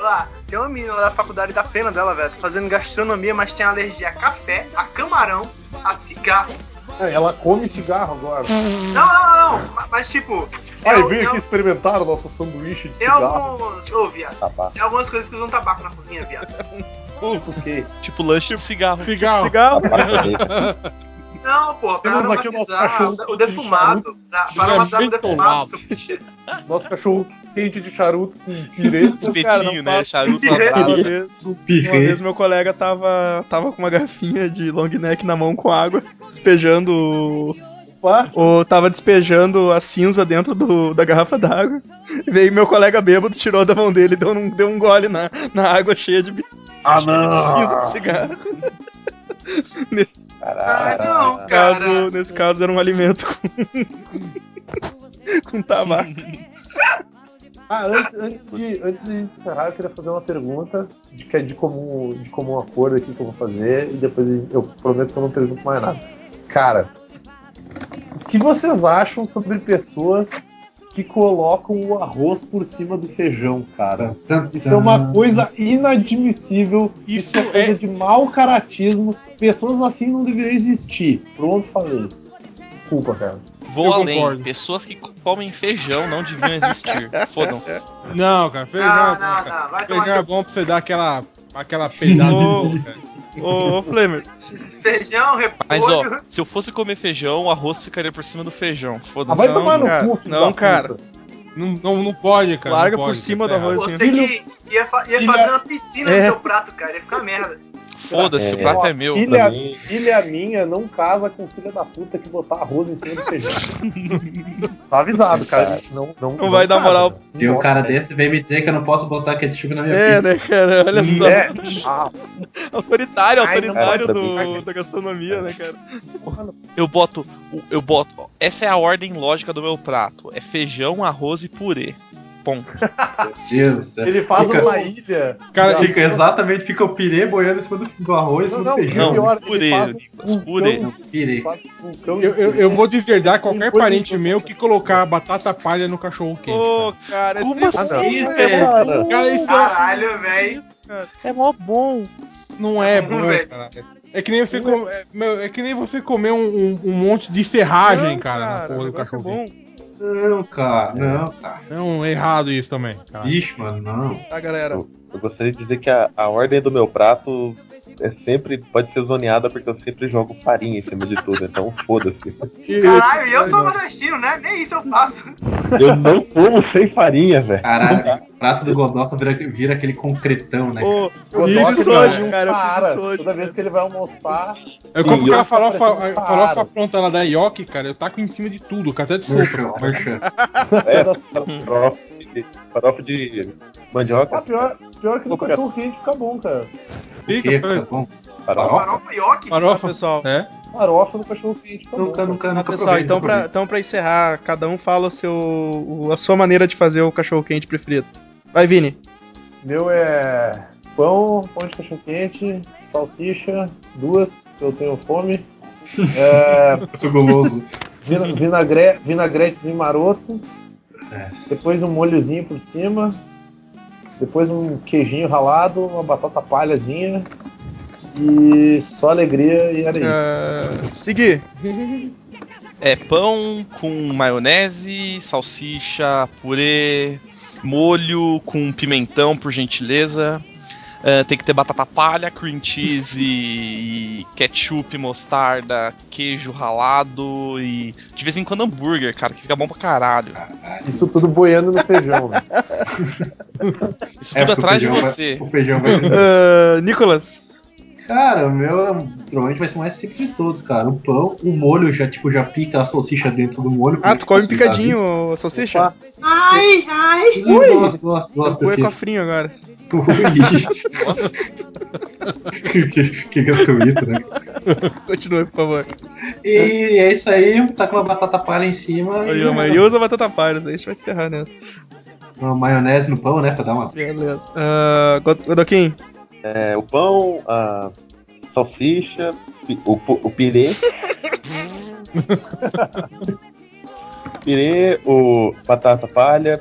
[0.00, 3.52] Lá, tem uma menina lá da faculdade da pena dela, velho, tá fazendo gastronomia, mas
[3.52, 5.48] tem alergia a café, a camarão,
[5.84, 6.52] a cigarro.
[7.00, 8.44] Ah, Ela come cigarro agora.
[8.48, 9.22] Não, não,
[9.52, 9.72] não, não.
[9.74, 10.48] ma- Mas tipo.
[10.84, 13.24] al- vem tem aqui experimentar o nosso sanduíche de Tem cigarro.
[13.62, 13.90] alguns.
[13.92, 14.36] Ô, viado.
[14.38, 14.72] Tabaco.
[14.72, 16.46] Tem algumas coisas que usam tabaco na cozinha, viado.
[17.20, 17.84] Por quê?
[18.02, 19.04] Tipo lanche de cigarro.
[19.04, 19.42] Cigarro.
[19.42, 19.80] Cigarro.
[21.42, 24.02] Não, pô, pra Temos aqui o nosso cachorro o de defumado.
[24.30, 26.18] Pra pra aromatizar o defumado, seu bicho.
[26.68, 29.12] Nosso cachorro quente de charutos com pirê.
[29.20, 30.04] Espetinho, né?
[30.04, 31.02] Charuto Uma na Uma brasa.
[31.02, 32.00] vez, uma Pirrê.
[32.00, 36.02] vez meu colega tava, tava com uma garrafinha de long neck na mão com água,
[36.28, 37.54] despejando.
[38.34, 41.80] Ou tava despejando a cinza dentro do, da garrafa d'água.
[42.26, 45.30] Veio meu colega bêbado, tirou da mão dele e deu um, deu um gole na,
[45.54, 46.32] na água cheia de,
[46.84, 48.36] Ah, cheia de cinza de cigarro.
[49.92, 51.04] nesse, Ah, Caralho.
[51.04, 51.74] não, nesse cara.
[51.74, 53.48] caso, nesse caso era um alimento com,
[55.50, 56.10] com tabaco.
[57.68, 61.40] Ah, antes, antes, de, antes de encerrar, eu queria fazer uma pergunta de, que é
[61.40, 65.18] de comum, de comum acordo aqui que eu vou fazer e depois eu prometo que
[65.18, 65.98] eu não pergunto mais nada.
[66.48, 66.90] Cara,
[68.14, 70.30] o que vocês acham sobre pessoas
[70.94, 74.14] que colocam o arroz por cima do feijão, cara?
[74.52, 79.14] Isso é uma coisa inadmissível, isso, Isso é coisa é- de mau caratismo.
[79.38, 81.22] Pessoas assim não deveriam existir.
[81.36, 82.08] Pronto, falei.
[82.70, 83.38] Desculpa, cara.
[83.74, 84.16] Vou Eu além.
[84.16, 84.42] concordo.
[84.44, 87.10] Pessoas que comem feijão não deviam existir.
[87.28, 87.84] Fodam-se.
[88.14, 89.62] Não, cara, feijão Não, é bom, não, cara.
[89.64, 89.70] não.
[89.70, 92.30] Vai Feijão tomar é bom pra você dar aquela, aquela peidada
[93.40, 93.78] Ô.
[93.78, 94.22] Ô, Flamer,
[94.82, 95.66] feijão, repolho.
[95.68, 98.96] Mas ó, se eu fosse comer feijão, o arroz ficaria por cima do feijão.
[99.00, 99.38] Ah, Foda-se.
[99.38, 100.96] vai Não, tomar no cu, Não, cara.
[101.56, 102.74] Não, não, não pode, cara.
[102.76, 103.94] Larga não por pode, cima do arroz, errado.
[103.94, 104.10] assim.
[104.12, 106.20] Você que ia, fa- ia fazer uma piscina É.
[106.20, 106.92] no seu prato, cara.
[106.94, 107.58] Ia ficar merda.
[108.08, 108.62] Foda-se, o É.
[108.62, 109.14] prato é meu.
[109.14, 113.14] Filha, mim- filha minha não casa com filha da puta que botar arroz em cima
[113.14, 113.50] do feijão.
[114.90, 115.80] tá avisado, cara.
[115.92, 117.18] Não, não, Não vai dar moral.
[117.38, 119.94] E um cara desse veio me dizer que eu não posso botar ketchup na minha
[119.94, 120.32] É, pizza.
[120.34, 120.84] né, cara?
[120.86, 121.28] Olha só.
[121.28, 121.50] É.
[121.84, 122.10] Ah,
[122.72, 125.72] Autoritário, Ai, não autoritário do, da gastronomia, né, cara?
[126.76, 127.26] Eu boto.
[127.52, 128.30] o- Eu boto.
[128.40, 130.30] Essa é a ordem lógica do meu prato.
[130.34, 131.94] É feijão, arroz e purê.
[132.42, 132.64] Pão.
[133.50, 134.06] Deus do céu.
[134.06, 135.36] Ele faz Fica- uma ilha.
[135.52, 136.12] Cara, Fica arroz.
[136.14, 139.12] exatamente, fica o pirê boiando em cima do, do arroz, Não, do não, feijão.
[139.14, 140.80] Não, purê, Nicolas, purê.
[141.10, 141.44] Pirê.
[142.06, 146.36] Eu, eu, de- eu vou desverdar qualquer parente meu que colocar batata palha no cachorro
[146.36, 146.56] quente.
[146.56, 148.34] Pô, cara, é Como assim, cara.
[148.34, 148.66] velho?
[148.68, 150.60] Cara, Cara, isso é, Caralho, velho.
[150.60, 151.08] Isso, cara.
[151.24, 152.04] É mó bom.
[152.58, 153.70] não é Vamos bom, cara.
[154.14, 155.04] É que nem você, com- é,
[155.44, 156.36] é que nem você comer um,
[156.74, 159.61] um- um monte de serragem, Não, cara, na porra do é cachorro quente.
[160.02, 160.28] Bom.
[160.28, 161.60] Não, cara, não, cara.
[161.70, 163.24] Não, é errado isso também, cara.
[163.24, 164.14] Bicho, mano, não.
[164.24, 164.74] Tá, galera?
[164.74, 167.54] Eu, eu gostaria de dizer que a, a ordem do meu prato
[168.00, 171.72] é sempre pode ser zoneada porque eu sempre jogo farinha em cima de tudo, então
[171.86, 172.32] foda-se.
[172.82, 174.38] Caralho, e eu sou nordestino, né?
[174.42, 175.32] Nem isso eu faço.
[175.80, 177.62] Eu não como sem farinha, velho.
[177.62, 180.80] Caralho, prato do Godoka vira, vira aquele concretão, né?
[180.80, 182.50] Pô, Eu isso de hoje, um cara.
[182.50, 182.88] Eu fiz Saara.
[182.88, 183.18] isso hoje.
[183.18, 184.56] Toda vez que ele vai almoçar,
[184.94, 188.50] Eu como E aquela farofa, farofa pronta lá da Yoki, cara, eu taco em cima
[188.50, 189.80] de tudo, até de sopa.
[189.80, 190.20] merchan.
[190.86, 191.04] É,
[191.64, 191.98] farofa
[192.34, 193.48] de, farofa de
[193.92, 194.36] mandioca.
[194.38, 196.66] Ah, pior, pior que no cachorro quente fica bom, cara.
[197.24, 197.80] Fica, cara.
[197.82, 198.08] tá bom.
[198.44, 198.76] Farofa.
[198.76, 199.46] Farofa Yoki.
[199.46, 199.86] Ó, Farofa.
[199.88, 200.22] pessoal.
[200.24, 200.48] É?
[200.72, 202.32] Farofa no cachorro quente fica Nunca, bom.
[202.32, 205.10] nunca, Ah, nunca pessoal, provei, então nunca pra, então pra encerrar, cada um fala o
[205.10, 208.06] seu, o- a sua maneira de fazer o cachorro quente preferido.
[208.52, 208.96] Vai, Vini.
[209.64, 210.66] Meu é
[210.96, 215.44] pão, pão de cachorro quente, salsicha, duas, que eu tenho fome.
[216.16, 217.62] É, Eu sou guloso.
[218.02, 220.40] vina- vinagre, vinagretezinho maroto.
[221.10, 221.30] É.
[221.48, 223.14] Depois um molhozinho por cima.
[224.20, 227.24] Depois um queijinho ralado, uma batata palhazinha.
[228.16, 230.84] E só alegria e era isso.
[230.84, 231.40] Uh, Segui.
[232.80, 237.18] É pão com maionese, salsicha, purê,
[237.62, 240.42] molho com pimentão, por gentileza.
[241.04, 248.22] Ah, tem que ter batata palha, cream cheese e ketchup, mostarda, queijo ralado e de
[248.24, 250.32] vez em quando hambúrguer, cara, que fica bom pra caralho.
[250.86, 252.30] Isso tudo boiando no feijão.
[254.20, 255.38] Isso É, tudo atrás de feijão vai- você.
[255.40, 255.92] O feijão vai.
[256.78, 257.61] Uh, Nicolas.
[258.06, 258.74] Cara, o meu
[259.30, 260.88] provavelmente vai ser o mais simples de todos, cara.
[260.88, 264.00] O pão, o molho já, tipo, já pica a salsicha dentro do molho.
[264.02, 264.70] Ah, tu come facilidade.
[264.76, 265.78] picadinho, salsicha?
[265.80, 265.94] Opa.
[266.22, 267.28] Ai, ai.
[267.38, 268.58] Inclusive, gosto, gosto, gosto.
[268.58, 269.52] porque- cofrinho agora.
[269.92, 271.04] Ui.
[271.06, 271.30] Nossa,
[272.72, 274.20] que, que gratuito, né?
[275.06, 275.86] Continue, por favor.
[276.44, 279.82] E é isso aí, tá com uma batata palha em cima Aí, e a maioria
[279.82, 281.54] usa batata palha, aí a gente vai se ferrar nessa.
[282.40, 283.50] uma maionese no pão, né?
[283.52, 283.86] Pra dar uma.
[283.90, 284.50] Beleza.
[284.50, 285.92] Uh, God- Godoquim.
[286.42, 287.90] É, o pão, a
[288.54, 289.32] salsicha,
[289.84, 290.64] o, o pirê.
[294.44, 296.60] pirê, o batata palha,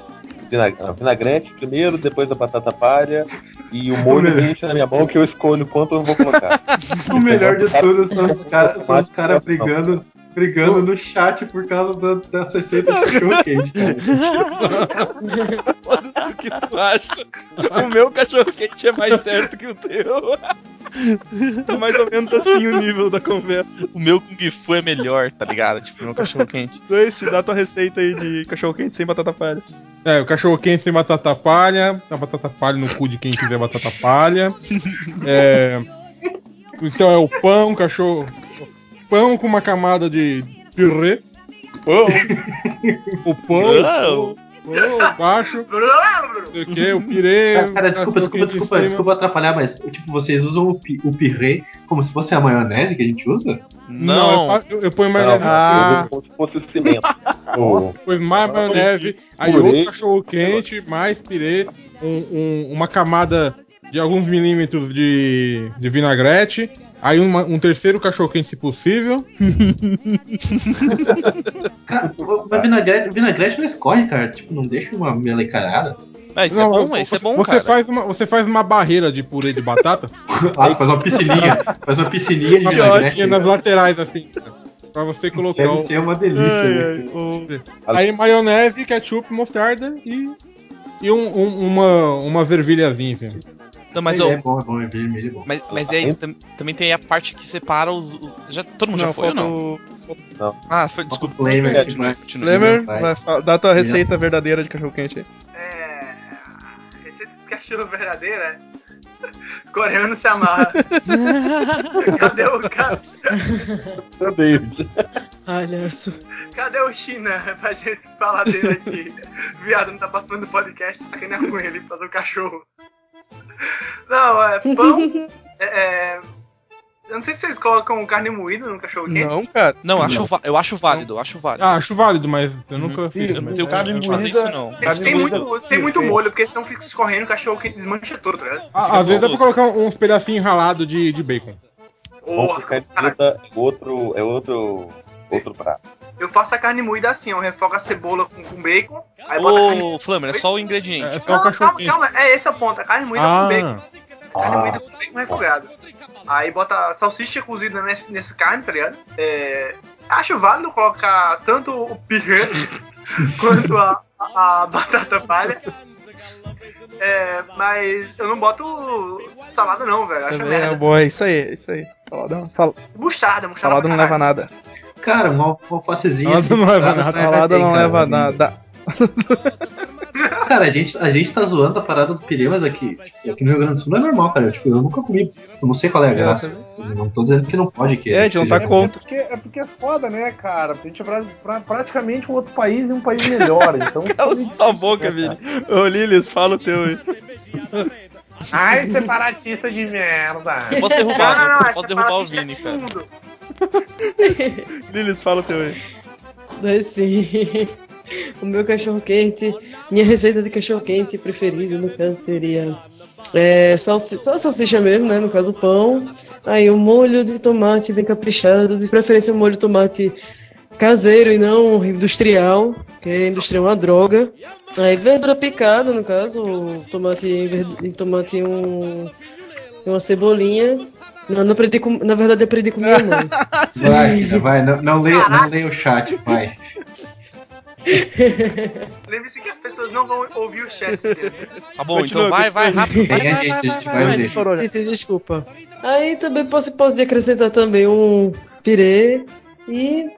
[0.49, 3.25] vinag- não, vinagrete primeiro, depois a batata palha
[3.71, 4.35] e o molho melhor.
[4.35, 6.59] enche na minha mão que eu escolho quanto eu vou colocar.
[7.11, 11.65] O melhor de tudo são os caras são os cara brigando, brigando no chat por
[11.67, 13.95] causa da, dessa receita de cachorro quente, cara.
[15.83, 17.25] Foda-se o que tu acha.
[17.57, 20.37] O meu cachorro quente é mais certo que o teu.
[21.65, 23.87] Tá mais ou menos assim o nível da conversa.
[23.93, 25.81] o meu Kung Fu é melhor, tá ligado?
[25.81, 26.81] Tipo, meu cachorro quente.
[26.87, 29.61] Dois, dá tua receita aí de cachorro quente sem batata palha.
[30.03, 33.57] É, o cachorro quente sem batata palha, a batata palha no cu de quem quiser
[33.57, 34.47] batata palha.
[35.25, 35.81] É,
[36.81, 38.25] então é o pão, cachorro.
[39.11, 40.43] Pão com uma camada de
[40.75, 41.19] purê.
[41.85, 42.07] Pão.
[43.25, 43.73] O pão.
[43.81, 44.35] Não.
[44.63, 45.61] Pão, baixo.
[45.61, 47.55] O que, o pirê.
[47.55, 48.87] Cara, cara, desculpa, desculpa, desculpa, cima.
[48.87, 52.95] desculpa atrapalhar, mas tipo, vocês usam o, pi, o pirê como se fosse a maionese
[52.95, 53.59] que a gente usa?
[53.89, 54.61] Não, eu, Não.
[54.69, 55.43] eu, eu ponho Não, maionese.
[55.43, 56.07] Ah.
[56.09, 57.01] como se fosse o cimento.
[58.05, 59.67] Foi mais maionese, aí Purê.
[59.67, 61.67] outro cachorro quente, mais pirê,
[62.01, 63.53] um- um- uma camada
[63.91, 66.69] de alguns milímetros de, de vinagrete,
[67.01, 69.25] aí uma- um terceiro cachorro quente se possível.
[71.85, 74.29] Cara, o vinagrete, vinagrete não escorre, cara.
[74.29, 75.97] Tipo, não deixa uma melecarada.
[76.35, 77.63] Ah, isso Não, é bom, você- isso é bom, você cara.
[77.63, 80.09] Faz uma, você faz uma barreira de purê de batata,
[80.57, 81.57] Ah, faz uma piscininha.
[81.85, 83.25] faz uma piscininha de uma vinagrete.
[83.27, 84.27] nas laterais assim,
[84.93, 85.83] pra você colocar Deve o...
[85.83, 86.45] ser uma delícia.
[86.45, 86.83] Ai, né?
[86.85, 87.47] ai, o-
[87.87, 90.29] Aí maionese, ketchup, mostarda e,
[91.01, 93.31] e um- um- uma, uma ervilhazinha assim.
[93.93, 95.43] Não, mas, é, ó, é bom, é bom, é vermelho, é bom.
[95.45, 98.15] mas, mas aí tam- também tem a parte que separa os.
[98.15, 99.51] os- já, todo mundo já Não, foi ou não?
[99.73, 99.79] o
[100.69, 101.35] Ah, foi, desculpa.
[101.35, 102.47] Flamer, Continue, que vai- continue.
[102.47, 102.83] Flamer.
[102.85, 103.41] Vai.
[103.43, 105.25] Dá tua receita verdadeira de cachorro quente aí.
[105.53, 106.13] É.
[107.03, 108.59] Receita de cachorro verdadeira.
[109.73, 110.71] Coreano se amarra.
[112.19, 112.99] Cadê o cara?
[114.35, 114.87] Deus.
[115.47, 116.11] Olha só.
[116.55, 119.13] Cadê o China pra gente falar dele aqui?
[119.63, 122.63] Viado, não tá participando do podcast, sacanear com ele, fazer o cachorro.
[124.09, 125.27] Não, é pão.
[125.59, 126.19] É, é,
[127.09, 129.25] Eu não sei se vocês colocam carne moída no cachorro quente.
[129.25, 129.75] Não, cara.
[129.83, 131.63] Não, acho va- eu acho válido, eu acho válido.
[131.63, 133.35] Ah, acho válido, mas eu nunca fiz.
[133.35, 134.73] eu não tenho costume de fazer moída- isso, não.
[134.73, 138.17] Carne Tem moída- muito, tem muito molho, porque senão fica escorrendo o cachorro quente desmancha
[138.17, 138.69] todo, tá ligado?
[138.73, 141.55] Ah, às vezes dá pra colocar uns pedacinhos ralados de, de bacon.
[142.25, 144.89] Porra, porque cara, é outro, é outro,
[145.29, 145.89] outro prato.
[146.23, 149.97] Eu faço a carne moída assim, eu refogo a cebola com, com bacon, aí Ô,
[149.99, 151.17] Flamer, é só o ingrediente.
[151.17, 153.75] É o Não, calma, calma, é esse é o ponto, a carne moída com bacon.
[154.33, 154.59] Ah, Carne Ah.
[154.59, 155.69] moída com bacon refogado.
[156.27, 158.97] Aí bota a salsicha cozida nesse, nesse carne, tá ligado?
[159.17, 159.75] É,
[160.07, 162.39] acho válido colocar tanto o pirê
[163.39, 165.61] quanto a, a, a batata palha.
[166.99, 170.25] É, mas eu não boto salada não, velho.
[170.27, 170.75] Acho é merda.
[170.75, 171.85] boa, é isso aí, é isso aí.
[172.07, 173.53] Salada, sal- Mostarda, mostarda.
[173.75, 174.47] salada não leva nada.
[175.01, 176.37] Cara, uma alfacezinha.
[176.41, 177.11] Salada não leva nada.
[177.11, 177.81] Salada não cara.
[177.81, 178.53] leva nada.
[180.47, 182.97] Cara, a gente, a gente tá zoando a parada do pirê, mas aqui,
[183.29, 184.47] aqui no Rio Grande do Sul não é normal, cara.
[184.47, 185.31] Eu, tipo, eu nunca comi.
[185.61, 186.51] Eu não sei qual é a graça.
[186.77, 187.95] Eu não tô dizendo que não pode.
[187.97, 188.99] Que É, a gente não tá contra.
[188.99, 190.73] É porque, é porque é foda, né, cara?
[190.73, 193.75] A gente é pra- pra- praticamente um outro país e um país melhor.
[193.75, 194.03] Então.
[194.15, 195.37] Cala tua boca, Vini.
[195.69, 196.99] Ô, Lilis, fala o teu aí.
[198.51, 200.63] Ai, separatista de merda.
[200.71, 202.77] Eu posso Não, derrubar, não, não, eu é posso derrubar o Vini, cara.
[204.93, 205.75] Lilis, fala o teu aí.
[208.41, 209.53] O meu cachorro quente,
[209.89, 212.77] minha receita de cachorro quente preferida, no caso, seria
[213.33, 215.19] é, salsi só salsicha mesmo, né?
[215.19, 216.05] No caso, pão.
[216.45, 220.11] Aí o molho de tomate bem caprichado, de preferência um molho de tomate
[220.77, 224.31] caseiro e não industrial, que industrial é uma droga.
[224.77, 226.43] Aí verdura picada, no caso,
[226.89, 229.09] tomate em em tomate e um,
[229.85, 230.79] uma cebolinha.
[231.29, 233.29] Não, não aprendi com, na verdade, aprendi com minha mãe.
[233.83, 234.63] Vai, vai.
[234.63, 236.55] Não, não, leia, não leia o chat, vai.
[239.07, 240.97] Lembre-se que as pessoas não vão ouvir o chat.
[241.77, 243.07] Tá bom, Continua, então vai, vai, rápido.
[243.07, 245.47] Vai, vai, vai, vai, desculpa.
[245.81, 249.25] Aí também posso, posso acrescentar também um pirê
[249.67, 250.09] e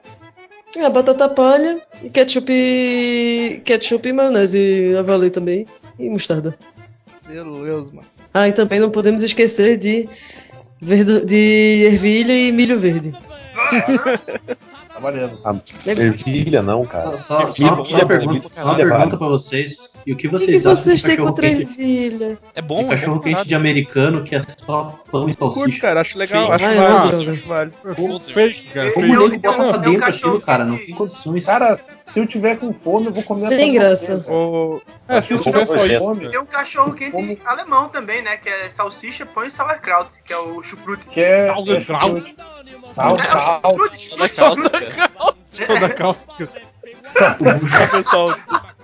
[0.82, 5.66] a batata palha e ketchup, e- ketchup e maionese a valer também
[5.98, 6.56] e mostarda.
[7.26, 8.06] Beleza, mano.
[8.32, 10.08] Ah, e também não podemos esquecer de
[10.84, 13.14] verdu de ervilha e milho verde.
[15.04, 15.38] Valendo.
[15.44, 15.54] Ah,
[15.86, 17.16] ervilha não, cara.
[17.16, 19.92] Só, só, Ervilha só, uma pergunta, só uma pergunta pra vocês.
[20.06, 22.38] E o que O que, vocês que acham vocês de têm contra ervilha?
[22.54, 23.48] É de bom, é cachorro bom, quente caralho.
[23.48, 25.80] de americano que é só pão e Curto, salsicha?
[25.80, 26.52] cara, acho legal, Sim.
[26.52, 27.76] acho Ai, válido, não, acho válido.
[28.32, 28.88] Fake, cara.
[28.90, 30.64] Um- tem um- bota pra dentro aquilo, cara?
[30.64, 31.44] Não tem condições.
[31.46, 34.24] Cara, se eu tiver com fome, eu vou comer Sem graça.
[34.28, 35.74] Ô, É, se eu tiver só.
[35.98, 38.36] Fome, Tem um cachorro quente alemão também, né?
[38.38, 41.08] Que é salsicha, pão e sauerkraut, que é o chucrute.
[41.08, 41.46] Que é.
[41.54, 42.36] Sauerkraut.
[42.38, 43.94] é Sauerkraut.
[45.66, 45.94] Toda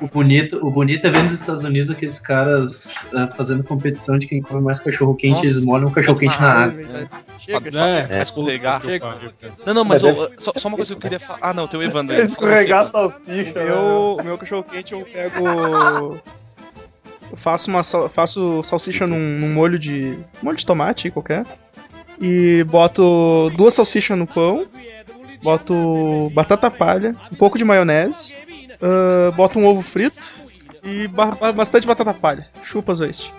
[0.01, 4.27] O bonito, o bonito é ver nos Estados Unidos aqueles caras ah, fazendo competição de
[4.27, 5.33] quem come mais cachorro quente.
[5.37, 5.47] Nossa.
[5.47, 7.09] Eles molham o cachorro quente na Ah, água.
[7.39, 7.79] chega.
[7.79, 8.81] É, Vai escorregar.
[8.83, 9.17] Chega.
[9.67, 11.39] Não, não, mas ô, só, só uma coisa que eu queria falar.
[11.43, 12.23] Ah, não, tem o Evandro aí.
[12.23, 13.11] Você, Escorregar Evandro.
[13.11, 13.65] salsicha.
[13.65, 16.19] Meu, o meu cachorro quente eu pego.
[17.31, 20.19] Eu faço uma faço salsicha num, num molho de.
[20.43, 21.45] molho de tomate qualquer.
[22.19, 24.65] E boto duas salsichas no pão.
[25.43, 28.35] Boto batata palha, um pouco de maionese.
[28.83, 30.29] ah, boto um ovo frito.
[30.83, 32.47] E ba- ba- bastante batata palha.
[32.65, 33.33] Chupa, Zoist.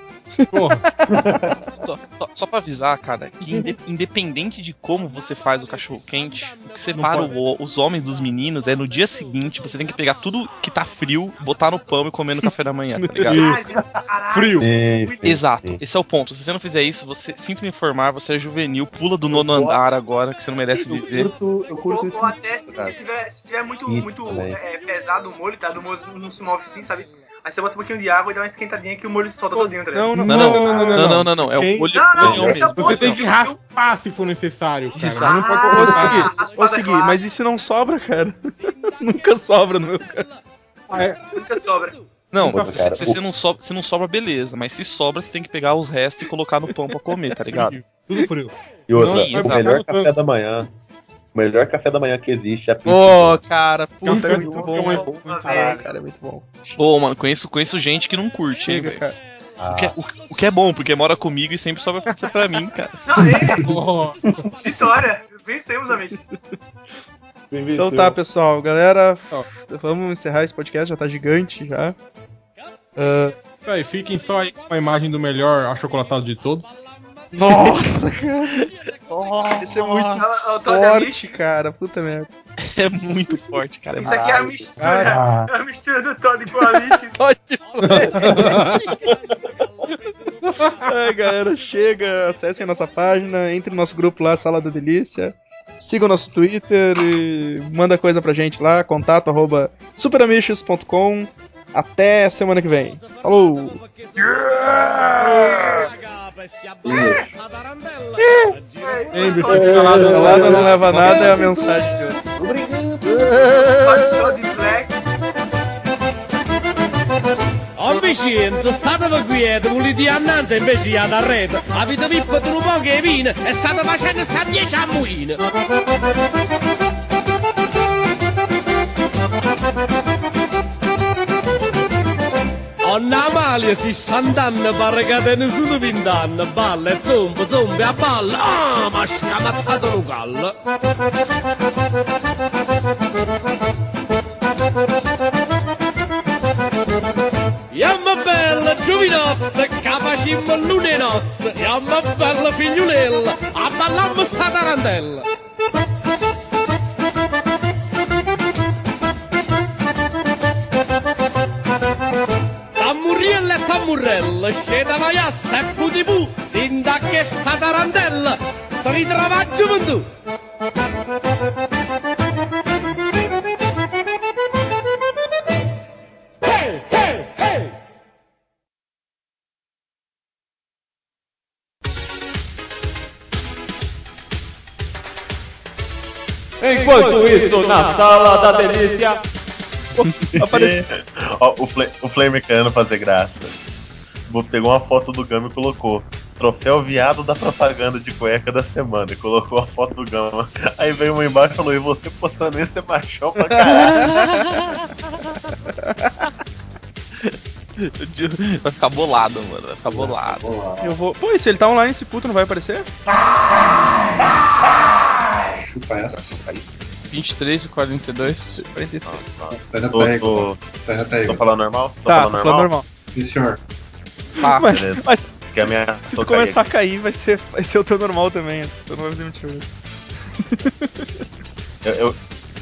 [0.49, 0.79] Porra.
[1.81, 5.99] Só, só, só pra avisar, cara, que inde- independente de como você faz o cachorro
[6.05, 9.87] quente, o que separa o- os homens dos meninos é no dia seguinte você tem
[9.87, 12.99] que pegar tudo que tá frio, botar no pão e comer no café da manhã,
[13.01, 13.35] tá ligado?
[14.35, 14.61] Frio.
[15.23, 15.77] Exato, sim.
[15.81, 16.35] esse é o ponto.
[16.35, 19.91] Se você não fizer isso, você sinto informar, você é juvenil, pula do nono andar
[19.93, 21.29] agora, que você não merece Eu viver.
[21.29, 25.29] curto, eu curto Ou, ou até se, se tiver, se tiver muito, muito é, pesado
[25.31, 25.69] o molho, tá?
[25.69, 27.07] Do molho não se move assim, sabe?
[27.43, 29.55] Aí você bota um pouquinho de água e dá uma esquentadinha que o molho solta
[29.55, 30.15] todinho, tá ligado?
[30.15, 30.53] Não, não, Não, não.
[30.53, 32.67] não, não, não, não, não, é o olho, Não, não, é mesmo.
[32.75, 32.83] ponto.
[32.83, 35.05] Você tem que raspar se for necessário, cara.
[35.07, 35.33] Exato.
[35.33, 35.93] Não pode Ah, Vou colocar.
[36.09, 37.05] seguir, raspada vou seguir, clara.
[37.05, 38.33] mas e se não sobra, cara?
[39.01, 40.27] Nunca sobra no meu cara.
[40.89, 41.17] Ah, é.
[41.33, 41.93] Nunca sobra.
[42.31, 44.55] Não, se, cara, se o- você não sobra, se não sobra, beleza.
[44.55, 47.33] Mas se sobra, você tem que pegar os restos e colocar no pão pra comer,
[47.35, 47.83] tá ligado?
[48.07, 48.51] Tudo frio.
[48.87, 49.55] E outra, Sim, o exato.
[49.57, 50.67] melhor café da manhã.
[51.33, 52.89] O melhor café da manhã que existe é a pizza.
[52.89, 54.63] Ô, cara, puta, é Café muito do bom.
[54.63, 56.43] cão é Muito bom, bom, cara, é muito bom.
[56.77, 59.15] Ô, mano, conheço, conheço gente que não curte, hein, Chega, cara.
[59.57, 62.01] Ah, O que, é, o, o que é bom, porque mora comigo e sempre sobra
[62.01, 62.89] pizza pra mim, cara.
[63.07, 63.33] Não, ei,
[63.67, 64.11] Oh,
[64.63, 65.23] vitória.
[65.45, 66.19] Vencemos, amigos.
[67.51, 69.15] Então tá, pessoal, galera,
[69.81, 71.93] vamos encerrar esse podcast, já tá gigante já.
[73.59, 76.63] Isso aí, fiquem só aí com a imagem do melhor achocolatado de todos.
[77.33, 78.43] Nossa, cara.
[79.61, 80.23] Esse é muito
[80.69, 81.71] é forte, cara.
[81.71, 82.27] Puta merda.
[82.77, 83.99] É muito forte, cara.
[83.99, 84.87] É Isso aqui é a mistura.
[84.87, 85.45] Ah.
[85.49, 86.71] É a mistura do Todd com a.
[87.17, 87.59] Pode
[90.79, 95.33] Ai, galera, chega, acessem a nossa página, entre no nosso grupo lá, Sala da Delícia.
[95.79, 101.27] Siga o nosso Twitter e manda coisa pra gente lá, contato arroba superamichos.com.
[101.73, 102.99] Até semana que vem.
[103.21, 103.71] Falou!
[103.97, 105.80] Ei,
[109.31, 112.21] bicho, É, calado, calada não leva nada é a mensagem de hoje.
[117.77, 121.59] Ambicien, sono stata per quieto, volete annante invece ad arredo.
[121.69, 125.35] Avete pippato un po' che vino e state facendo sta 10 a muino.
[132.91, 138.37] Onna Amalia si sant'anni pare che te nessuno vent'anni Balla e zomba, zomba a balla
[138.37, 140.55] Ah, ma scamazzato un gallo
[147.71, 155.21] Yamma bella giovinotta, capacimmo lune notte Yamma bella figliulella, a ballammo sta tarantella
[163.81, 170.05] Tammurrella, sceda maiassa e putipu, dinda che sta tarantella, si ritrova gioventù.
[176.41, 177.69] Hey, hey, hey!
[186.61, 189.19] Enquanto isso, na sala da delícia.
[190.39, 190.85] Apareceu.
[191.39, 191.55] O,
[192.01, 193.31] o Flame querendo fazer graça.
[194.31, 196.01] Vou- Pegou uma foto do Gama e colocou.
[196.37, 199.11] Troféu viado da propaganda de cueca da semana.
[199.11, 200.49] E colocou a foto do Gama.
[200.77, 204.81] Aí veio uma embaixo e falou: E você postando isso é machão pra caralho.
[208.61, 209.67] Vai ficar bolado, mano.
[209.67, 210.47] Vai ficar bolado.
[210.83, 211.13] Eu vou.
[211.15, 212.83] Pô, e se ele tá online, esse puto não vai aparecer?
[215.71, 216.21] Chupa essa.
[217.11, 218.63] 23 e 42.
[218.73, 219.03] 43.
[219.71, 221.25] Pera, Tô, tô, aí.
[221.27, 221.93] tô falando normal?
[222.03, 222.85] Tô Tá, tô falando normal.
[223.13, 223.59] Sim, senhor.
[224.39, 227.79] Tá, mas, mas Que a minha se tu começar a cair, vai ser, vai ser
[227.79, 228.63] o teu normal também.
[228.85, 229.59] Tu não vai fazer mentiroso.
[231.83, 232.15] Eu, eu,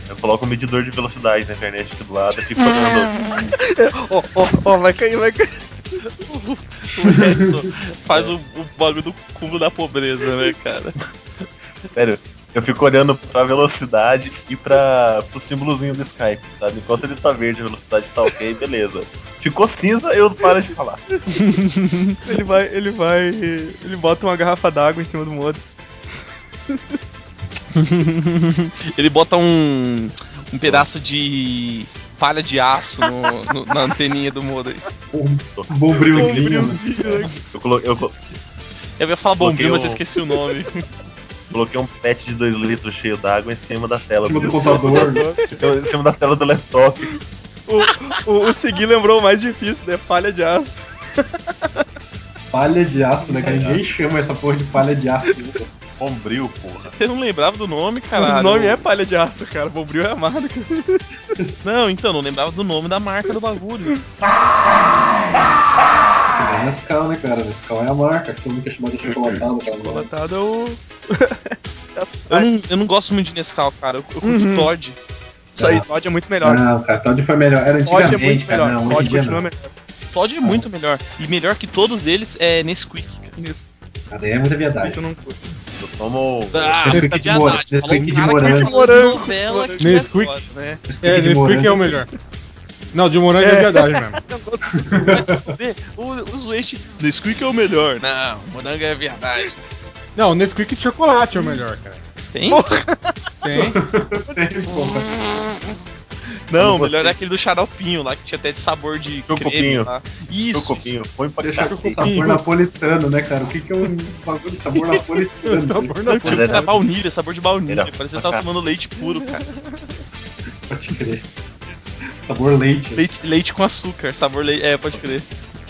[0.09, 3.09] eu coloco um medidor de velocidade na internet do lado e fico olhando.
[4.09, 5.49] Ó, ó, ó, vai cair, vai cair.
[6.99, 7.63] O Edson
[8.05, 10.93] faz o, o bagulho do cúmulo da pobreza, né, cara?
[11.93, 12.19] Sério,
[12.53, 16.77] eu fico olhando pra velocidade e pra, pro símbolozinho do Skype, sabe?
[16.79, 19.01] Enquanto ele tá verde, a velocidade tá ok, beleza.
[19.41, 20.99] Ficou cinza, eu paro de falar.
[22.27, 23.27] Ele vai, ele vai.
[23.29, 25.57] Ele bota uma garrafa d'água em cima do modo.
[28.97, 30.09] Ele bota um,
[30.53, 31.85] um pedaço de
[32.17, 34.75] palha de aço no- no- na anteninha do modem.
[35.69, 36.77] Bombrilzinho.
[37.53, 38.11] Eu, colo eu,
[38.99, 40.65] Eu ia falar bombril, mas eu esqueci o nome.
[41.51, 44.25] coloquei um pet de 2 litros cheio d'água em cima da tela.
[44.25, 45.13] Em cima do computador.
[45.77, 47.19] Em cima da tela do laptop.
[47.67, 49.99] O, o, o seguir lembrou o mais difícil, né?
[50.07, 50.79] Palha de aço.
[52.51, 53.41] Palha de aço, né?
[53.41, 55.33] Que ninguém chama essa porra de palha de aço.
[55.99, 56.89] Bombril, porra.
[56.99, 58.41] Eu não lembrava do nome, o caralho.
[58.41, 59.67] nome é palha de aço, cara.
[59.67, 60.39] Bombril é a marca.
[61.63, 64.01] Não, então, não lembrava do nome da marca do bagulho.
[64.21, 64.25] É
[66.65, 67.43] Nescau, né, cara?
[67.43, 68.33] Nescau é a marca.
[68.33, 69.57] Todo mundo quer chamar de chocolatada.
[69.57, 69.77] cara.
[69.77, 70.65] Chocolatado é o.
[72.29, 73.97] Eu não, eu não gosto muito de Nescau, cara.
[73.97, 74.55] Eu, eu curto Uhum.
[74.55, 74.93] Todd.
[75.53, 76.57] Isso aí, Todd é muito melhor.
[76.57, 77.61] Não, cara, Todd foi melhor.
[77.65, 78.65] Era Todd é antigamente, muito cara.
[78.65, 78.81] melhor.
[78.81, 79.41] Não, Todd continua não.
[79.41, 79.59] melhor.
[80.13, 80.99] Todd é muito melhor.
[81.19, 83.53] E melhor que todos eles é Nesquik, cara.
[84.09, 84.93] Cara, daí é muita viadagem.
[84.95, 85.39] Eu não curto.
[85.81, 86.49] Eu tomo.
[86.53, 88.63] Ah, Nesquik muita de Nesquik de morango.
[88.63, 89.19] falou de Morango.
[89.19, 90.21] novela que Nesquik.
[90.21, 90.77] agora, né?
[91.03, 92.07] É, Nesquik é o melhor.
[92.93, 93.59] Não, de morango é, É.
[93.59, 95.05] viadagem mesmo.
[95.05, 95.75] Vai se fuder.
[95.95, 97.99] O, o Zwest, Nesquik é o melhor.
[97.99, 99.51] Não, morango é viadagem.
[100.19, 101.95] Não, Nesquik de chocolate é o melhor, cara.
[102.33, 102.51] Tem?
[103.41, 103.71] Tem.
[104.35, 105.01] Tem, porra.
[106.51, 109.39] Não, o melhor é aquele do xaropinho lá, que tinha até de sabor de creme
[109.39, 109.85] Chocopinho.
[109.85, 110.01] lá.
[110.29, 111.03] Meu Isso, copinho.
[111.15, 113.43] Põe pra Deixa com sabor napolitano, né, cara?
[113.43, 115.67] O que, que é um bagulho de sabor napolitano?
[115.67, 117.81] Sabor Não, da era- baunilha, sabor de baunilha.
[117.81, 119.45] Era Parece que você tava tomando leite puro, cara.
[120.67, 121.21] Pode crer.
[122.27, 122.93] Sabor leite.
[122.93, 124.65] Leite, leite com açúcar, sabor leite.
[124.65, 125.21] É, pode crer.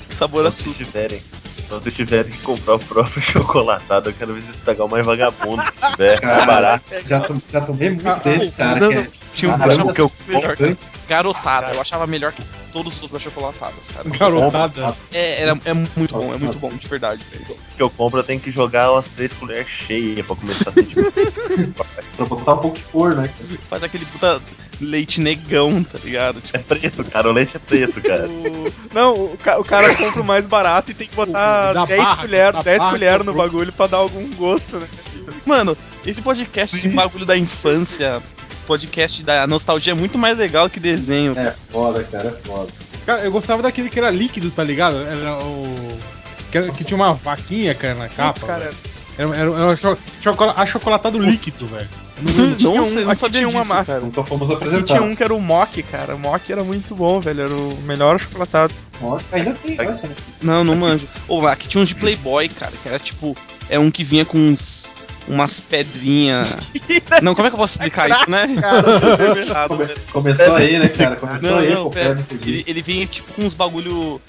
[0.09, 0.83] Sabor vocês açúcar.
[0.85, 1.21] tiverem,
[1.69, 5.61] quando tiverem que comprar o próprio chocolatado, eu quero ver vocês pegar o mais vagabundo
[5.63, 6.83] que tiver, mais barato.
[7.05, 8.79] Já, to- já tomei muito Ah, deles, cara.
[8.79, 9.59] não, é- Tinha um
[9.93, 10.69] que eu que eu melhor, cara.
[10.71, 10.77] compro-
[11.07, 12.43] Garotada, eu achava melhor que
[12.73, 14.07] todos os outros achocolatados, cara.
[14.09, 14.95] Garotada.
[15.11, 17.45] É, era, é muito bom, é muito bom, de verdade, velho.
[17.51, 20.73] O que eu compro, eu tenho que jogar umas três colheres cheias pra começar a
[20.73, 20.95] sentir.
[22.17, 23.27] Pra botar um pouco de cor, né?
[23.29, 23.59] cara?
[23.69, 24.41] Faz aquele puta
[24.81, 26.41] leite negão, tá ligado?
[26.41, 27.29] Tipo, É preto, cara.
[27.29, 28.23] O leite é preto, cara.
[28.29, 31.73] O- Não, o, ca- o cara compra o mais barato e tem que botar O
[31.73, 34.87] da 10 barra, colheres da 10 barra, colheres no bagulho pra dar algum gosto, né?
[35.45, 38.21] Mano, esse podcast de bagulho da infância,
[38.65, 41.35] podcast da nostalgia é muito mais legal que desenho.
[41.37, 42.71] É foda, cara, é foda.
[43.05, 44.97] Cara, eu gostava daquele que era líquido, tá ligado?
[44.97, 45.97] Era o.
[46.51, 48.33] Que, era- que tinha uma vaquinha, cara, na capa.
[48.33, 48.71] Putz, cara.
[49.17, 51.89] Era, era, era cho- chocola- achocolatado líquido, velho.
[52.57, 53.93] Tinha Nossa, um- eu não sabia tinha uma disso, marca.
[53.93, 53.99] cara.
[54.05, 55.11] Nunca fomos Aqui tinha apresentados.
[55.11, 56.15] um que era o Mock, cara.
[56.15, 57.41] O Mock era muito bom, velho.
[57.41, 58.73] Era o melhor chocolatado.
[59.01, 60.15] Nossa, ainda tem essa, né?
[60.41, 61.07] Não, não manjo.
[61.27, 63.35] Ô, aqui tinha uns de Playboy, cara, que era tipo.
[63.69, 64.93] É um que vinha com uns.
[65.27, 66.71] Umas pedrinhas.
[67.21, 68.47] Não, como é que eu posso explicar isso, né?
[68.99, 69.87] Super errado, Come-.
[70.11, 71.15] Começou aí, né, cara?
[71.17, 72.19] Começou Não, aí, não, pera.
[72.43, 74.19] Ele, ele vinha tipo com uns bagulho.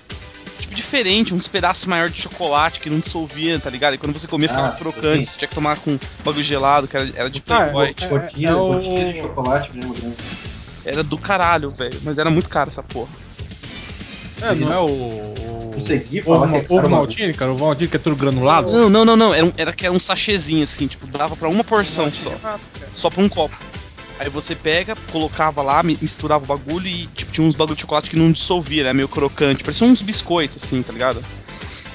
[0.70, 3.94] Tipo, diferente, uns pedaços maiores de chocolate que não dissolvia, tá ligado?
[3.94, 6.97] E quando você comia ficava Ah, crocante, você tinha que tomar com bagulho gelado, que
[6.97, 7.94] era, era de Ah, Playboy.
[8.01, 10.14] é- Gotinha, é o- de chocolate mesmo, né?
[10.84, 12.01] Era do caralho, velho.
[12.05, 13.10] Mas era muito caro essa porra.
[14.40, 14.86] É, não é o.
[14.86, 15.72] o
[16.24, 17.51] ovo, falar que é ovo maltine, cara?
[17.51, 18.70] O ovo maltine que é tudo granulado?
[18.70, 19.34] Não, não, não, não.
[19.34, 22.32] Era, um, era que era um sachêzinho assim, tipo, dava pra uma porção só.
[22.92, 23.56] Só pra um copo.
[24.20, 27.80] Aí você pega, colocava lá, mi- misturava o bagulho e tipo, tinha uns bagulho de
[27.82, 29.64] chocolate que não dissolvia, era meio crocante.
[29.64, 31.24] Parecia uns biscoitos, assim, tá ligado?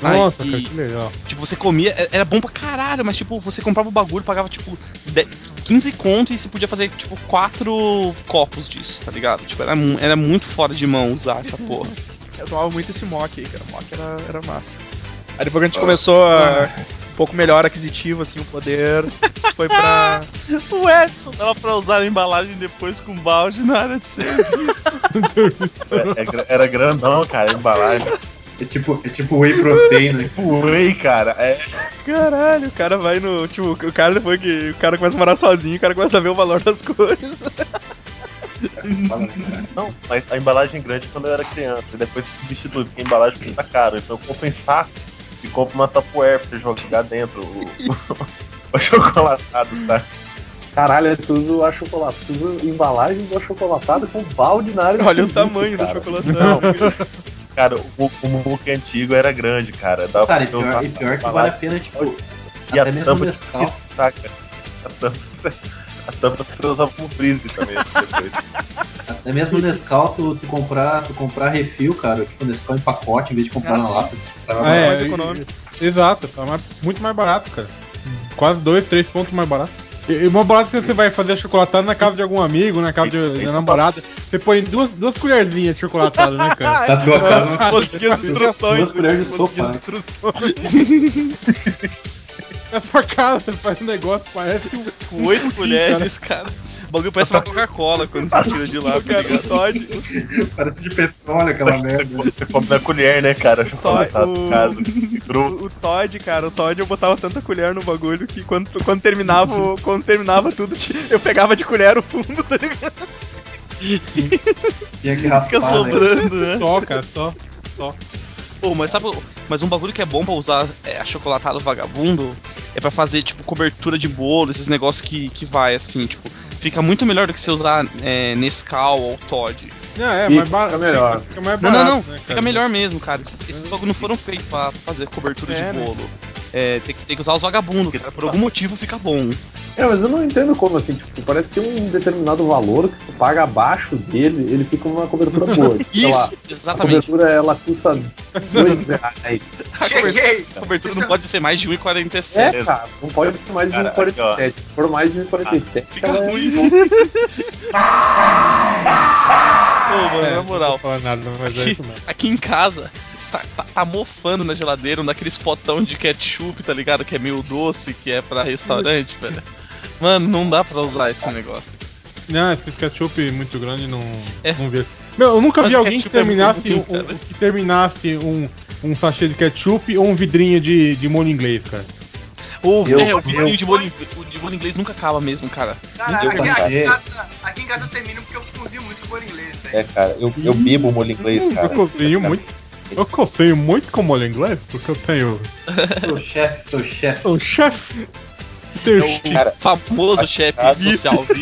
[0.01, 1.11] Nossa, Aí, cara, que legal.
[1.27, 4.77] Tipo, você comia, era bom pra caralho, mas tipo, você comprava o bagulho, pagava tipo
[5.05, 5.27] de-
[5.65, 9.45] 15 conto e você podia fazer tipo quatro copos disso, tá ligado?
[9.45, 11.89] Tipo, era, era muito fora de mão usar essa porra.
[12.37, 13.63] Eu tomava muito esse Mock aí, cara.
[13.69, 14.83] O Mock era, era massa.
[15.37, 16.69] Aí depois que a gente começou a.
[17.15, 19.05] Um pouco melhor aquisitivo, assim, o poder.
[19.55, 20.21] Foi pra.
[20.69, 24.83] o Edson dava pra usar a embalagem depois com balde na área de serviço.
[26.17, 28.05] É- é era grandão, cara, a embalagem.
[28.59, 30.29] É tipo, é tipo whey protein, né?
[30.37, 31.31] Whey, cara.
[31.39, 31.57] É,
[32.05, 33.47] Caralho, o cara vai no.
[33.47, 36.21] Tipo, o cara depois que o cara começa a morar sozinho, o cara começa a
[36.21, 37.37] ver o valor das coisas.
[39.73, 41.83] Não, mas a embalagem grande quando eu era criança.
[41.93, 43.97] E depois se substitui, porque a embalagem custa caro.
[43.97, 44.19] Então
[44.65, 44.89] saco
[45.45, 47.61] e compro uma Tupperware pra você jogar dentro o,
[48.73, 50.01] o chocolatado, tá?
[50.73, 55.33] Caralho, é tudo achocolatado, tudo embalagem do achocolatado com balde na área Olha o serviço,
[55.55, 55.93] tamanho do cara.
[56.03, 57.07] chocolatado.
[57.55, 60.09] Cara, o, o Muque antigo era grande, cara.
[60.09, 62.13] Dava Cara, e pior, e pior a que vale a pena, tipo,
[62.73, 63.73] E a até mesmo o Nescau.
[63.95, 64.29] saca?
[64.83, 65.53] A tampa,
[66.07, 68.31] a tampa você usava como freezer também depois.
[69.07, 73.33] Até mesmo o Nescau, tu, tu comprar, tu comprar refil, cara, tipo Nescau em pacote
[73.33, 74.15] em vez de comprar Ah, na lata.
[74.41, 74.59] Sabe?
[74.63, 75.51] Ah, é, mais econômico.
[75.81, 77.67] Exato, tá mais- muito mais barato, cara.
[78.35, 79.71] Quase dois, três pontos mais barato.
[80.07, 82.93] E, e uma barato que você vai fazer chocolatado na casa de algum amigo, na
[82.93, 84.03] casa de, da namorada.
[84.29, 86.95] Você põe duas, duas colherzinhas de chocolatado, né, cara?
[86.95, 88.77] Na tua casa, Consegui as instruções.
[88.77, 90.53] Duas colheres de consegui sopa, as instruções.
[92.71, 94.83] Na sua casa, você faz um negócio, parece um.
[95.09, 96.47] Com oito colheres, cara.
[96.87, 99.47] O bagulho parece uma Coca-Cola quando você tira de lá, tá Cara, o ligado?
[99.47, 99.87] Todd,
[100.55, 102.17] Parece de petróleo aquela merda.
[102.17, 103.67] Você come na colher, né, cara?
[103.83, 104.75] O- em casa.
[105.25, 105.41] Cru.
[105.61, 109.01] o, o Todd, cara, o Todd eu botava tanta colher no bagulho que quando, quando
[109.01, 110.75] terminava, o- quando terminava tudo,
[111.09, 113.07] eu pegava de colher o fundo, tá ligado?
[115.01, 115.65] Tinha que raspar, Fica né?
[115.67, 116.57] sobrando, né?
[116.57, 117.33] Só, cara, só.
[118.65, 119.05] Pô, mas sabe,
[119.47, 122.35] mas um bagulho que é bom pra usar é, achocolatado vagabundo
[122.73, 126.27] é pra fazer, tipo, cobertura de bolo, esses negócios que, que vai, assim, tipo,
[126.59, 129.71] fica muito melhor do que você usar é, Nescau ou Todd.
[129.95, 130.73] Não, é, mais barato.
[130.73, 131.21] fica melhor.
[131.21, 133.21] Fica mais Não, barato, não, não, né, fica melhor mesmo, cara.
[133.21, 135.85] Esses, esses bagulho não foram feitos pra fazer cobertura É, de né?
[136.57, 138.13] É, tem, que, tem que usar os vagabundos, cara.
[138.13, 139.29] Por algum motivo fica bom.
[139.75, 142.97] É, mas eu não entendo como assim, tipo, parece que tem um determinado valor que
[142.97, 145.77] se tu paga abaixo dele, ele fica uma cobertura boa.
[145.91, 147.07] Sei lá, Isso, a exatamente.
[147.07, 147.91] cobertura ela custa
[148.53, 149.63] dois reais.
[149.73, 150.45] A cobertura, Cheguei!
[150.55, 152.53] a cobertura não pode ser mais de 1,47.
[152.55, 154.53] É, cara, não pode ser mais de Cara, 1,47.
[154.55, 156.51] Se for mais de 1,47, Fica ela é- ruim.
[159.89, 160.79] Pô, mano, É, na moral.
[160.83, 162.01] Não nada, mas é Aqui, isso mesmo.
[162.07, 162.91] aqui em casa,
[163.37, 167.03] tá, tá- tá mofando na geladeira um daqueles potão de ketchup, tá ligado?
[167.05, 169.41] Que é meio doce, que é pra restaurante, velho.
[169.99, 171.77] Mano, não dá pra usar esse negócio.
[172.27, 174.01] Não, esse ketchup muito grande não,
[174.43, 174.53] É.
[174.53, 174.83] não vê.
[175.17, 177.15] Meu, eu nunca Mas vi alguém que é terminasse, ruim, um, cara.
[177.15, 178.49] que terminasse um,
[178.83, 181.85] um sachê de ketchup ou um vidrinho de, de molho inglês, cara.
[182.63, 183.91] Eu- é, o vidrinho de molho,
[184.31, 185.77] de molho inglês nunca acaba mesmo, cara.
[185.97, 187.03] Cara, Eu aqui, aqui, em casa,
[187.43, 189.77] aqui em casa eu termino porque eu cozinho muito bolo inglês, velho.
[189.77, 191.67] É, cara, eu, eu bebo molho inglês, Hum, cara.
[191.67, 192.43] eu cozinho muito.
[192.91, 195.39] Eu cozinho muito com molho inglês, porque eu tenho
[196.03, 197.27] Seu chefe, seu chefe.
[197.27, 198.07] o chefe.
[198.83, 199.29] Tenho É chefe.
[199.29, 201.25] o Cara, famoso chefe social.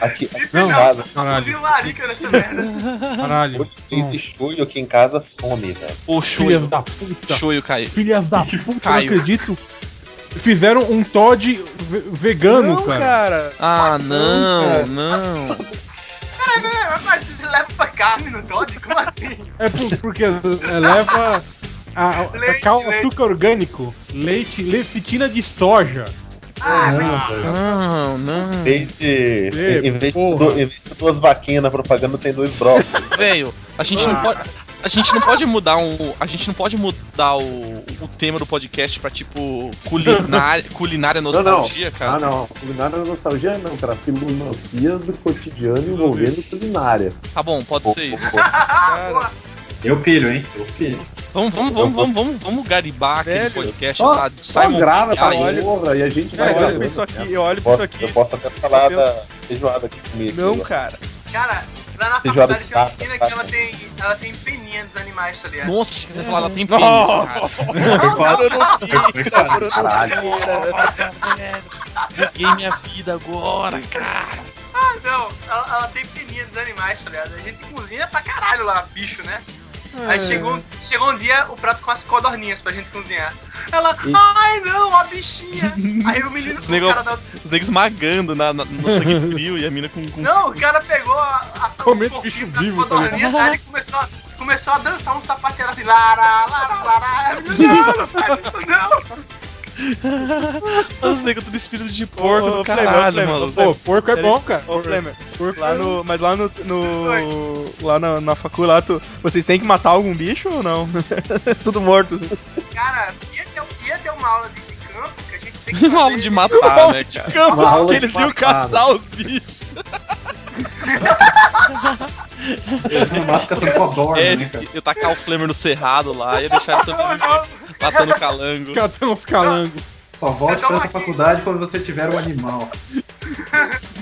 [0.00, 1.60] Aqui, aqui Não, em casa, caralho.
[1.60, 2.62] Larica nessa merda.
[3.16, 3.58] Caralho.
[3.58, 5.96] molho inglês e shoyu aqui em casa some, velho.
[6.06, 6.66] Filhas shoyu.
[6.68, 7.34] da puta.
[7.34, 7.88] Shoyu caiu.
[7.88, 9.10] Filhas da puta, Caio.
[9.10, 9.58] não acredito.
[10.40, 12.98] Fizeram um Todd ve- vegano, Não, cara.
[13.00, 13.52] cara.
[13.58, 14.86] Ah, não, cara.
[14.86, 15.56] não.
[16.54, 18.78] Peraí, peraí, mas você leva pra carne no Dodge?
[18.80, 19.36] Como assim?
[19.58, 20.30] É por- porque é,
[20.78, 21.42] leva
[21.94, 22.94] a, a, Leite, cacau, leite.
[23.06, 26.04] açúcar orgânico, leite, lecitina de soja.
[26.60, 26.90] Ah,
[27.44, 28.52] Não, não.
[28.54, 32.32] Em vez de, Ê, em vez de, em vez de duas vaquinhas na propaganda, tem
[32.32, 32.88] dois brócolis.
[33.16, 34.40] Velho, a gente não pode.
[34.82, 36.14] A gente não pode mudar um.
[36.20, 41.90] A gente não pode mudar o, o tema do podcast pra tipo culinária, culinária nostalgia,
[41.90, 42.12] cara.
[42.12, 42.46] Ah, não.
[42.46, 43.96] Culinária é nostalgia não, cara.
[43.96, 47.12] Filosofia do cotidiano envolvendo culinária.
[47.34, 48.30] Tá bom, pode ser isso.
[48.32, 49.30] Cara,
[49.82, 50.44] Eu pilho, hein?
[50.54, 51.00] Eu pilho.
[51.34, 54.78] Vamos, vamos, vamos, vamos, vamos, vamos garibar aquele Velho, podcast Só, lá de só Simon
[54.78, 57.72] grava essa porra e a gente vai eu olho pra isso aqui, eu olho pra
[57.74, 58.02] isso aqui.
[58.02, 60.40] eu posso até falar da feijoada aqui comigo.
[60.40, 60.98] Não, cara.
[61.30, 61.64] Cara,
[61.98, 65.48] lá na faculdade tem uma menina que ela tem, ela tem peninha dos animais, tá
[65.48, 65.68] ligado?
[65.68, 67.08] Nossa, você falar, ela tem pênis,
[69.30, 69.70] cara.
[69.70, 70.16] Caralho.
[70.70, 71.62] Nossa, velho.
[72.16, 74.38] Buguei minha vida agora, cara.
[74.74, 77.34] Ah, não, ela, ela tem peninha dos animais, tá ligado?
[77.34, 79.42] A gente cozinha pra caralho lá, bicho, né?
[80.02, 80.06] É.
[80.12, 83.34] Aí chegou, chegou um dia o prato com as codorninhas pra gente cozinhar.
[83.72, 85.72] Ela, ai não, a bichinha.
[86.06, 89.66] Aí o menino, Os cara da, Os negros esmagando na, na- no sangue frio e
[89.66, 90.08] a mina com.
[90.10, 90.20] com...
[90.20, 93.98] Não, o cara pegou a, a Comendo o bicho da vivo, codorninha, aí ele começou
[93.98, 97.40] a, começou a dançar um sapateiro assim, lara, lara, lara.
[97.58, 99.37] Não, não não.
[101.02, 103.52] Os negros tudo espírito de porco Ô, do caralho, Flemer, mano.
[103.52, 104.62] Pô, porco é bom, cara.
[104.66, 108.82] Ô, Flemer, Porco lá é- no, mas lá no, no lá na, na facu lá,
[108.82, 110.88] tu, vocês têm que matar algum bicho ou não?
[111.62, 112.18] Tudo morto.
[112.74, 115.86] Cara, ia ter, ia ter uma aula de, de campo que a gente tem que
[115.86, 117.30] Uma aula fazer- de matar, né, cara?
[117.30, 119.58] Campo, Uma aula de eles iam matar, caçar os bichos.
[124.16, 124.64] É, né, cara?
[124.74, 127.42] eu tacar o Flamer no cerrado lá, ia deixar ele sobreviver,
[127.80, 128.74] matando calango.
[128.74, 129.82] Catando uns calangos.
[130.18, 132.70] Só volte pra essa aqui- faculdade quando você tiver um animal.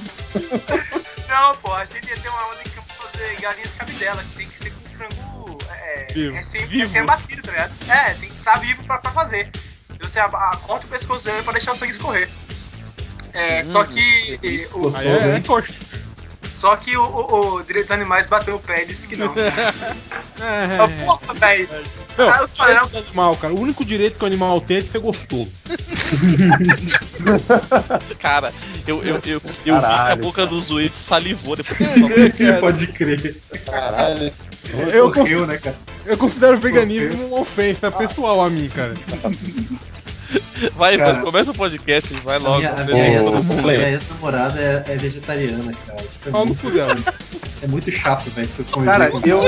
[1.28, 4.22] Não, pô, a gente ia ter uma aula de campo pra fazer galinha de cabidela,
[4.22, 6.34] que tem que ser com frango é, Vivo.
[6.34, 6.82] recém, Vivo.
[6.82, 7.72] recém abatido, tá ligado?
[7.88, 9.50] É, tem que estar vivo pra, pra fazer.
[10.00, 10.20] Você
[10.66, 12.28] corta o pescoço dele pra deixar o sangue escorrer.
[13.32, 14.38] É, só que.
[14.42, 15.40] isso, o, gostoso, Aí é, é.
[16.56, 19.32] Só que o, o, o Direitos dos Animais bateu o pé e disse que não.
[20.38, 21.68] É, Ah, Porra, velho.
[22.18, 22.86] Não, Ah, eu falei, não.
[22.86, 23.54] direito do animal, cara.
[23.54, 25.48] O único direito que o animal tem é de ser gostoso.
[28.18, 28.52] Cara,
[28.86, 31.92] eu, eu, eu, eu vi que a Caralho, boca do Zoeide salivou depois que ele
[31.94, 32.36] falou isso.
[32.38, 33.36] Você pode crer.
[33.64, 34.32] Caralho.
[34.92, 35.76] Eu, Correu, né, cara?
[36.06, 38.94] eu considero o veganismo uma ofensa pessoal a mim, cara.
[40.74, 42.60] Vai, Cara, mano, começa o podcast, vai logo.
[42.70, 43.20] a minha,
[43.78, 46.02] minha ex-namorada é, é vegetariana, cara.
[46.02, 46.66] Tipo, é, muito,
[47.62, 48.48] é muito chato, velho.
[48.84, 49.40] Cara, eu.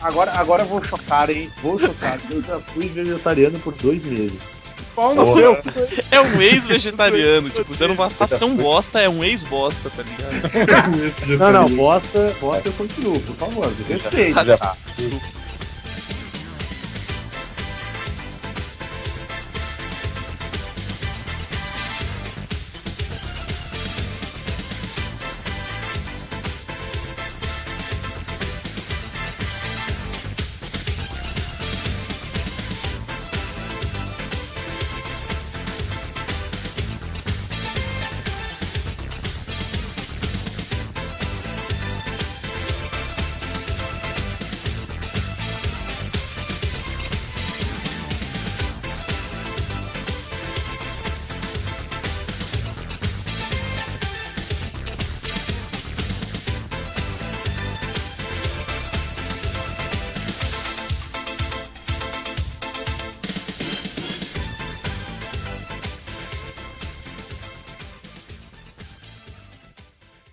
[0.00, 1.50] Agora, agora eu vou chocar, hein?
[1.62, 2.18] Vou chocar.
[2.30, 4.38] Eu já fui vegetariano por dois meses.
[6.10, 11.38] É um ex-vegetariano, tipo, já não bastasse ser um bosta, é um ex-bosta, tá ligado?
[11.38, 14.32] Não, não, bosta, bosta eu continuo, por favor, me respeite.
[14.34, 15.26] Já- Desculpa.